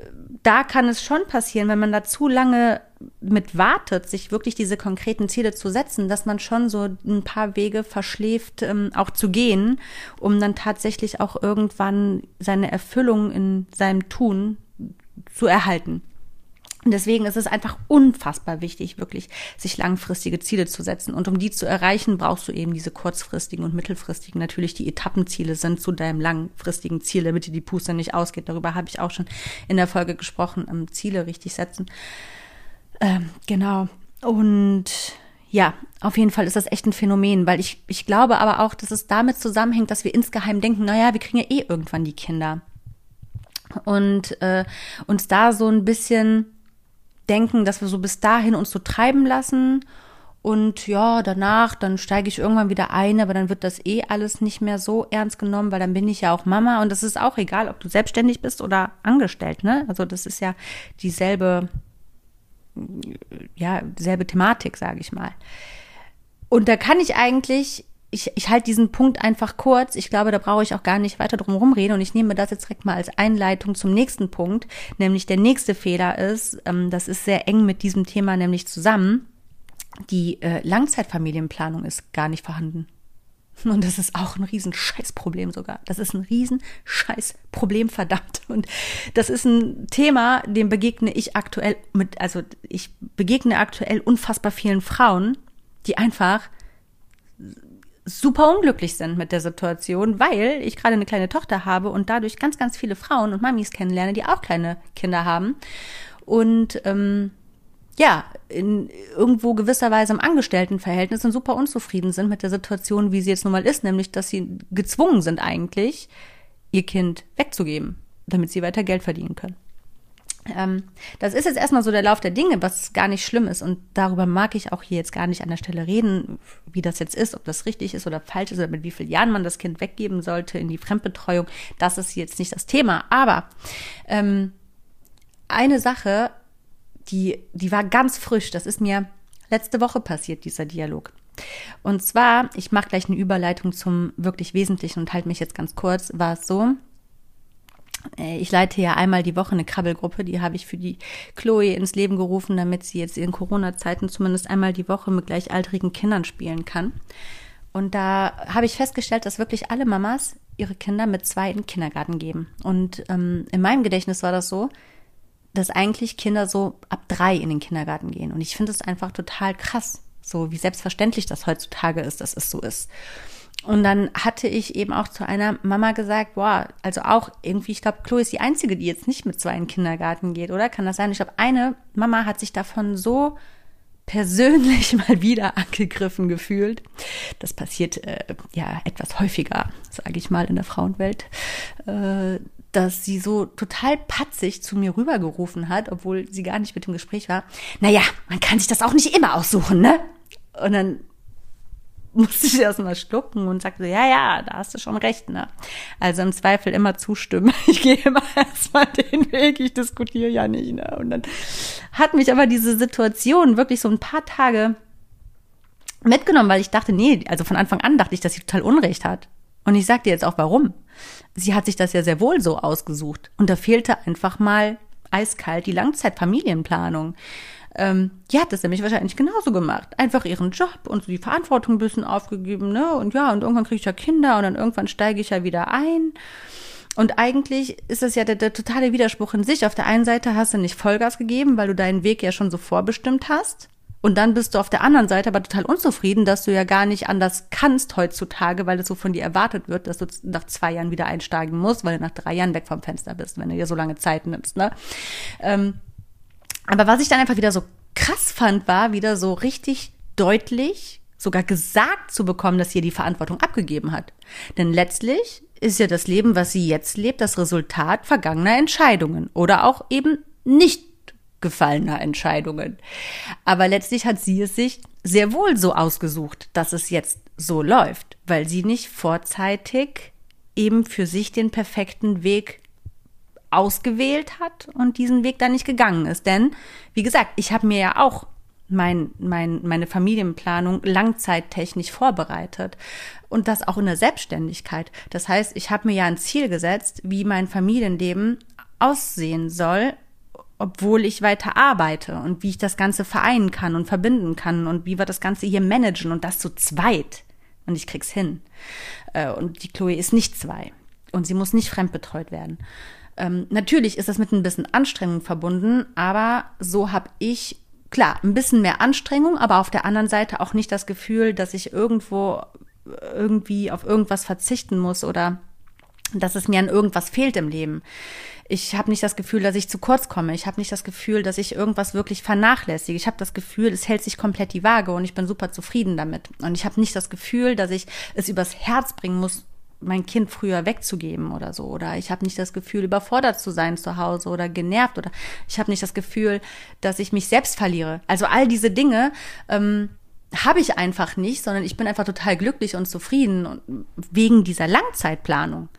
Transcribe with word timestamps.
da 0.43 0.63
kann 0.63 0.87
es 0.87 1.01
schon 1.01 1.25
passieren, 1.27 1.69
wenn 1.69 1.79
man 1.79 1.91
da 1.91 2.03
zu 2.03 2.27
lange 2.27 2.81
mit 3.21 3.57
wartet, 3.57 4.07
sich 4.07 4.31
wirklich 4.31 4.53
diese 4.53 4.77
konkreten 4.77 5.29
Ziele 5.29 5.53
zu 5.53 5.69
setzen, 5.69 6.07
dass 6.07 6.25
man 6.25 6.39
schon 6.39 6.69
so 6.69 6.89
ein 7.05 7.23
paar 7.23 7.55
Wege 7.55 7.83
verschläft, 7.83 8.61
ähm, 8.61 8.91
auch 8.93 9.09
zu 9.09 9.29
gehen, 9.29 9.79
um 10.19 10.39
dann 10.39 10.53
tatsächlich 10.53 11.19
auch 11.19 11.41
irgendwann 11.41 12.23
seine 12.39 12.71
Erfüllung 12.71 13.31
in 13.31 13.65
seinem 13.73 14.09
Tun 14.09 14.57
zu 15.33 15.47
erhalten. 15.47 16.01
Und 16.83 16.91
deswegen 16.91 17.25
ist 17.25 17.37
es 17.37 17.45
einfach 17.45 17.77
unfassbar 17.87 18.61
wichtig, 18.61 18.97
wirklich 18.97 19.29
sich 19.55 19.77
langfristige 19.77 20.39
Ziele 20.39 20.65
zu 20.65 20.81
setzen. 20.81 21.13
Und 21.13 21.27
um 21.27 21.37
die 21.37 21.51
zu 21.51 21.67
erreichen, 21.67 22.17
brauchst 22.17 22.47
du 22.47 22.51
eben 22.51 22.73
diese 22.73 22.89
kurzfristigen 22.89 23.63
und 23.63 23.75
mittelfristigen, 23.75 24.39
natürlich 24.39 24.73
die 24.73 24.87
Etappenziele 24.87 25.55
sind 25.55 25.79
zu 25.79 25.91
deinem 25.91 26.19
langfristigen 26.19 27.01
Ziel, 27.01 27.23
damit 27.23 27.45
dir 27.45 27.51
die 27.51 27.61
Puste 27.61 27.93
nicht 27.93 28.15
ausgeht. 28.15 28.49
Darüber 28.49 28.73
habe 28.73 28.87
ich 28.89 28.99
auch 28.99 29.11
schon 29.11 29.27
in 29.67 29.77
der 29.77 29.87
Folge 29.87 30.15
gesprochen, 30.15 30.65
um 30.65 30.91
Ziele 30.91 31.27
richtig 31.27 31.53
setzen. 31.53 31.85
Ähm, 32.99 33.29
genau. 33.45 33.87
Und 34.21 34.91
ja, 35.51 35.73
auf 35.99 36.17
jeden 36.17 36.31
Fall 36.31 36.47
ist 36.47 36.55
das 36.55 36.71
echt 36.71 36.87
ein 36.87 36.93
Phänomen, 36.93 37.45
weil 37.45 37.59
ich, 37.59 37.83
ich 37.87 38.07
glaube 38.07 38.39
aber 38.39 38.59
auch, 38.61 38.73
dass 38.73 38.89
es 38.89 39.05
damit 39.05 39.37
zusammenhängt, 39.37 39.91
dass 39.91 40.03
wir 40.03 40.15
insgeheim 40.15 40.61
denken, 40.61 40.85
naja, 40.85 41.13
wir 41.13 41.19
kriegen 41.19 41.37
ja 41.37 41.45
eh 41.49 41.65
irgendwann 41.67 42.05
die 42.05 42.13
Kinder. 42.13 42.61
Und 43.85 44.41
äh, 44.41 44.65
uns 45.07 45.27
da 45.27 45.53
so 45.53 45.67
ein 45.67 45.85
bisschen 45.85 46.45
denken, 47.31 47.65
dass 47.65 47.81
wir 47.81 47.87
so 47.87 47.97
bis 47.97 48.19
dahin 48.19 48.53
uns 48.53 48.69
so 48.69 48.79
treiben 48.79 49.25
lassen 49.25 49.85
und 50.41 50.87
ja, 50.87 51.21
danach, 51.21 51.75
dann 51.75 51.99
steige 51.99 52.27
ich 52.27 52.39
irgendwann 52.39 52.69
wieder 52.69 52.91
ein, 52.91 53.21
aber 53.21 53.33
dann 53.33 53.49
wird 53.49 53.63
das 53.63 53.79
eh 53.85 54.03
alles 54.07 54.41
nicht 54.41 54.59
mehr 54.59 54.79
so 54.79 55.05
ernst 55.11 55.37
genommen, 55.37 55.71
weil 55.71 55.79
dann 55.79 55.93
bin 55.93 56.07
ich 56.07 56.21
ja 56.21 56.33
auch 56.33 56.45
Mama 56.45 56.81
und 56.81 56.91
das 56.91 57.03
ist 57.03 57.19
auch 57.19 57.37
egal, 57.37 57.69
ob 57.69 57.79
du 57.79 57.87
selbstständig 57.89 58.41
bist 58.41 58.61
oder 58.61 58.91
angestellt, 59.03 59.63
ne? 59.63 59.85
Also 59.87 60.03
das 60.03 60.25
ist 60.25 60.39
ja 60.39 60.55
dieselbe, 61.01 61.69
ja, 63.55 63.81
dieselbe 63.81 64.25
Thematik, 64.25 64.77
sage 64.77 64.99
ich 64.99 65.11
mal. 65.11 65.31
Und 66.49 66.67
da 66.67 66.75
kann 66.75 66.99
ich 66.99 67.15
eigentlich 67.15 67.85
ich, 68.11 68.31
ich 68.35 68.49
halte 68.49 68.65
diesen 68.65 68.91
Punkt 68.91 69.23
einfach 69.23 69.57
kurz. 69.57 69.95
Ich 69.95 70.09
glaube, 70.09 70.31
da 70.31 70.37
brauche 70.37 70.63
ich 70.63 70.75
auch 70.75 70.83
gar 70.83 70.99
nicht 70.99 71.17
weiter 71.17 71.37
drum 71.37 71.55
rumreden. 71.55 71.95
Und 71.95 72.01
ich 72.01 72.13
nehme 72.13 72.35
das 72.35 72.51
jetzt 72.51 72.65
direkt 72.65 72.85
mal 72.85 72.95
als 72.95 73.09
Einleitung 73.17 73.73
zum 73.73 73.93
nächsten 73.93 74.29
Punkt. 74.29 74.67
Nämlich 74.97 75.25
der 75.25 75.37
nächste 75.37 75.73
Fehler 75.73 76.17
ist, 76.17 76.61
ähm, 76.65 76.89
das 76.89 77.07
ist 77.07 77.23
sehr 77.23 77.47
eng 77.47 77.65
mit 77.65 77.83
diesem 77.83 78.05
Thema 78.05 78.35
nämlich 78.35 78.67
zusammen. 78.67 79.27
Die 80.09 80.41
äh, 80.41 80.65
Langzeitfamilienplanung 80.67 81.85
ist 81.85 82.11
gar 82.11 82.27
nicht 82.27 82.45
vorhanden. 82.45 82.87
Und 83.63 83.83
das 83.83 83.97
ist 83.97 84.13
auch 84.13 84.35
ein 84.35 84.43
riesen 84.43 84.73
Scheißproblem 84.73 85.51
sogar. 85.51 85.79
Das 85.85 85.97
ist 85.97 86.13
ein 86.13 86.21
riesen 86.29 86.61
Scheißproblem, 86.83 87.87
verdammt. 87.87 88.41
Und 88.49 88.67
das 89.13 89.29
ist 89.29 89.45
ein 89.45 89.87
Thema, 89.87 90.41
dem 90.47 90.67
begegne 90.67 91.11
ich 91.13 91.37
aktuell 91.37 91.77
mit, 91.93 92.19
also 92.19 92.41
ich 92.63 92.89
begegne 93.15 93.57
aktuell 93.57 94.01
unfassbar 94.01 94.51
vielen 94.51 94.81
Frauen, 94.81 95.37
die 95.85 95.97
einfach 95.97 96.49
super 98.19 98.55
unglücklich 98.55 98.97
sind 98.97 99.17
mit 99.17 99.31
der 99.31 99.41
Situation, 99.41 100.19
weil 100.19 100.61
ich 100.61 100.75
gerade 100.75 100.93
eine 100.93 101.05
kleine 101.05 101.29
Tochter 101.29 101.65
habe 101.65 101.89
und 101.89 102.09
dadurch 102.09 102.37
ganz, 102.37 102.57
ganz 102.57 102.77
viele 102.77 102.95
Frauen 102.95 103.33
und 103.33 103.41
Mamis 103.41 103.71
kennenlerne, 103.71 104.13
die 104.13 104.25
auch 104.25 104.41
kleine 104.41 104.77
Kinder 104.95 105.25
haben. 105.25 105.55
Und 106.25 106.81
ähm, 106.85 107.31
ja, 107.97 108.25
in 108.49 108.89
irgendwo 109.15 109.53
gewisserweise 109.53 110.13
im 110.13 110.19
Angestelltenverhältnis 110.19 111.25
und 111.25 111.31
super 111.31 111.55
unzufrieden 111.55 112.11
sind 112.11 112.29
mit 112.29 112.43
der 112.43 112.49
Situation, 112.49 113.11
wie 113.11 113.21
sie 113.21 113.29
jetzt 113.29 113.43
nun 113.43 113.51
mal 113.51 113.65
ist, 113.65 113.83
nämlich 113.83 114.11
dass 114.11 114.29
sie 114.29 114.57
gezwungen 114.71 115.21
sind 115.21 115.39
eigentlich, 115.39 116.09
ihr 116.71 116.83
Kind 116.83 117.23
wegzugeben, 117.35 117.97
damit 118.27 118.51
sie 118.51 118.61
weiter 118.61 118.83
Geld 118.83 119.03
verdienen 119.03 119.35
können. 119.35 119.55
Ähm, 120.55 120.83
das 121.19 121.33
ist 121.33 121.45
jetzt 121.45 121.57
erstmal 121.57 121.83
so 121.83 121.91
der 121.91 122.01
Lauf 122.01 122.19
der 122.19 122.31
Dinge, 122.31 122.61
was 122.61 122.93
gar 122.93 123.07
nicht 123.07 123.25
schlimm 123.25 123.47
ist. 123.47 123.61
Und 123.61 123.79
darüber 123.93 124.25
mag 124.25 124.55
ich 124.55 124.71
auch 124.71 124.83
hier 124.83 124.97
jetzt 124.97 125.11
gar 125.11 125.27
nicht 125.27 125.41
an 125.41 125.49
der 125.49 125.57
Stelle 125.57 125.87
reden, 125.87 126.39
wie 126.71 126.81
das 126.81 126.99
jetzt 126.99 127.15
ist, 127.15 127.35
ob 127.35 127.43
das 127.43 127.65
richtig 127.65 127.93
ist 127.93 128.07
oder 128.07 128.19
falsch 128.19 128.51
ist 128.51 128.57
oder 128.57 128.67
mit 128.67 128.83
wie 128.83 128.91
vielen 128.91 129.09
Jahren 129.09 129.31
man 129.31 129.43
das 129.43 129.57
Kind 129.57 129.81
weggeben 129.81 130.21
sollte 130.21 130.57
in 130.57 130.67
die 130.67 130.77
Fremdbetreuung. 130.77 131.45
Das 131.77 131.97
ist 131.97 132.15
jetzt 132.15 132.39
nicht 132.39 132.53
das 132.53 132.65
Thema. 132.65 133.05
Aber 133.09 133.45
ähm, 134.07 134.53
eine 135.47 135.79
Sache, 135.79 136.31
die, 137.07 137.43
die 137.53 137.71
war 137.71 137.83
ganz 137.83 138.17
frisch, 138.17 138.51
das 138.51 138.65
ist 138.65 138.81
mir 138.81 139.07
letzte 139.49 139.81
Woche 139.81 139.99
passiert, 139.99 140.45
dieser 140.45 140.65
Dialog. 140.65 141.11
Und 141.83 142.01
zwar, 142.03 142.49
ich 142.55 142.71
mache 142.71 142.89
gleich 142.89 143.07
eine 143.07 143.17
Überleitung 143.17 143.71
zum 143.71 144.13
wirklich 144.17 144.53
Wesentlichen 144.53 144.99
und 144.99 145.13
halte 145.13 145.27
mich 145.27 145.39
jetzt 145.39 145.55
ganz 145.55 145.75
kurz, 145.75 146.11
war 146.15 146.33
es 146.33 146.47
so, 146.47 146.75
ich 148.17 148.51
leite 148.51 148.81
ja 148.81 148.93
einmal 148.95 149.23
die 149.23 149.35
Woche 149.35 149.51
eine 149.51 149.65
Krabbelgruppe, 149.65 150.23
die 150.23 150.41
habe 150.41 150.55
ich 150.55 150.65
für 150.65 150.77
die 150.77 150.97
Chloe 151.35 151.73
ins 151.73 151.95
Leben 151.95 152.17
gerufen, 152.17 152.57
damit 152.57 152.83
sie 152.83 152.99
jetzt 152.99 153.17
in 153.17 153.31
Corona-Zeiten 153.31 154.09
zumindest 154.09 154.49
einmal 154.49 154.73
die 154.73 154.87
Woche 154.87 155.11
mit 155.11 155.27
gleichaltrigen 155.27 155.93
Kindern 155.93 156.23
spielen 156.23 156.65
kann. 156.65 156.93
Und 157.73 157.95
da 157.95 158.33
habe 158.47 158.65
ich 158.65 158.75
festgestellt, 158.75 159.25
dass 159.25 159.39
wirklich 159.39 159.71
alle 159.71 159.85
Mamas 159.85 160.35
ihre 160.57 160.75
Kinder 160.75 161.07
mit 161.07 161.25
zwei 161.25 161.49
in 161.49 161.57
den 161.57 161.65
Kindergarten 161.65 162.19
geben. 162.19 162.47
Und 162.63 163.03
ähm, 163.09 163.45
in 163.51 163.61
meinem 163.61 163.83
Gedächtnis 163.83 164.23
war 164.23 164.31
das 164.31 164.49
so, 164.49 164.69
dass 165.53 165.69
eigentlich 165.69 166.17
Kinder 166.17 166.47
so 166.47 166.79
ab 166.89 167.03
drei 167.07 167.35
in 167.35 167.49
den 167.49 167.59
Kindergarten 167.59 168.11
gehen. 168.11 168.31
Und 168.31 168.41
ich 168.41 168.55
finde 168.55 168.71
es 168.71 168.81
einfach 168.81 169.11
total 169.11 169.53
krass, 169.53 170.01
so 170.21 170.51
wie 170.51 170.57
selbstverständlich 170.57 171.25
das 171.25 171.47
heutzutage 171.47 172.01
ist, 172.01 172.21
dass 172.21 172.35
es 172.35 172.49
so 172.49 172.61
ist. 172.61 172.89
Und 173.63 173.83
dann 173.83 174.09
hatte 174.13 174.47
ich 174.47 174.75
eben 174.75 174.91
auch 174.91 175.07
zu 175.07 175.27
einer 175.27 175.59
Mama 175.61 175.91
gesagt, 175.91 176.33
boah, 176.33 176.67
also 176.81 177.01
auch 177.01 177.29
irgendwie, 177.43 177.73
ich 177.73 177.81
glaube, 177.81 177.99
Chloe 178.03 178.21
ist 178.21 178.31
die 178.31 178.39
Einzige, 178.39 178.75
die 178.75 178.87
jetzt 178.87 179.07
nicht 179.07 179.25
mit 179.25 179.39
zwei 179.39 179.53
in 179.53 179.63
den 179.63 179.67
Kindergarten 179.67 180.33
geht, 180.33 180.51
oder? 180.51 180.67
Kann 180.69 180.85
das 180.85 180.95
sein? 180.95 181.11
Ich 181.11 181.17
glaube, 181.17 181.33
eine 181.37 181.75
Mama 181.93 182.25
hat 182.25 182.39
sich 182.39 182.53
davon 182.53 182.97
so 182.97 183.37
persönlich 184.07 184.93
mal 185.07 185.21
wieder 185.21 185.57
angegriffen 185.57 186.27
gefühlt. 186.27 186.81
Das 187.39 187.53
passiert 187.53 188.03
äh, 188.05 188.25
ja 188.53 188.81
etwas 188.83 189.19
häufiger, 189.19 189.69
sage 189.89 190.17
ich 190.17 190.31
mal, 190.31 190.45
in 190.45 190.55
der 190.55 190.63
Frauenwelt, 190.63 191.25
äh, 191.85 192.39
dass 192.71 193.05
sie 193.05 193.19
so 193.19 193.45
total 193.45 193.97
patzig 193.97 194.63
zu 194.63 194.75
mir 194.75 194.97
rübergerufen 194.97 195.69
hat, 195.69 195.91
obwohl 195.91 196.31
sie 196.31 196.43
gar 196.43 196.57
nicht 196.57 196.73
mit 196.73 196.87
dem 196.87 196.93
Gespräch 196.93 197.29
war. 197.29 197.43
Naja, 197.79 198.01
man 198.27 198.39
kann 198.39 198.59
sich 198.59 198.67
das 198.67 198.81
auch 198.81 198.93
nicht 198.93 199.15
immer 199.15 199.35
aussuchen, 199.35 199.81
ne? 199.81 199.99
Und 200.61 200.73
dann 200.73 200.99
musste 202.13 202.47
ich 202.47 202.59
erstmal 202.59 202.95
schlucken 202.95 203.47
und 203.47 203.61
sagte, 203.61 203.85
ja, 203.85 204.07
ja, 204.07 204.41
da 204.41 204.57
hast 204.57 204.73
du 204.73 204.79
schon 204.79 204.97
recht, 204.97 205.29
ne? 205.29 205.47
Also 205.99 206.21
im 206.21 206.31
Zweifel 206.31 206.73
immer 206.73 206.97
zustimmen. 206.97 207.53
Ich 207.67 207.81
gehe 207.81 207.95
immer 207.95 208.23
erstmal 208.35 208.85
den 208.87 209.31
Weg, 209.31 209.59
ich 209.59 209.73
diskutiere 209.73 210.29
ja 210.29 210.47
nicht, 210.47 210.73
ne? 210.73 210.97
Und 210.99 211.09
dann 211.09 211.21
hat 211.93 212.13
mich 212.13 212.31
aber 212.31 212.47
diese 212.47 212.77
Situation 212.77 213.57
wirklich 213.57 213.79
so 213.79 213.89
ein 213.89 213.99
paar 213.99 214.25
Tage 214.25 214.75
mitgenommen, 216.03 216.49
weil 216.49 216.61
ich 216.61 216.69
dachte, 216.69 216.93
nee, 216.93 217.23
also 217.27 217.43
von 217.43 217.57
Anfang 217.57 217.81
an 217.81 217.97
dachte 217.97 218.13
ich, 218.13 218.21
dass 218.21 218.33
sie 218.33 218.41
total 218.41 218.61
Unrecht 218.61 219.05
hat. 219.05 219.27
Und 219.63 219.75
ich 219.75 219.85
sag 219.85 220.03
dir 220.03 220.09
jetzt 220.09 220.25
auch 220.25 220.37
warum. 220.37 220.73
Sie 221.35 221.53
hat 221.53 221.65
sich 221.65 221.75
das 221.75 221.93
ja 221.93 222.03
sehr 222.03 222.19
wohl 222.19 222.41
so 222.41 222.57
ausgesucht. 222.57 223.31
Und 223.37 223.49
da 223.49 223.55
fehlte 223.55 224.05
einfach 224.05 224.39
mal 224.39 224.77
eiskalt 225.11 225.65
die 225.65 225.71
Langzeitfamilienplanung. 225.71 227.15
Ähm, 227.75 228.11
die 228.31 228.39
hat 228.39 228.51
das 228.51 228.63
nämlich 228.63 228.81
wahrscheinlich 228.81 229.15
genauso 229.15 229.51
gemacht. 229.51 229.89
Einfach 229.97 230.25
ihren 230.25 230.51
Job 230.51 230.79
und 230.87 231.03
so 231.03 231.11
die 231.11 231.17
Verantwortung 231.17 231.75
ein 231.75 231.79
bisschen 231.79 232.03
aufgegeben, 232.03 232.71
ne? 232.71 232.93
Und 232.95 233.13
ja, 233.13 233.31
und 233.31 233.43
irgendwann 233.43 233.63
kriege 233.63 233.77
ich 233.77 233.85
ja 233.85 233.93
Kinder 233.93 234.37
und 234.37 234.43
dann 234.43 234.55
irgendwann 234.55 234.87
steige 234.87 235.21
ich 235.21 235.29
ja 235.29 235.43
wieder 235.43 235.69
ein. 235.69 236.13
Und 236.95 237.17
eigentlich 237.17 237.77
ist 237.87 238.01
das 238.01 238.15
ja 238.15 238.25
der, 238.25 238.35
der 238.35 238.51
totale 238.51 238.91
Widerspruch 238.91 239.33
in 239.33 239.43
sich. 239.43 239.65
Auf 239.65 239.75
der 239.75 239.85
einen 239.85 240.03
Seite 240.03 240.35
hast 240.35 240.53
du 240.53 240.57
nicht 240.57 240.75
Vollgas 240.75 241.17
gegeben, 241.17 241.55
weil 241.55 241.67
du 241.67 241.75
deinen 241.75 242.03
Weg 242.03 242.21
ja 242.21 242.33
schon 242.33 242.51
so 242.51 242.57
vorbestimmt 242.57 243.29
hast. 243.29 243.69
Und 244.01 244.17
dann 244.17 244.33
bist 244.33 244.55
du 244.55 244.59
auf 244.59 244.69
der 244.69 244.81
anderen 244.81 245.07
Seite 245.07 245.29
aber 245.29 245.43
total 245.43 245.63
unzufrieden, 245.63 246.25
dass 246.25 246.43
du 246.43 246.51
ja 246.51 246.63
gar 246.63 246.87
nicht 246.87 247.07
anders 247.07 247.47
kannst 247.51 247.95
heutzutage, 247.97 248.65
weil 248.65 248.79
es 248.79 248.87
so 248.87 248.95
von 248.95 249.13
dir 249.13 249.21
erwartet 249.21 249.69
wird, 249.69 249.85
dass 249.85 249.99
du 249.99 250.07
nach 250.23 250.45
zwei 250.45 250.71
Jahren 250.71 250.89
wieder 250.89 251.05
einsteigen 251.05 251.57
musst, 251.57 251.85
weil 251.85 251.97
du 251.97 252.03
nach 252.03 252.11
drei 252.11 252.33
Jahren 252.33 252.55
weg 252.55 252.67
vom 252.67 252.81
Fenster 252.81 253.13
bist, 253.13 253.37
wenn 253.37 253.49
du 253.49 253.55
dir 253.55 253.67
so 253.67 253.75
lange 253.75 253.95
Zeit 253.95 254.25
nimmst. 254.25 254.57
Ne? 254.57 254.71
Ähm, 255.39 255.75
aber 256.67 256.87
was 256.87 257.01
ich 257.01 257.09
dann 257.09 257.19
einfach 257.19 257.37
wieder 257.37 257.51
so 257.51 257.63
krass 257.95 258.31
fand, 258.31 258.67
war 258.67 258.93
wieder 258.93 259.17
so 259.17 259.33
richtig 259.33 259.93
deutlich, 260.15 261.01
sogar 261.17 261.43
gesagt 261.43 262.11
zu 262.11 262.25
bekommen, 262.25 262.57
dass 262.57 262.71
sie 262.71 262.81
die 262.81 262.91
Verantwortung 262.91 263.39
abgegeben 263.41 263.91
hat. 263.91 264.13
Denn 264.57 264.73
letztlich 264.73 265.43
ist 265.59 265.79
ja 265.79 265.87
das 265.87 266.07
Leben, 266.07 266.35
was 266.35 266.51
sie 266.51 266.67
jetzt 266.67 266.97
lebt, 266.97 267.21
das 267.21 267.37
Resultat 267.37 268.05
vergangener 268.05 268.57
Entscheidungen 268.57 269.29
oder 269.33 269.65
auch 269.65 269.85
eben 269.89 270.19
nicht 270.43 270.83
gefallener 271.39 272.01
Entscheidungen. 272.01 272.77
Aber 273.45 273.67
letztlich 273.67 274.05
hat 274.05 274.19
sie 274.19 274.41
es 274.41 274.55
sich 274.55 274.81
sehr 275.03 275.33
wohl 275.33 275.57
so 275.57 275.73
ausgesucht, 275.73 276.49
dass 276.53 276.73
es 276.73 276.89
jetzt 276.89 277.19
so 277.37 277.61
läuft, 277.61 278.17
weil 278.25 278.47
sie 278.47 278.63
nicht 278.63 278.89
vorzeitig 278.89 280.13
eben 280.55 280.85
für 280.85 281.07
sich 281.07 281.31
den 281.31 281.49
perfekten 281.49 282.23
Weg 282.23 282.61
ausgewählt 283.51 284.39
hat 284.39 284.69
und 284.73 284.97
diesen 284.97 285.23
Weg 285.23 285.39
dann 285.39 285.51
nicht 285.51 285.65
gegangen 285.65 286.05
ist. 286.05 286.25
Denn, 286.25 286.51
wie 286.93 287.03
gesagt, 287.03 287.31
ich 287.35 287.51
habe 287.51 287.67
mir 287.67 287.77
ja 287.77 287.97
auch 287.97 288.25
mein, 288.71 289.11
mein, 289.19 289.59
meine 289.63 289.85
Familienplanung 289.85 290.81
langzeittechnisch 290.83 291.91
vorbereitet 291.91 292.77
und 293.29 293.47
das 293.47 293.67
auch 293.67 293.77
in 293.77 293.85
der 293.85 293.97
Selbstständigkeit. 293.97 294.91
Das 295.09 295.27
heißt, 295.27 295.55
ich 295.55 295.69
habe 295.69 295.89
mir 295.89 295.93
ja 295.93 296.05
ein 296.05 296.17
Ziel 296.17 296.49
gesetzt, 296.49 297.01
wie 297.03 297.25
mein 297.25 297.47
Familienleben 297.47 298.39
aussehen 298.79 299.49
soll, 299.49 299.93
obwohl 300.57 301.05
ich 301.05 301.21
weiter 301.21 301.57
arbeite 301.57 302.15
und 302.19 302.43
wie 302.43 302.49
ich 302.49 302.57
das 302.57 302.77
Ganze 302.77 303.03
vereinen 303.03 303.51
kann 303.51 303.75
und 303.75 303.87
verbinden 303.87 304.35
kann 304.35 304.67
und 304.67 304.85
wie 304.85 304.97
wir 304.97 305.05
das 305.05 305.19
Ganze 305.19 305.47
hier 305.47 305.61
managen 305.61 306.11
und 306.11 306.23
das 306.23 306.39
zu 306.39 306.55
zweit. 306.55 307.23
Und 307.65 307.75
ich 307.75 307.87
krieg's 307.87 308.09
hin. 308.09 308.41
Äh, 309.13 309.31
und 309.31 309.63
die 309.63 309.69
Chloe 309.69 309.95
ist 309.95 310.13
nicht 310.13 310.37
zwei. 310.37 310.71
Und 311.11 311.27
sie 311.27 311.33
muss 311.33 311.53
nicht 311.53 311.69
fremdbetreut 311.69 312.31
werden. 312.31 312.57
Ähm, 313.21 313.45
natürlich 313.51 313.99
ist 313.99 314.09
das 314.09 314.17
mit 314.17 314.31
ein 314.31 314.41
bisschen 314.41 314.65
Anstrengung 314.73 315.21
verbunden, 315.21 315.85
aber 315.93 316.45
so 316.59 316.91
habe 316.91 317.11
ich 317.19 317.57
klar 317.91 318.19
ein 318.23 318.33
bisschen 318.33 318.63
mehr 318.63 318.81
Anstrengung, 318.81 319.37
aber 319.37 319.59
auf 319.59 319.69
der 319.69 319.85
anderen 319.85 320.07
Seite 320.07 320.39
auch 320.39 320.55
nicht 320.55 320.71
das 320.71 320.87
Gefühl, 320.87 321.35
dass 321.35 321.53
ich 321.53 321.71
irgendwo 321.71 322.41
irgendwie 323.13 323.69
auf 323.69 323.83
irgendwas 323.85 324.25
verzichten 324.25 324.79
muss 324.79 325.03
oder 325.03 325.39
dass 326.15 326.35
es 326.35 326.47
mir 326.47 326.57
an 326.57 326.67
irgendwas 326.67 327.11
fehlt 327.11 327.37
im 327.37 327.47
Leben. 327.47 327.83
Ich 328.49 328.75
habe 328.75 328.89
nicht 328.89 329.03
das 329.03 329.15
Gefühl, 329.15 329.43
dass 329.43 329.55
ich 329.55 329.69
zu 329.69 329.77
kurz 329.77 330.09
komme. 330.09 330.33
Ich 330.33 330.47
habe 330.47 330.59
nicht 330.59 330.71
das 330.71 330.83
Gefühl, 330.83 331.21
dass 331.21 331.37
ich 331.37 331.53
irgendwas 331.53 331.93
wirklich 331.93 332.23
vernachlässige. 332.23 332.97
Ich 332.97 333.05
habe 333.05 333.17
das 333.17 333.35
Gefühl, 333.35 333.71
es 333.71 333.87
hält 333.87 334.03
sich 334.03 334.17
komplett 334.17 334.53
die 334.53 334.63
Waage 334.63 334.93
und 334.93 335.03
ich 335.03 335.13
bin 335.13 335.27
super 335.27 335.51
zufrieden 335.51 335.95
damit. 335.95 336.27
Und 336.41 336.57
ich 336.57 336.65
habe 336.65 336.79
nicht 336.79 336.95
das 336.95 337.11
Gefühl, 337.11 337.55
dass 337.55 337.69
ich 337.69 337.85
es 338.15 338.29
übers 338.29 338.55
Herz 338.55 338.93
bringen 338.93 339.19
muss, 339.19 339.45
mein 339.81 340.05
Kind 340.05 340.31
früher 340.31 340.65
wegzugeben 340.65 341.31
oder 341.31 341.53
so. 341.53 341.65
Oder 341.65 341.97
ich 341.97 342.11
habe 342.11 342.23
nicht 342.23 342.37
das 342.39 342.53
Gefühl, 342.53 342.83
überfordert 342.83 343.39
zu 343.39 343.51
sein 343.51 343.77
zu 343.77 343.97
Hause 343.97 344.29
oder 344.29 344.49
genervt. 344.49 344.97
Oder 344.97 345.11
ich 345.47 345.59
habe 345.59 345.71
nicht 345.71 345.83
das 345.83 345.93
Gefühl, 345.93 346.41
dass 346.79 346.99
ich 346.99 347.13
mich 347.13 347.27
selbst 347.27 347.57
verliere. 347.57 348.01
Also 348.07 348.25
all 348.25 348.47
diese 348.47 348.71
Dinge 348.71 349.11
ähm, 349.49 349.89
habe 350.35 350.59
ich 350.59 350.77
einfach 350.77 351.17
nicht, 351.17 351.43
sondern 351.43 351.63
ich 351.63 351.77
bin 351.77 351.87
einfach 351.87 352.05
total 352.05 352.37
glücklich 352.37 352.75
und 352.75 352.87
zufrieden 352.87 353.85
wegen 354.11 354.43
dieser 354.43 354.67
Langzeitplanung. 354.67 355.69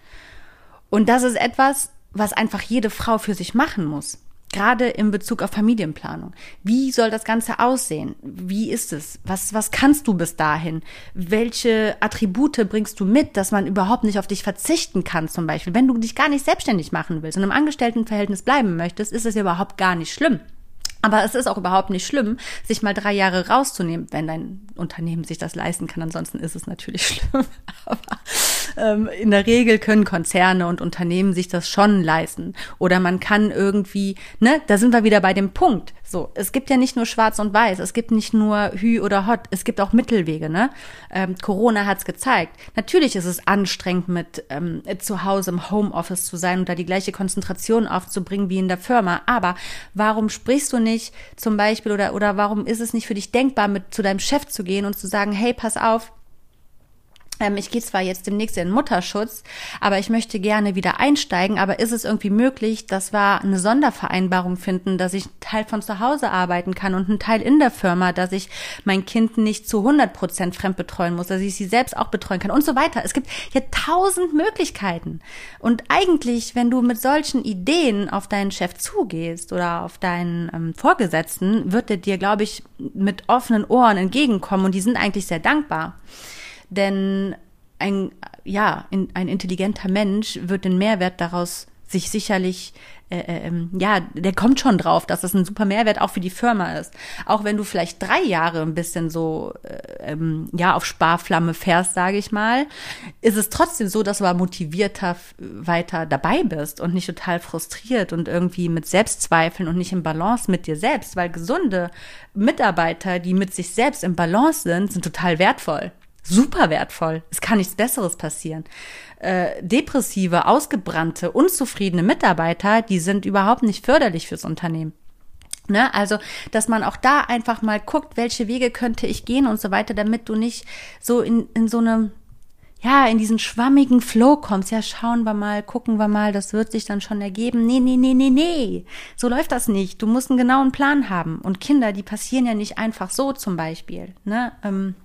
Und 0.90 1.08
das 1.08 1.22
ist 1.22 1.36
etwas, 1.36 1.90
was 2.10 2.32
einfach 2.32 2.60
jede 2.60 2.90
Frau 2.90 3.18
für 3.18 3.34
sich 3.34 3.54
machen 3.54 3.84
muss 3.84 4.18
gerade 4.52 4.88
in 4.88 5.10
Bezug 5.10 5.42
auf 5.42 5.50
Familienplanung. 5.50 6.32
Wie 6.62 6.92
soll 6.92 7.10
das 7.10 7.24
Ganze 7.24 7.58
aussehen? 7.58 8.14
Wie 8.22 8.70
ist 8.70 8.92
es? 8.92 9.18
Was, 9.24 9.52
was 9.54 9.70
kannst 9.70 10.06
du 10.06 10.14
bis 10.14 10.36
dahin? 10.36 10.82
Welche 11.14 11.96
Attribute 12.00 12.68
bringst 12.68 13.00
du 13.00 13.04
mit, 13.04 13.36
dass 13.36 13.50
man 13.50 13.66
überhaupt 13.66 14.04
nicht 14.04 14.18
auf 14.18 14.26
dich 14.26 14.42
verzichten 14.42 15.04
kann, 15.04 15.28
zum 15.28 15.46
Beispiel? 15.46 15.74
Wenn 15.74 15.88
du 15.88 15.96
dich 15.98 16.14
gar 16.14 16.28
nicht 16.28 16.44
selbstständig 16.44 16.92
machen 16.92 17.22
willst 17.22 17.38
und 17.38 17.44
im 17.44 17.52
Angestelltenverhältnis 17.52 18.42
bleiben 18.42 18.76
möchtest, 18.76 19.12
ist 19.12 19.26
es 19.26 19.36
überhaupt 19.36 19.76
gar 19.76 19.96
nicht 19.96 20.12
schlimm. 20.12 20.40
Aber 21.02 21.24
es 21.24 21.34
ist 21.34 21.48
auch 21.48 21.58
überhaupt 21.58 21.90
nicht 21.90 22.06
schlimm, 22.06 22.38
sich 22.64 22.82
mal 22.82 22.94
drei 22.94 23.12
Jahre 23.12 23.48
rauszunehmen, 23.48 24.06
wenn 24.12 24.28
dein 24.28 24.60
Unternehmen 24.76 25.24
sich 25.24 25.36
das 25.36 25.56
leisten 25.56 25.88
kann. 25.88 26.02
Ansonsten 26.02 26.38
ist 26.38 26.54
es 26.54 26.66
natürlich 26.66 27.06
schlimm. 27.06 27.44
Aber 27.84 27.98
ähm, 28.76 29.08
in 29.08 29.32
der 29.32 29.46
Regel 29.46 29.78
können 29.78 30.04
Konzerne 30.04 30.66
und 30.68 30.80
Unternehmen 30.80 31.32
sich 31.32 31.48
das 31.48 31.68
schon 31.68 32.02
leisten. 32.02 32.54
Oder 32.78 33.00
man 33.00 33.20
kann 33.20 33.50
irgendwie, 33.50 34.16
ne, 34.38 34.60
da 34.68 34.78
sind 34.78 34.92
wir 34.92 35.04
wieder 35.04 35.20
bei 35.20 35.34
dem 35.34 35.50
Punkt. 35.50 35.92
So, 36.04 36.30
es 36.34 36.52
gibt 36.52 36.68
ja 36.68 36.76
nicht 36.76 36.96
nur 36.96 37.06
Schwarz 37.06 37.38
und 37.38 37.54
Weiß, 37.54 37.78
es 37.78 37.92
gibt 37.92 38.10
nicht 38.10 38.34
nur 38.34 38.72
Hü 38.74 39.00
oder 39.00 39.26
Hot, 39.26 39.40
es 39.50 39.64
gibt 39.64 39.80
auch 39.80 39.92
Mittelwege. 39.92 40.50
Ne? 40.50 40.70
Ähm, 41.10 41.36
Corona 41.40 41.86
hat's 41.86 42.04
gezeigt. 42.04 42.56
Natürlich 42.76 43.16
ist 43.16 43.24
es 43.24 43.46
anstrengend, 43.46 44.08
mit 44.08 44.44
ähm, 44.50 44.82
zu 44.98 45.24
Hause 45.24 45.50
im 45.50 45.70
Homeoffice 45.70 46.26
zu 46.26 46.36
sein 46.36 46.60
und 46.60 46.68
da 46.68 46.74
die 46.74 46.84
gleiche 46.84 47.12
Konzentration 47.12 47.86
aufzubringen 47.86 48.50
wie 48.50 48.58
in 48.58 48.68
der 48.68 48.78
Firma. 48.78 49.22
Aber 49.26 49.54
warum 49.94 50.28
sprichst 50.28 50.72
du 50.72 50.78
nicht 50.78 51.14
zum 51.36 51.56
Beispiel 51.56 51.92
oder 51.92 52.14
oder 52.14 52.36
warum 52.36 52.66
ist 52.66 52.80
es 52.80 52.92
nicht 52.92 53.06
für 53.06 53.14
dich 53.14 53.32
denkbar, 53.32 53.68
mit 53.68 53.94
zu 53.94 54.02
deinem 54.02 54.18
Chef 54.18 54.46
zu 54.46 54.64
gehen 54.64 54.84
und 54.84 54.98
zu 54.98 55.06
sagen, 55.06 55.32
hey, 55.32 55.54
pass 55.54 55.76
auf, 55.76 56.12
ich 57.56 57.70
gehe 57.70 57.82
zwar 57.82 58.00
jetzt 58.00 58.26
demnächst 58.26 58.56
in 58.56 58.70
Mutterschutz, 58.70 59.42
aber 59.80 59.98
ich 59.98 60.10
möchte 60.10 60.40
gerne 60.40 60.74
wieder 60.74 61.00
einsteigen. 61.00 61.58
Aber 61.58 61.78
ist 61.78 61.92
es 61.92 62.04
irgendwie 62.04 62.30
möglich, 62.30 62.86
dass 62.86 63.12
wir 63.12 63.40
eine 63.42 63.58
Sondervereinbarung 63.58 64.56
finden, 64.56 64.98
dass 64.98 65.14
ich 65.14 65.24
einen 65.24 65.40
Teil 65.40 65.64
von 65.64 65.82
zu 65.82 66.00
Hause 66.00 66.30
arbeiten 66.30 66.74
kann 66.74 66.94
und 66.94 67.08
einen 67.08 67.18
Teil 67.18 67.42
in 67.42 67.58
der 67.58 67.70
Firma, 67.70 68.12
dass 68.12 68.32
ich 68.32 68.48
mein 68.84 69.04
Kind 69.04 69.36
nicht 69.38 69.68
zu 69.68 69.78
100 69.78 70.12
Prozent 70.12 70.56
fremd 70.56 70.76
betreuen 70.76 71.14
muss, 71.14 71.26
dass 71.26 71.40
ich 71.40 71.54
sie 71.54 71.66
selbst 71.66 71.96
auch 71.96 72.08
betreuen 72.08 72.40
kann 72.40 72.50
und 72.50 72.64
so 72.64 72.76
weiter. 72.76 73.02
Es 73.04 73.12
gibt 73.12 73.28
ja 73.52 73.60
tausend 73.70 74.34
Möglichkeiten. 74.34 75.20
Und 75.58 75.84
eigentlich, 75.88 76.54
wenn 76.54 76.70
du 76.70 76.82
mit 76.82 77.00
solchen 77.00 77.44
Ideen 77.44 78.08
auf 78.08 78.28
deinen 78.28 78.50
Chef 78.50 78.74
zugehst 78.74 79.52
oder 79.52 79.82
auf 79.82 79.98
deinen 79.98 80.50
ähm, 80.54 80.74
Vorgesetzten, 80.74 81.72
wird 81.72 81.90
er 81.90 81.96
dir, 81.96 82.18
glaube 82.18 82.42
ich, 82.42 82.62
mit 82.78 83.24
offenen 83.28 83.64
Ohren 83.64 83.96
entgegenkommen 83.96 84.66
und 84.66 84.74
die 84.74 84.80
sind 84.80 84.96
eigentlich 84.96 85.26
sehr 85.26 85.38
dankbar. 85.38 85.98
Denn 86.72 87.36
ein, 87.78 88.12
ja, 88.44 88.86
ein 88.90 89.28
intelligenter 89.28 89.90
Mensch 89.90 90.38
wird 90.42 90.64
den 90.64 90.78
Mehrwert 90.78 91.20
daraus 91.20 91.66
sich 91.92 92.10
sicherlich, 92.10 92.72
äh, 93.10 93.18
äh, 93.18 93.46
ähm, 93.46 93.68
ja, 93.78 94.00
der 94.14 94.32
kommt 94.32 94.58
schon 94.58 94.78
drauf, 94.78 95.04
dass 95.04 95.20
das 95.20 95.34
ein 95.34 95.44
super 95.44 95.66
Mehrwert 95.66 96.00
auch 96.00 96.08
für 96.08 96.20
die 96.20 96.30
Firma 96.30 96.72
ist. 96.78 96.94
Auch 97.26 97.44
wenn 97.44 97.58
du 97.58 97.64
vielleicht 97.64 98.02
drei 98.02 98.22
Jahre 98.22 98.62
ein 98.62 98.74
bisschen 98.74 99.10
so, 99.10 99.52
äh, 99.62 100.12
ähm, 100.12 100.48
ja, 100.56 100.74
auf 100.74 100.86
Sparflamme 100.86 101.52
fährst, 101.52 101.92
sage 101.92 102.16
ich 102.16 102.32
mal, 102.32 102.64
ist 103.20 103.36
es 103.36 103.50
trotzdem 103.50 103.88
so, 103.88 104.02
dass 104.02 104.18
du 104.18 104.24
aber 104.24 104.38
motivierter 104.38 105.16
weiter 105.38 106.06
dabei 106.06 106.42
bist 106.42 106.80
und 106.80 106.94
nicht 106.94 107.06
total 107.06 107.38
frustriert 107.38 108.14
und 108.14 108.28
irgendwie 108.28 108.70
mit 108.70 108.86
Selbstzweifeln 108.86 109.68
und 109.68 109.76
nicht 109.76 109.92
im 109.92 110.02
Balance 110.02 110.50
mit 110.50 110.66
dir 110.66 110.76
selbst, 110.76 111.14
weil 111.14 111.28
gesunde 111.28 111.90
Mitarbeiter, 112.32 113.18
die 113.18 113.34
mit 113.34 113.54
sich 113.54 113.74
selbst 113.74 114.02
im 114.02 114.16
Balance 114.16 114.62
sind, 114.62 114.90
sind 114.90 115.04
total 115.04 115.38
wertvoll 115.38 115.92
super 116.22 116.70
wertvoll. 116.70 117.22
Es 117.30 117.40
kann 117.40 117.58
nichts 117.58 117.74
Besseres 117.74 118.16
passieren. 118.16 118.64
Äh, 119.18 119.62
depressive, 119.62 120.46
ausgebrannte, 120.46 121.30
unzufriedene 121.32 122.02
Mitarbeiter, 122.02 122.82
die 122.82 122.98
sind 122.98 123.24
überhaupt 123.24 123.62
nicht 123.62 123.84
förderlich 123.84 124.28
fürs 124.28 124.44
Unternehmen. 124.44 124.92
Ne? 125.68 125.94
Also, 125.94 126.18
dass 126.50 126.68
man 126.68 126.82
auch 126.82 126.96
da 126.96 127.20
einfach 127.20 127.62
mal 127.62 127.80
guckt, 127.80 128.16
welche 128.16 128.48
Wege 128.48 128.70
könnte 128.70 129.06
ich 129.06 129.24
gehen 129.24 129.46
und 129.46 129.60
so 129.60 129.70
weiter, 129.70 129.94
damit 129.94 130.28
du 130.28 130.34
nicht 130.34 130.66
so 131.00 131.20
in, 131.20 131.48
in 131.54 131.68
so 131.68 131.78
eine, 131.78 132.10
ja, 132.80 133.06
in 133.06 133.18
diesen 133.18 133.38
schwammigen 133.38 134.00
Flow 134.00 134.36
kommst. 134.36 134.72
Ja, 134.72 134.82
schauen 134.82 135.22
wir 135.22 135.34
mal, 135.34 135.62
gucken 135.62 135.98
wir 135.98 136.08
mal, 136.08 136.32
das 136.32 136.52
wird 136.52 136.72
sich 136.72 136.84
dann 136.84 137.00
schon 137.00 137.20
ergeben. 137.20 137.64
Nee, 137.64 137.78
nee, 137.78 137.96
nee, 137.96 138.14
nee, 138.14 138.30
nee. 138.30 138.84
So 139.16 139.28
läuft 139.28 139.52
das 139.52 139.68
nicht. 139.68 140.02
Du 140.02 140.08
musst 140.08 140.30
einen 140.30 140.38
genauen 140.38 140.72
Plan 140.72 141.08
haben. 141.08 141.38
Und 141.40 141.60
Kinder, 141.60 141.92
die 141.92 142.02
passieren 142.02 142.46
ja 142.46 142.54
nicht 142.54 142.78
einfach 142.78 143.10
so 143.10 143.32
zum 143.32 143.56
Beispiel. 143.56 144.14
Ne? 144.24 144.50
Ähm, 144.64 144.96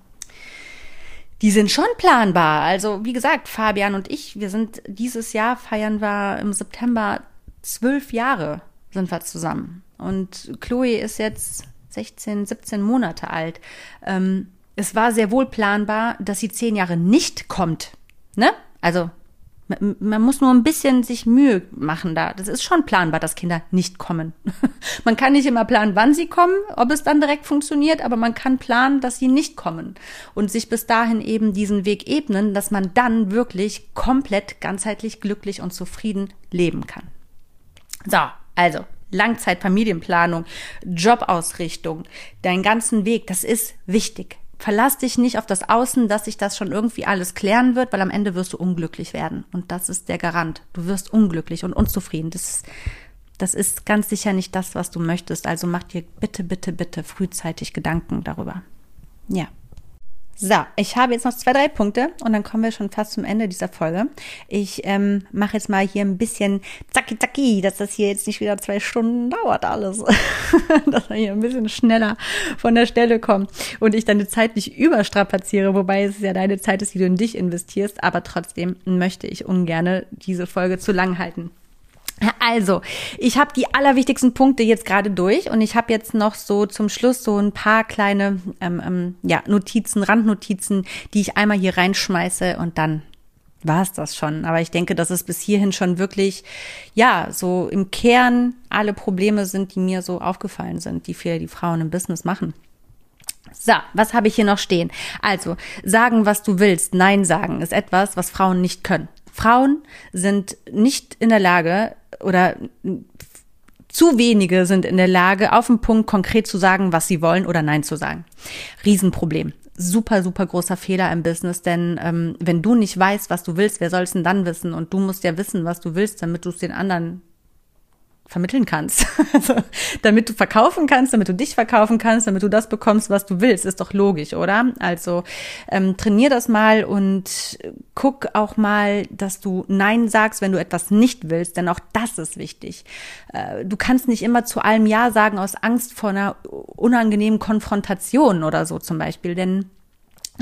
die 1.42 1.52
sind 1.52 1.72
schon 1.72 1.86
planbar. 1.98 2.64
Also 2.64 3.06
wie 3.06 3.14
gesagt, 3.14 3.48
Fabian 3.48 3.96
und 3.96 4.10
ich, 4.12 4.40
wir 4.40 4.50
sind 4.50 4.82
dieses 4.88 5.34
Jahr 5.34 5.58
feiern 5.58 6.02
wir 6.02 6.40
im 6.40 6.54
September 6.54 7.22
zwölf 7.62 8.14
Jahre 8.14 8.62
sind 8.92 9.12
wir 9.12 9.20
zusammen. 9.22 9.84
Und 9.98 10.54
Chloe 10.60 10.98
ist 10.98 11.20
jetzt 11.20 11.66
16, 11.90 12.46
17 12.46 12.82
Monate 12.82 13.30
alt. 13.30 13.60
Ähm, 14.06 14.48
es 14.76 14.96
war 14.96 15.12
sehr 15.12 15.32
wohl 15.32 15.48
planbar, 15.48 16.16
dass 16.20 16.40
sie 16.40 16.50
zehn 16.50 16.76
Jahre 16.76 16.98
nicht 16.98 17.48
kommt. 17.48 17.92
Ne? 18.36 18.52
Also 18.82 19.10
man 20.00 20.22
muss 20.22 20.40
nur 20.40 20.52
ein 20.52 20.64
bisschen 20.64 21.04
sich 21.04 21.26
Mühe 21.26 21.62
machen 21.72 22.16
da. 22.16 22.34
Das 22.34 22.48
ist 22.48 22.64
schon 22.64 22.86
planbar, 22.86 23.20
dass 23.20 23.36
Kinder 23.36 23.62
nicht 23.72 23.98
kommen. 23.98 24.34
man 25.04 25.18
kann 25.18 25.34
nicht 25.34 25.46
immer 25.46 25.66
planen, 25.66 25.96
wann 25.96 26.14
sie 26.14 26.28
kommen, 26.28 26.56
ob 26.76 26.92
es 26.92 27.04
dann 27.04 27.20
direkt 27.20 27.46
funktioniert, 27.46 28.04
aber 28.04 28.16
man 28.16 28.34
kann 28.34 28.60
planen, 28.60 29.02
dass 29.02 29.20
sie 29.20 29.28
nicht 29.28 29.58
kommen 29.58 29.96
und 30.34 30.50
sich 30.50 30.70
bis 30.70 30.86
dahin 30.86 31.20
eben 31.22 31.54
diesen 31.54 31.86
Weg 31.86 32.08
ebnen, 32.08 32.54
dass 32.54 32.72
man 32.72 32.94
dann 32.94 33.32
wirklich 33.32 33.94
komplett 33.94 34.62
ganzheitlich 34.62 35.20
glücklich 35.20 35.62
und 35.62 35.74
zufrieden 35.74 36.34
leben 36.52 36.88
kann. 36.88 37.04
So, 38.06 38.20
also 38.56 38.86
Langzeitfamilienplanung, 39.12 40.46
Jobausrichtung, 40.86 42.04
deinen 42.42 42.64
ganzen 42.64 43.06
Weg, 43.06 43.28
das 43.28 43.44
ist 43.44 43.74
wichtig 43.86 44.38
verlass 44.60 44.98
dich 44.98 45.18
nicht 45.18 45.38
auf 45.38 45.46
das 45.46 45.70
Außen, 45.70 46.08
dass 46.08 46.26
sich 46.26 46.38
das 46.38 46.58
schon 46.58 46.72
irgendwie 46.72 47.06
alles 47.06 47.36
klären 47.36 47.76
wird, 47.76 47.94
weil 47.94 48.02
am 48.02 48.10
Ende 48.10 48.36
wirst 48.36 48.54
du 48.54 48.58
unglücklich 48.58 49.14
werden. 49.14 49.46
Und 49.54 49.72
das 49.72 49.90
ist 49.90 50.10
der 50.10 50.18
Garant. 50.18 50.62
Du 50.74 50.86
wirst 50.86 51.14
unglücklich 51.14 51.64
und 51.64 51.74
unzufrieden. 51.74 52.32
Das, 52.32 52.64
das 53.38 53.54
ist 53.54 53.86
ganz 53.86 54.10
sicher 54.10 54.34
nicht 54.34 54.56
das, 54.56 54.76
was 54.76 54.92
du 54.92 55.00
möchtest. 55.00 55.48
Also 55.48 55.68
mach 55.68 55.84
dir 55.84 56.04
bitte, 56.20 56.44
bitte, 56.44 56.74
bitte 56.74 57.04
frühzeitig 57.04 57.74
Gedanken 57.74 58.24
darüber. 58.24 58.64
Ja. 59.28 59.48
So, 60.40 60.54
ich 60.76 60.96
habe 60.96 61.14
jetzt 61.14 61.26
noch 61.26 61.36
zwei, 61.36 61.52
drei 61.52 61.68
Punkte 61.68 62.12
und 62.24 62.32
dann 62.32 62.44
kommen 62.44 62.62
wir 62.62 62.72
schon 62.72 62.92
fast 62.92 63.14
zum 63.14 63.24
Ende 63.24 63.48
dieser 63.48 63.70
Folge. 63.70 64.06
Ich 64.48 64.82
ähm, 64.84 65.24
mache 65.32 65.54
jetzt 65.54 65.68
mal 65.68 65.86
hier 65.86 66.04
ein 66.04 66.20
bisschen 66.20 66.62
zacki 66.94 67.18
zacki, 67.18 67.62
dass 67.62 67.78
das 67.78 67.94
hier 67.94 68.10
jetzt 68.10 68.28
nicht 68.28 68.40
wieder 68.40 68.56
zwei 68.60 68.80
Stunden 68.80 69.32
dauert 69.32 69.66
alles. 69.66 70.04
dass 70.86 71.10
wir 71.10 71.16
hier 71.16 71.32
ein 71.32 71.40
bisschen 71.40 71.70
schneller 71.70 72.18
von 72.56 72.76
der 72.76 72.86
Stelle 72.86 73.20
kommen 73.20 73.48
und 73.80 73.96
ich 73.96 74.06
deine 74.06 74.28
Zeit 74.28 74.56
nicht 74.56 74.78
überstrapaziere, 74.78 75.74
wobei 75.74 76.04
es 76.04 76.20
ja 76.20 76.34
deine 76.34 76.62
Zeit 76.62 76.84
ist, 76.84 76.94
die 76.94 77.00
du 77.00 77.06
in 77.06 77.16
dich 77.16 77.36
investierst, 77.36 78.04
aber 78.04 78.22
trotzdem 78.22 78.76
möchte 78.86 79.26
ich 79.26 79.46
ungerne 79.46 80.06
diese 80.12 80.46
Folge 80.46 80.78
zu 80.78 80.92
lang 80.92 81.18
halten. 81.18 81.50
Also, 82.40 82.82
ich 83.18 83.38
habe 83.38 83.54
die 83.54 83.74
allerwichtigsten 83.74 84.34
Punkte 84.34 84.64
jetzt 84.64 84.86
gerade 84.86 85.12
durch 85.12 85.52
und 85.52 85.62
ich 85.62 85.76
habe 85.76 85.94
jetzt 85.94 86.14
noch 86.14 86.34
so 86.34 86.66
zum 86.66 86.90
Schluss 86.90 87.24
so 87.24 87.38
ein 87.38 87.52
paar 87.52 87.84
kleine 87.84 88.42
ähm, 88.60 88.82
ähm, 88.84 89.16
ja, 89.22 89.44
Notizen, 89.48 90.02
Randnotizen, 90.02 90.86
die 91.14 91.22
ich 91.22 91.38
einmal 91.38 91.60
hier 91.60 91.78
reinschmeiße 91.78 92.58
und 92.58 92.78
dann 92.78 93.04
war 93.64 93.82
es 93.82 93.92
das 93.92 94.16
schon. 94.16 94.46
Aber 94.46 94.62
ich 94.62 94.72
denke, 94.72 94.96
dass 94.96 95.10
es 95.10 95.24
bis 95.24 95.42
hierhin 95.42 95.72
schon 95.72 95.98
wirklich, 95.98 96.44
ja, 96.94 97.28
so 97.32 97.70
im 97.70 97.92
Kern 97.92 98.56
alle 98.70 98.94
Probleme 98.94 99.46
sind, 99.46 99.76
die 99.76 99.80
mir 99.80 100.02
so 100.02 100.22
aufgefallen 100.22 100.80
sind, 100.80 101.08
die 101.08 101.14
für 101.14 101.38
die 101.38 101.48
Frauen 101.48 101.82
im 101.82 101.90
Business 101.90 102.24
machen. 102.24 102.54
So, 103.54 103.74
was 103.94 104.14
habe 104.14 104.28
ich 104.28 104.36
hier 104.36 104.46
noch 104.46 104.60
stehen? 104.60 104.92
Also, 105.22 105.56
sagen, 105.84 106.26
was 106.26 106.44
du 106.44 106.60
willst, 106.60 106.94
Nein 106.94 107.26
sagen, 107.26 107.62
ist 107.62 107.74
etwas, 107.74 108.18
was 108.18 108.30
Frauen 108.30 108.62
nicht 108.62 108.84
können. 108.84 109.08
Frauen 109.38 109.84
sind 110.14 110.58
nicht 110.72 111.16
in 111.20 111.30
der 111.30 111.40
Lage 111.40 111.96
oder 112.22 112.56
zu 113.88 114.18
wenige 114.18 114.66
sind 114.66 114.84
in 114.84 114.98
der 114.98 115.08
Lage, 115.08 115.54
auf 115.54 115.68
den 115.68 115.80
Punkt 115.80 116.08
konkret 116.08 116.48
zu 116.48 116.58
sagen, 116.58 116.92
was 116.92 117.08
sie 117.08 117.22
wollen 117.22 117.46
oder 117.46 117.62
Nein 117.62 117.84
zu 117.84 117.98
sagen. 117.98 118.26
Riesenproblem. 118.84 119.54
Super, 119.76 120.24
super 120.24 120.48
großer 120.48 120.76
Fehler 120.76 121.12
im 121.12 121.22
Business, 121.22 121.62
denn 121.62 122.00
ähm, 122.04 122.36
wenn 122.40 122.64
du 122.64 122.74
nicht 122.74 122.98
weißt, 122.98 123.30
was 123.30 123.44
du 123.44 123.58
willst, 123.58 123.80
wer 123.80 123.92
soll 123.92 124.02
es 124.02 124.14
denn 124.14 124.24
dann 124.24 124.46
wissen? 124.48 124.74
Und 124.74 124.92
du 124.92 124.98
musst 125.00 125.24
ja 125.24 125.38
wissen, 125.38 125.66
was 125.66 125.82
du 125.82 125.94
willst, 125.94 126.24
damit 126.24 126.46
du 126.46 126.50
es 126.50 126.58
den 126.58 126.72
anderen 126.72 127.22
vermitteln 128.28 128.66
kannst. 128.66 129.06
Also, 129.34 129.56
damit 130.02 130.30
du 130.30 130.34
verkaufen 130.34 130.88
kannst, 130.88 131.14
damit 131.14 131.28
du 131.28 131.34
dich 131.34 131.54
verkaufen 131.54 132.00
kannst, 132.00 132.26
damit 132.26 132.42
du 132.42 132.48
das 132.48 132.70
bekommst, 132.70 133.10
was 133.10 133.26
du 133.26 133.40
willst, 133.40 133.66
ist 133.66 133.80
doch 133.82 133.94
logisch, 133.94 134.34
oder? 134.34 134.74
Also 134.80 135.24
ähm, 135.70 135.96
trainier 135.96 136.30
das 136.30 136.48
mal 136.48 136.86
und 136.86 137.60
guck 137.94 138.30
auch 138.34 138.58
mal, 138.58 139.04
dass 139.12 139.42
du 139.42 139.66
Nein 139.68 140.08
sagst, 140.08 140.42
wenn 140.42 140.54
du 140.54 140.60
etwas 140.60 140.90
nicht 140.90 141.30
willst, 141.30 141.58
denn 141.58 141.70
auch 141.70 141.80
das 141.94 142.18
ist 142.18 142.38
wichtig. 142.38 142.86
Äh, 143.32 143.64
du 143.66 143.78
kannst 143.78 144.08
nicht 144.08 144.24
immer 144.24 144.44
zu 144.44 144.62
allem 144.62 144.88
Ja 144.88 145.12
sagen 145.12 145.38
aus 145.38 145.54
Angst 145.56 145.94
vor 145.94 146.10
einer 146.10 146.38
unangenehmen 146.48 147.38
Konfrontation 147.38 148.44
oder 148.44 148.66
so 148.66 148.80
zum 148.80 148.98
Beispiel, 148.98 149.36
denn 149.36 149.70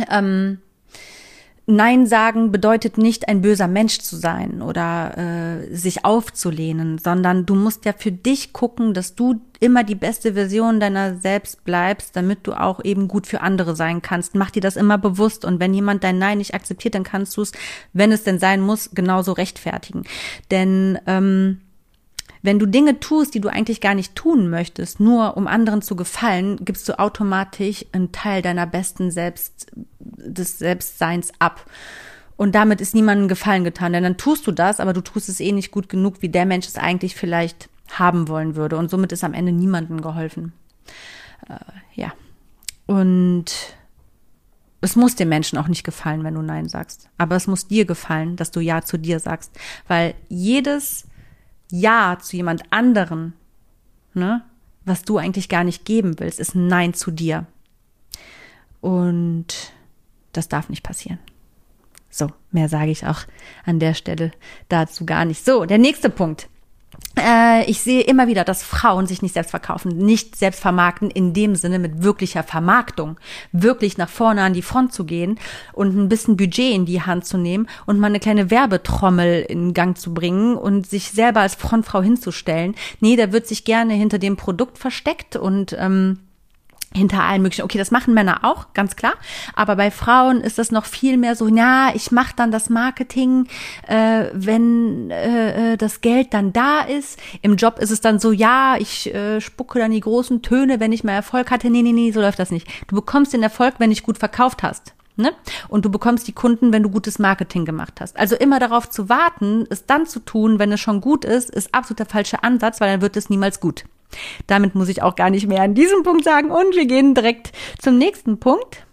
ähm, 0.09 0.59
Nein 1.68 2.05
sagen 2.05 2.51
bedeutet 2.51 2.99
nicht 2.99 3.28
ein 3.28 3.41
böser 3.41 3.68
Mensch 3.68 3.97
zu 3.99 4.18
sein 4.18 4.61
oder 4.61 5.18
äh, 5.18 5.76
sich 5.76 6.05
aufzulehnen, 6.05 6.99
sondern 6.99 7.47
du 7.47 7.55
musst 7.55 7.86
ja 7.86 7.93
für 7.97 8.11
dich 8.11 8.53
gucken, 8.53 8.93
dass 8.93 9.16
du 9.16 9.41
immer 9.59 9.84
die 9.84 9.95
beste 9.95 10.34
Version 10.34 10.80
deiner 10.80 11.16
selbst 11.16 11.63
bleibst, 11.63 12.16
damit 12.16 12.45
du 12.45 12.53
auch 12.53 12.84
eben 12.84 13.07
gut 13.07 13.26
für 13.26 13.41
andere 13.41 13.76
sein 13.76 14.03
kannst. 14.03 14.36
Mach 14.36 14.51
dir 14.51 14.61
das 14.61 14.76
immer 14.76 14.99
bewusst 14.99 15.43
und 15.43 15.59
wenn 15.59 15.74
jemand 15.74 16.03
dein 16.03 16.20
Nein 16.20 16.38
nicht 16.38 16.53
akzeptiert, 16.53 16.93
dann 16.93 17.03
kannst 17.03 17.36
du 17.36 17.41
es, 17.41 17.51
wenn 17.93 18.11
es 18.11 18.24
denn 18.24 18.38
sein 18.38 18.61
muss, 18.61 18.91
genauso 18.93 19.32
rechtfertigen. 19.32 20.03
Denn 20.51 20.99
ähm, 21.07 21.61
wenn 22.45 22.59
du 22.59 22.65
Dinge 22.65 22.99
tust, 22.99 23.33
die 23.33 23.41
du 23.41 23.49
eigentlich 23.49 23.81
gar 23.81 23.95
nicht 23.95 24.15
tun 24.15 24.49
möchtest, 24.49 24.99
nur 24.99 25.35
um 25.37 25.47
anderen 25.47 25.81
zu 25.81 25.95
gefallen, 25.95 26.63
gibst 26.63 26.87
du 26.87 26.99
automatisch 26.99 27.85
einen 27.91 28.11
Teil 28.11 28.41
deiner 28.41 28.67
besten 28.67 29.11
Selbst, 29.11 29.71
des 29.99 30.59
Selbstseins 30.59 31.31
ab. 31.39 31.65
Und 32.37 32.53
damit 32.53 32.81
ist 32.81 32.93
niemandem 32.93 33.27
Gefallen 33.27 33.63
getan, 33.63 33.93
denn 33.93 34.03
dann 34.03 34.17
tust 34.17 34.45
du 34.45 34.51
das, 34.51 34.79
aber 34.79 34.93
du 34.93 35.01
tust 35.01 35.29
es 35.29 35.39
eh 35.39 35.51
nicht 35.51 35.71
gut 35.71 35.89
genug, 35.89 36.21
wie 36.21 36.29
der 36.29 36.45
Mensch 36.45 36.67
es 36.67 36.77
eigentlich 36.77 37.15
vielleicht 37.15 37.69
haben 37.91 38.27
wollen 38.27 38.55
würde. 38.55 38.77
Und 38.77 38.89
somit 38.89 39.11
ist 39.11 39.23
am 39.23 39.33
Ende 39.33 39.51
niemandem 39.51 40.01
geholfen. 40.01 40.53
Äh, 41.47 41.55
ja. 41.93 42.13
Und 42.85 43.45
es 44.81 44.95
muss 44.95 45.15
dem 45.15 45.29
Menschen 45.29 45.57
auch 45.57 45.67
nicht 45.67 45.83
gefallen, 45.83 46.23
wenn 46.23 46.35
du 46.35 46.41
Nein 46.41 46.69
sagst. 46.69 47.09
Aber 47.17 47.35
es 47.35 47.47
muss 47.47 47.67
dir 47.67 47.85
gefallen, 47.85 48.35
dass 48.35 48.51
du 48.51 48.59
Ja 48.59 48.81
zu 48.81 48.97
dir 48.97 49.19
sagst. 49.19 49.57
Weil 49.87 50.13
jedes 50.29 51.05
ja 51.72 52.18
zu 52.22 52.36
jemand 52.38 52.63
anderen, 52.72 53.34
ne, 54.13 54.43
was 54.86 55.03
du 55.03 55.18
eigentlich 55.18 55.49
gar 55.49 55.63
nicht 55.63 55.86
geben 55.86 56.20
willst, 56.20 56.39
ist 56.39 56.55
ein 56.55 56.68
Nein 56.68 56.93
zu 56.93 57.11
dir. 57.11 57.45
Und 58.82 59.74
das 60.32 60.47
darf 60.47 60.70
nicht 60.70 60.84
passieren. 60.84 61.20
So, 62.09 62.32
mehr 62.51 62.70
sage 62.70 62.91
ich 62.91 63.05
auch 63.05 63.22
an 63.66 63.80
der 63.80 63.93
Stelle 63.93 64.32
dazu 64.70 65.05
gar 65.05 65.26
nicht. 65.26 65.43
So, 65.43 65.66
der 65.66 65.80
nächste 65.80 66.09
Punkt. 66.09 66.47
Äh, 67.20 67.70
ich 67.70 67.82
sehe 67.82 68.01
immer 68.01 68.28
wieder, 68.28 68.43
dass 68.43 68.63
Frauen 68.63 69.07
sich 69.07 69.22
nicht 69.22 69.34
selbst 69.34 69.51
verkaufen, 69.51 69.97
nicht 69.97 70.36
selbst 70.36 70.59
vermarkten, 70.61 71.09
in 71.09 71.34
dem 71.34 71.55
Sinne 71.55 71.80
mit 71.80 72.03
wirklicher 72.03 72.43
Vermarktung, 72.43 73.18
wirklich 73.51 73.97
nach 73.97 74.09
vorne 74.09 74.43
an 74.43 74.53
die 74.53 74.61
Front 74.61 74.93
zu 74.93 75.05
gehen 75.05 75.39
und 75.74 75.95
ein 75.95 76.09
bisschen 76.09 76.38
Budget 76.38 76.74
in 76.74 76.86
die 76.86 77.01
Hand 77.01 77.26
zu 77.26 77.38
nehmen 77.38 77.68
und 77.86 77.99
mal 77.99 78.07
eine 78.07 78.20
kleine 78.20 78.51
Werbetrommel 78.51 79.45
in 79.47 79.74
Gang 79.74 79.97
zu 79.97 80.13
bringen 80.13 80.55
und 80.55 80.88
sich 80.88 81.11
selber 81.11 81.41
als 81.41 81.55
Frontfrau 81.55 82.01
hinzustellen. 82.01 82.76
Nee, 82.99 83.16
da 83.16 83.32
wird 83.32 83.47
sich 83.47 83.63
gerne 83.63 83.93
hinter 83.93 84.20
dem 84.20 84.36
Produkt 84.36 84.78
versteckt 84.78 85.36
und 85.36 85.76
ähm, 85.80 86.20
hinter 86.95 87.23
allen 87.23 87.41
möglichen. 87.41 87.63
Okay, 87.63 87.77
das 87.77 87.91
machen 87.91 88.13
Männer 88.13 88.39
auch, 88.43 88.73
ganz 88.73 88.95
klar. 88.95 89.13
Aber 89.55 89.75
bei 89.75 89.91
Frauen 89.91 90.41
ist 90.41 90.57
das 90.57 90.71
noch 90.71 90.85
viel 90.85 91.17
mehr 91.17 91.35
so, 91.35 91.47
ja, 91.47 91.91
ich 91.93 92.11
mache 92.11 92.33
dann 92.35 92.51
das 92.51 92.69
Marketing, 92.69 93.47
äh, 93.87 94.25
wenn 94.33 95.11
äh, 95.11 95.73
äh, 95.73 95.77
das 95.77 96.01
Geld 96.01 96.33
dann 96.33 96.53
da 96.53 96.81
ist. 96.81 97.19
Im 97.41 97.55
Job 97.55 97.79
ist 97.79 97.91
es 97.91 98.01
dann 98.01 98.19
so, 98.19 98.31
ja, 98.31 98.75
ich 98.79 99.13
äh, 99.13 99.41
spucke 99.41 99.79
dann 99.79 99.91
die 99.91 99.99
großen 99.99 100.41
Töne, 100.41 100.79
wenn 100.79 100.91
ich 100.91 101.03
mehr 101.03 101.15
Erfolg 101.15 101.51
hatte. 101.51 101.69
Nee, 101.69 101.81
nee, 101.81 101.91
nee, 101.91 102.11
so 102.11 102.21
läuft 102.21 102.39
das 102.39 102.51
nicht. 102.51 102.67
Du 102.87 102.95
bekommst 102.95 103.33
den 103.33 103.43
Erfolg, 103.43 103.75
wenn 103.77 103.91
ich 103.91 104.03
gut 104.03 104.17
verkauft 104.17 104.63
hast. 104.63 104.93
Ne? 105.17 105.31
Und 105.69 105.85
du 105.85 105.89
bekommst 105.89 106.27
die 106.27 106.33
Kunden, 106.33 106.73
wenn 106.73 106.83
du 106.83 106.89
gutes 106.89 107.19
Marketing 107.19 107.63
gemacht 107.63 108.01
hast. 108.01 108.17
Also 108.17 108.35
immer 108.35 108.59
darauf 108.59 108.89
zu 108.89 109.07
warten, 109.07 109.65
es 109.69 109.85
dann 109.85 110.05
zu 110.05 110.19
tun, 110.19 110.59
wenn 110.59 110.73
es 110.73 110.81
schon 110.81 110.99
gut 110.99 111.23
ist, 111.23 111.49
ist 111.51 111.73
absolut 111.73 111.99
der 111.99 112.05
falsche 112.05 112.43
Ansatz, 112.43 112.81
weil 112.81 112.91
dann 112.91 113.01
wird 113.01 113.15
es 113.15 113.29
niemals 113.29 113.61
gut. 113.61 113.85
Damit 114.47 114.76
muss 114.76 114.89
ich 114.89 115.01
auch 115.01 115.16
gar 115.16 115.30
nicht 115.30 115.47
mehr 115.47 115.62
an 115.62 115.74
diesem 115.74 116.03
Punkt 116.03 116.24
sagen. 116.24 116.51
Und 116.51 116.76
wir 116.76 116.86
gehen 116.86 117.14
direkt 117.14 117.51
zum 117.80 117.97
nächsten 117.97 118.39
Punkt. 118.39 118.86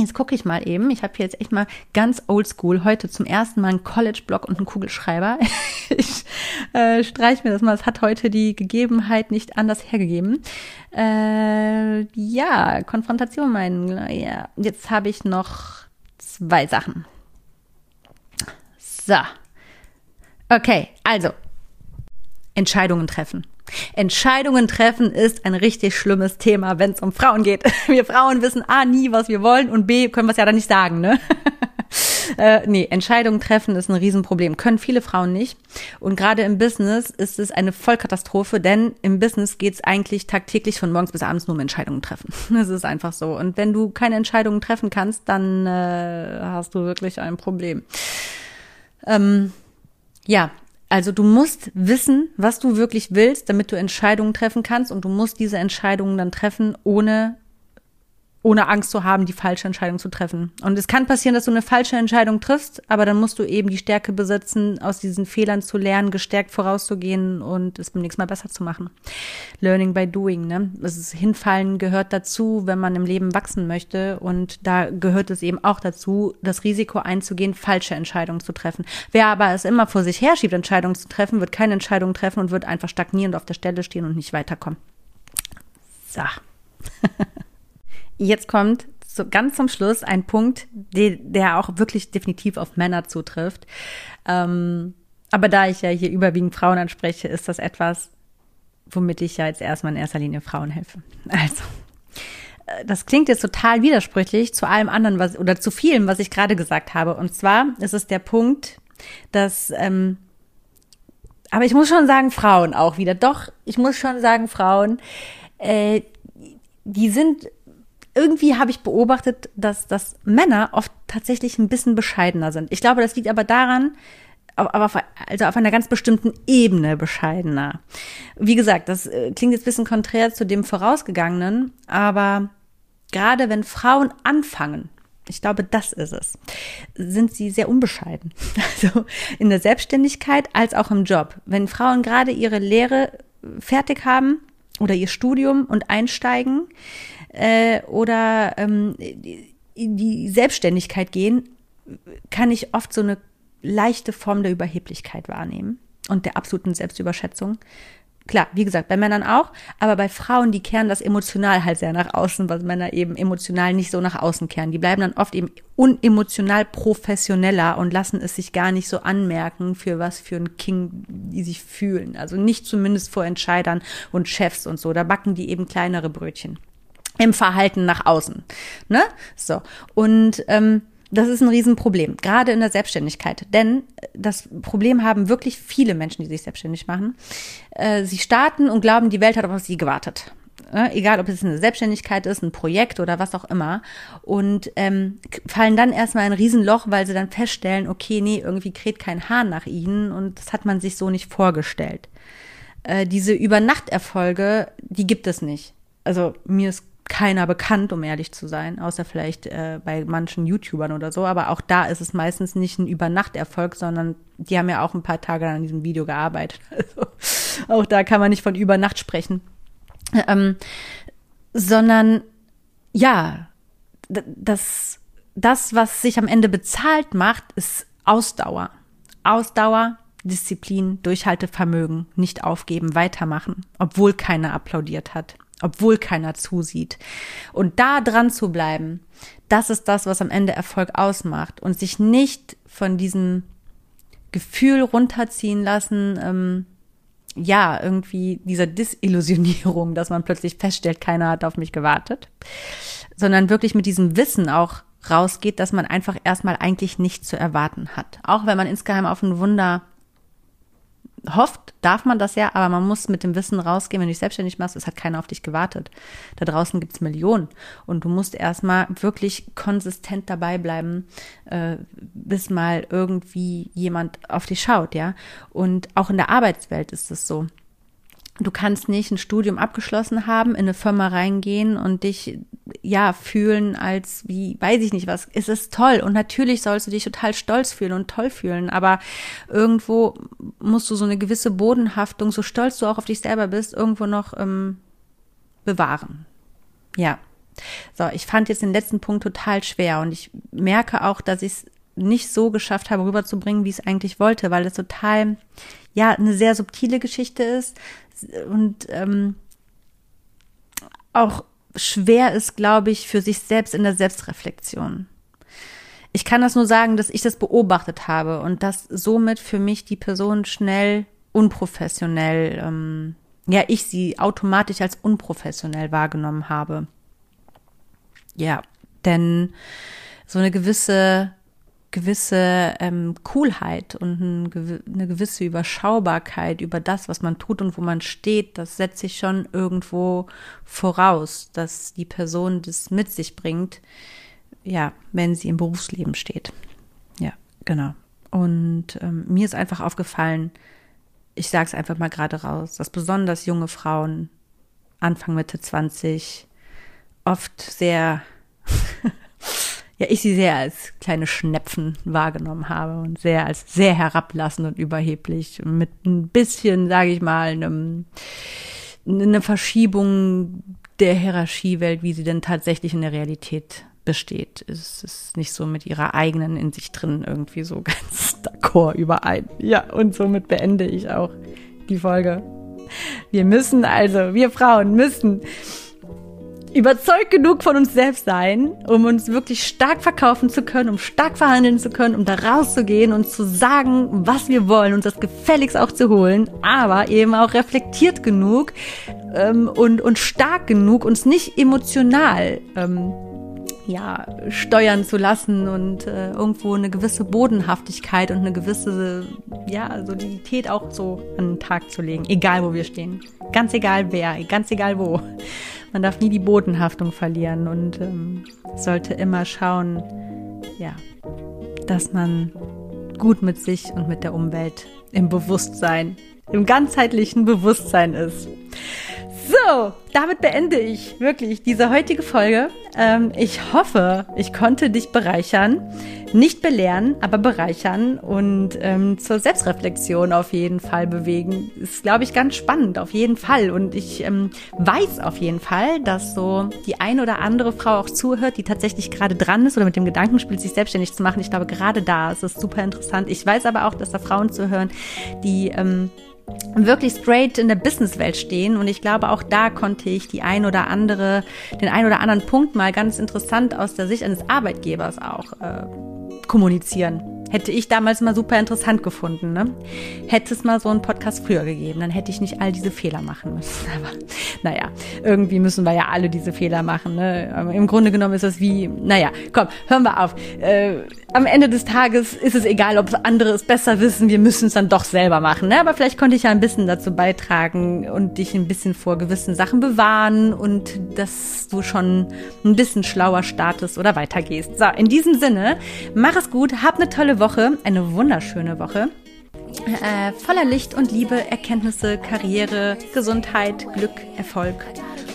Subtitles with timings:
[0.00, 0.90] Jetzt gucke ich mal eben.
[0.90, 4.56] Ich habe hier jetzt echt mal ganz oldschool heute zum ersten Mal einen College-Block und
[4.56, 5.38] einen Kugelschreiber.
[5.90, 6.24] ich
[6.72, 7.74] äh, streich mir das mal.
[7.74, 10.42] Es hat heute die Gegebenheit nicht anders hergegeben.
[10.96, 13.88] Äh, ja, Konfrontation meinen.
[14.10, 15.84] Ja, jetzt habe ich noch
[16.18, 17.04] zwei Sachen.
[18.78, 19.16] So.
[20.48, 21.30] Okay, also
[22.54, 23.46] Entscheidungen treffen.
[23.94, 27.62] Entscheidungen treffen ist ein richtig schlimmes Thema, wenn es um Frauen geht.
[27.86, 30.54] Wir Frauen wissen A nie, was wir wollen und B können wir es ja dann
[30.54, 31.20] nicht sagen, ne?
[32.38, 34.56] äh, nee, Entscheidungen treffen ist ein Riesenproblem.
[34.56, 35.58] Können viele Frauen nicht.
[35.98, 40.78] Und gerade im Business ist es eine Vollkatastrophe, denn im Business geht es eigentlich tagtäglich
[40.78, 42.32] von morgens bis abends nur um Entscheidungen treffen.
[42.60, 43.36] Das ist einfach so.
[43.36, 47.82] Und wenn du keine Entscheidungen treffen kannst, dann äh, hast du wirklich ein Problem.
[49.06, 49.52] Ähm,
[50.26, 50.50] ja,
[50.90, 55.08] also du musst wissen, was du wirklich willst, damit du Entscheidungen treffen kannst und du
[55.08, 57.38] musst diese Entscheidungen dann treffen, ohne
[58.42, 60.52] ohne Angst zu haben, die falsche Entscheidung zu treffen.
[60.62, 63.68] Und es kann passieren, dass du eine falsche Entscheidung triffst, aber dann musst du eben
[63.68, 68.26] die Stärke besitzen, aus diesen Fehlern zu lernen, gestärkt vorauszugehen und es beim nächsten Mal
[68.26, 68.88] besser zu machen.
[69.60, 70.70] Learning by doing, ne?
[70.80, 74.18] Das ist Hinfallen gehört dazu, wenn man im Leben wachsen möchte.
[74.20, 78.86] Und da gehört es eben auch dazu, das Risiko einzugehen, falsche Entscheidungen zu treffen.
[79.12, 82.50] Wer aber es immer vor sich herschiebt, Entscheidungen zu treffen, wird keine Entscheidungen treffen und
[82.50, 84.78] wird einfach stagnierend auf der Stelle stehen und nicht weiterkommen.
[86.08, 86.22] So.
[88.22, 93.04] Jetzt kommt so ganz zum Schluss ein Punkt, der, der auch wirklich definitiv auf Männer
[93.04, 93.66] zutrifft.
[94.26, 94.92] Ähm,
[95.30, 98.10] aber da ich ja hier überwiegend Frauen anspreche, ist das etwas,
[98.90, 101.02] womit ich ja jetzt erstmal in erster Linie Frauen helfe.
[101.28, 101.62] Also,
[102.66, 106.30] äh, das klingt jetzt total widersprüchlich zu allem anderen, was oder zu vielem, was ich
[106.30, 107.14] gerade gesagt habe.
[107.14, 108.80] Und zwar ist es der Punkt,
[109.32, 110.18] dass ähm,
[111.50, 113.14] aber ich muss schon sagen, Frauen auch wieder.
[113.14, 115.00] Doch, ich muss schon sagen, Frauen,
[115.58, 116.02] äh,
[116.84, 117.48] die sind
[118.14, 122.72] irgendwie habe ich beobachtet, dass, dass Männer oft tatsächlich ein bisschen bescheidener sind.
[122.72, 123.92] Ich glaube, das liegt aber daran,
[124.56, 124.96] aber auf,
[125.26, 127.80] also auf einer ganz bestimmten Ebene bescheidener.
[128.36, 132.50] Wie gesagt, das äh, klingt jetzt ein bisschen konträr zu dem vorausgegangenen, aber
[133.12, 134.88] gerade wenn Frauen anfangen,
[135.28, 136.38] ich glaube, das ist es,
[136.96, 138.32] sind sie sehr unbescheiden.
[138.82, 139.04] Also
[139.38, 141.36] in der Selbstständigkeit als auch im Job.
[141.44, 143.12] Wenn Frauen gerade ihre Lehre
[143.58, 144.40] fertig haben
[144.80, 146.68] oder ihr Studium und einsteigen,
[147.32, 148.96] äh, oder ähm,
[149.74, 151.48] in die Selbstständigkeit gehen,
[152.30, 153.18] kann ich oft so eine
[153.62, 155.78] leichte Form der Überheblichkeit wahrnehmen
[156.08, 157.58] und der absoluten Selbstüberschätzung.
[158.26, 159.50] Klar, wie gesagt, bei Männern auch,
[159.80, 163.72] aber bei Frauen, die kehren das emotional halt sehr nach außen, was Männer eben emotional
[163.72, 164.70] nicht so nach außen kehren.
[164.70, 169.74] Die bleiben dann oft eben unemotional professioneller und lassen es sich gar nicht so anmerken,
[169.74, 172.16] für was für ein King die sich fühlen.
[172.16, 174.92] Also nicht zumindest vor Entscheidern und Chefs und so.
[174.92, 176.58] Da backen die eben kleinere Brötchen
[177.20, 178.42] im Verhalten nach außen.
[178.88, 179.02] Ne?
[179.36, 179.62] So.
[179.94, 183.46] Und ähm, das ist ein Riesenproblem, gerade in der Selbstständigkeit.
[183.52, 183.82] Denn
[184.14, 187.16] das Problem haben wirklich viele Menschen, die sich selbstständig machen.
[187.72, 190.32] Äh, sie starten und glauben, die Welt hat auf sie gewartet.
[190.72, 193.82] Äh, egal, ob es eine Selbstständigkeit ist, ein Projekt oder was auch immer.
[194.22, 198.98] Und ähm, fallen dann erstmal ein Riesenloch, weil sie dann feststellen, okay, nee, irgendwie kräht
[198.98, 202.08] kein Hahn nach ihnen und das hat man sich so nicht vorgestellt.
[202.84, 205.74] Äh, diese Übernachterfolge, die gibt es nicht.
[206.04, 210.92] Also mir ist keiner bekannt, um ehrlich zu sein, außer vielleicht äh, bei manchen YouTubern
[210.92, 211.26] oder so.
[211.26, 215.02] Aber auch da ist es meistens nicht ein Übernachterfolg, sondern die haben ja auch ein
[215.02, 216.60] paar Tage an diesem Video gearbeitet.
[217.68, 219.42] Also auch da kann man nicht von Übernacht sprechen.
[220.26, 220.56] Ähm,
[221.52, 222.22] sondern
[222.92, 223.48] ja,
[224.08, 224.98] das,
[225.34, 228.70] das, was sich am Ende bezahlt macht, ist Ausdauer.
[229.24, 236.98] Ausdauer, Disziplin, Durchhaltevermögen, nicht aufgeben, weitermachen, obwohl keiner applaudiert hat obwohl keiner zusieht.
[237.52, 239.00] Und da dran zu bleiben,
[239.48, 243.42] das ist das, was am Ende Erfolg ausmacht und sich nicht von diesem
[244.32, 246.66] Gefühl runterziehen lassen, ähm,
[247.36, 252.28] ja, irgendwie dieser Disillusionierung, dass man plötzlich feststellt, keiner hat auf mich gewartet,
[253.16, 257.90] sondern wirklich mit diesem Wissen auch rausgeht, dass man einfach erstmal eigentlich nichts zu erwarten
[257.96, 258.18] hat.
[258.22, 259.82] Auch wenn man insgeheim auf ein Wunder
[261.28, 264.18] hofft, darf man das ja, aber man muss mit dem Wissen rausgehen, wenn du dich
[264.18, 265.90] selbstständig machst, es hat keiner auf dich gewartet.
[266.36, 267.48] Da draußen gibt's Millionen
[267.86, 271.06] und du musst erstmal wirklich konsistent dabei bleiben,
[271.46, 271.76] äh,
[272.14, 275.14] bis mal irgendwie jemand auf dich schaut, ja.
[275.50, 277.46] Und auch in der Arbeitswelt ist es so.
[278.42, 282.38] Du kannst nicht ein Studium abgeschlossen haben, in eine Firma reingehen und dich
[282.82, 285.28] ja fühlen als wie weiß ich nicht was.
[285.34, 288.98] Es ist toll und natürlich sollst du dich total stolz fühlen und toll fühlen, aber
[289.48, 290.14] irgendwo
[290.58, 294.06] musst du so eine gewisse Bodenhaftung, so stolz du auch auf dich selber bist, irgendwo
[294.06, 294.78] noch ähm,
[295.64, 296.24] bewahren.
[296.96, 297.18] Ja.
[297.92, 301.52] So, ich fand jetzt den letzten Punkt total schwer und ich merke auch, dass ich
[301.52, 301.66] es
[301.96, 305.36] nicht so geschafft habe, rüberzubringen, wie ich es eigentlich wollte, weil es total,
[305.94, 307.78] ja, eine sehr subtile Geschichte ist
[308.50, 309.34] und ähm,
[311.12, 315.06] auch schwer ist, glaube ich, für sich selbst in der Selbstreflexion.
[316.12, 319.84] Ich kann das nur sagen, dass ich das beobachtet habe und dass somit für mich
[319.84, 323.14] die Person schnell unprofessionell ähm,
[323.46, 326.86] ja, ich sie automatisch als unprofessionell wahrgenommen habe.
[328.36, 328.62] Ja,
[329.04, 329.52] denn
[330.26, 331.32] so eine gewisse
[331.90, 337.80] gewisse ähm, Coolheit und ein, eine gewisse Überschaubarkeit über das, was man tut und wo
[337.80, 340.26] man steht, das setzt sich schon irgendwo
[340.64, 343.80] voraus, dass die Person das mit sich bringt,
[344.62, 346.52] ja, wenn sie im Berufsleben steht.
[347.18, 347.32] Ja,
[347.64, 347.94] genau.
[348.30, 350.52] Und ähm, mir ist einfach aufgefallen,
[351.34, 354.30] ich sage es einfach mal gerade raus, dass besonders junge Frauen
[355.00, 356.46] Anfang Mitte 20
[357.24, 358.22] oft sehr
[360.00, 364.78] ja, ich sie sehr als kleine Schnepfen wahrgenommen habe und sehr als sehr herablassend und
[364.78, 368.06] überheblich mit ein bisschen, sage ich mal, einem,
[369.06, 370.62] eine Verschiebung
[371.00, 374.64] der Hierarchiewelt, wie sie denn tatsächlich in der Realität besteht.
[374.68, 379.50] Es ist nicht so mit ihrer eigenen in sich drin irgendwie so ganz d'accord überein.
[379.58, 381.30] Ja, und somit beende ich auch
[381.90, 382.42] die Folge.
[383.30, 385.42] Wir müssen also, wir Frauen müssen
[386.74, 391.38] überzeugt genug von uns selbst sein, um uns wirklich stark verkaufen zu können, um stark
[391.38, 395.76] verhandeln zu können, um da rauszugehen und zu sagen, was wir wollen und das gefälligst
[395.76, 398.72] auch zu holen, aber eben auch reflektiert genug
[399.34, 403.12] ähm, und, und stark genug, uns nicht emotional ähm,
[403.90, 409.26] ja, steuern zu lassen und äh, irgendwo eine gewisse Bodenhaftigkeit und eine gewisse
[409.66, 413.20] ja, Solidität auch so an den Tag zu legen, egal wo wir stehen.
[413.52, 415.20] Ganz egal wer, ganz egal wo.
[415.92, 418.44] Man darf nie die Bodenhaftung verlieren und ähm,
[418.76, 420.02] sollte immer schauen,
[420.78, 420.94] ja,
[421.86, 422.52] dass man
[423.18, 426.16] gut mit sich und mit der Umwelt im Bewusstsein,
[426.52, 428.48] im ganzheitlichen Bewusstsein ist.
[429.50, 432.68] So, damit beende ich wirklich diese heutige Folge.
[432.96, 435.92] Ähm, ich hoffe, ich konnte dich bereichern.
[436.32, 441.72] Nicht belehren, aber bereichern und ähm, zur Selbstreflexion auf jeden Fall bewegen.
[441.80, 443.72] Ist, glaube ich, ganz spannend, auf jeden Fall.
[443.72, 448.08] Und ich ähm, weiß auf jeden Fall, dass so die eine oder andere Frau auch
[448.08, 451.40] zuhört, die tatsächlich gerade dran ist oder mit dem Gedanken spielt, sich selbstständig zu machen.
[451.40, 453.28] Ich glaube, gerade da ist es super interessant.
[453.28, 454.90] Ich weiß aber auch, dass da Frauen zuhören,
[455.42, 456.10] die ähm,
[456.74, 458.76] wirklich straight in der Businesswelt stehen.
[458.76, 461.44] Und ich glaube, auch da konnte ich die ein oder andere,
[461.80, 465.84] den ein oder anderen Punkt mal ganz interessant aus der Sicht eines Arbeitgebers auch äh,
[466.46, 467.22] kommunizieren.
[467.50, 469.52] Hätte ich damals mal super interessant gefunden.
[469.52, 469.74] Ne?
[470.28, 473.22] Hätte es mal so einen Podcast früher gegeben, dann hätte ich nicht all diese Fehler
[473.22, 473.86] machen müssen.
[473.96, 474.16] Aber
[474.62, 474.90] naja,
[475.24, 477.16] irgendwie müssen wir ja alle diese Fehler machen.
[477.16, 477.72] Ne?
[477.74, 480.36] Im Grunde genommen ist es wie, naja, komm, hören wir auf.
[480.60, 481.02] Äh,
[481.32, 484.74] am Ende des Tages ist es egal, ob andere es besser wissen, wir müssen es
[484.74, 485.68] dann doch selber machen.
[485.68, 485.80] Ne?
[485.80, 489.54] Aber vielleicht konnte ich ja ein bisschen dazu beitragen und dich ein bisschen vor gewissen
[489.54, 492.26] Sachen bewahren und dass du schon
[492.64, 494.78] ein bisschen schlauer startest oder weitergehst.
[494.78, 495.76] So, in diesem Sinne,
[496.14, 499.08] mach es gut, hab eine tolle Woche, eine wunderschöne Woche.
[499.86, 504.84] Äh, voller Licht und Liebe, Erkenntnisse, Karriere, Gesundheit, Glück, Erfolg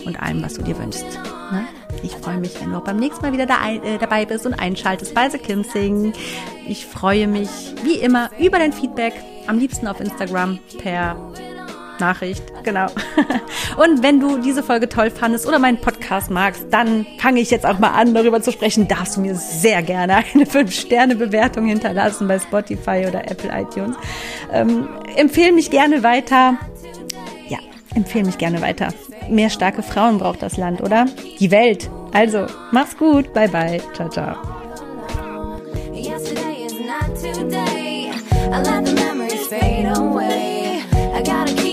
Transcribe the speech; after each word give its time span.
und 0.04 0.20
allem, 0.20 0.42
was 0.42 0.54
du 0.54 0.62
dir 0.62 0.78
wünschst. 0.78 1.06
Ne? 1.50 1.64
Ich 2.02 2.12
freue 2.12 2.38
mich, 2.38 2.60
wenn 2.60 2.70
du 2.70 2.76
auch 2.76 2.84
beim 2.84 2.98
nächsten 2.98 3.24
Mal 3.24 3.32
wieder 3.32 3.46
da, 3.46 3.56
äh, 3.68 3.98
dabei 3.98 4.24
bist 4.24 4.46
und 4.46 4.54
einschaltest 4.54 5.14
bei 5.14 5.28
The 5.28 5.38
Kimsing. 5.38 6.12
Ich 6.66 6.86
freue 6.86 7.26
mich 7.26 7.48
wie 7.82 7.94
immer 7.96 8.30
über 8.38 8.58
dein 8.58 8.72
Feedback, 8.72 9.14
am 9.46 9.58
liebsten 9.58 9.86
auf 9.86 10.00
Instagram 10.00 10.58
per 10.78 11.16
Nachricht, 12.00 12.42
genau. 12.62 12.86
Und 13.76 14.02
wenn 14.02 14.20
du 14.20 14.38
diese 14.38 14.62
Folge 14.62 14.88
toll 14.88 15.10
fandest 15.10 15.46
oder 15.46 15.58
meinen 15.58 15.80
Podcast 15.80 16.30
magst, 16.30 16.66
dann 16.70 17.06
fange 17.18 17.40
ich 17.40 17.50
jetzt 17.50 17.66
auch 17.66 17.78
mal 17.78 17.90
an, 17.90 18.14
darüber 18.14 18.40
zu 18.42 18.52
sprechen. 18.52 18.88
Darfst 18.88 19.16
du 19.16 19.20
mir 19.20 19.34
sehr 19.34 19.82
gerne 19.82 20.16
eine 20.34 20.44
5-Sterne-Bewertung 20.44 21.66
hinterlassen 21.66 22.28
bei 22.28 22.38
Spotify 22.38 23.06
oder 23.08 23.30
Apple 23.30 23.50
iTunes. 23.52 23.96
Ähm, 24.52 24.88
empfehle 25.16 25.52
mich 25.52 25.70
gerne 25.70 26.02
weiter. 26.02 26.58
Empfehle 27.96 28.26
mich 28.26 28.38
gerne 28.38 28.62
weiter. 28.62 28.88
Mehr 29.28 29.50
starke 29.50 29.82
Frauen 29.82 30.18
braucht 30.18 30.42
das 30.42 30.56
Land, 30.56 30.80
oder? 30.80 31.06
Die 31.40 31.50
Welt. 31.50 31.90
Also, 32.12 32.46
mach's 32.70 32.96
gut. 32.96 33.32
Bye 33.32 33.48
bye. 33.48 33.80
Ciao, 33.94 34.08
ciao. 34.08 34.36
Yesterday 35.92 36.56
today. 37.32 38.10
I 38.52 38.62
let 38.62 38.84
the 38.84 38.94
memories 38.94 39.46
fade 39.48 39.86
away. 39.96 40.82
I 40.92 41.22
gotta 41.22 41.52
keep 41.54 41.65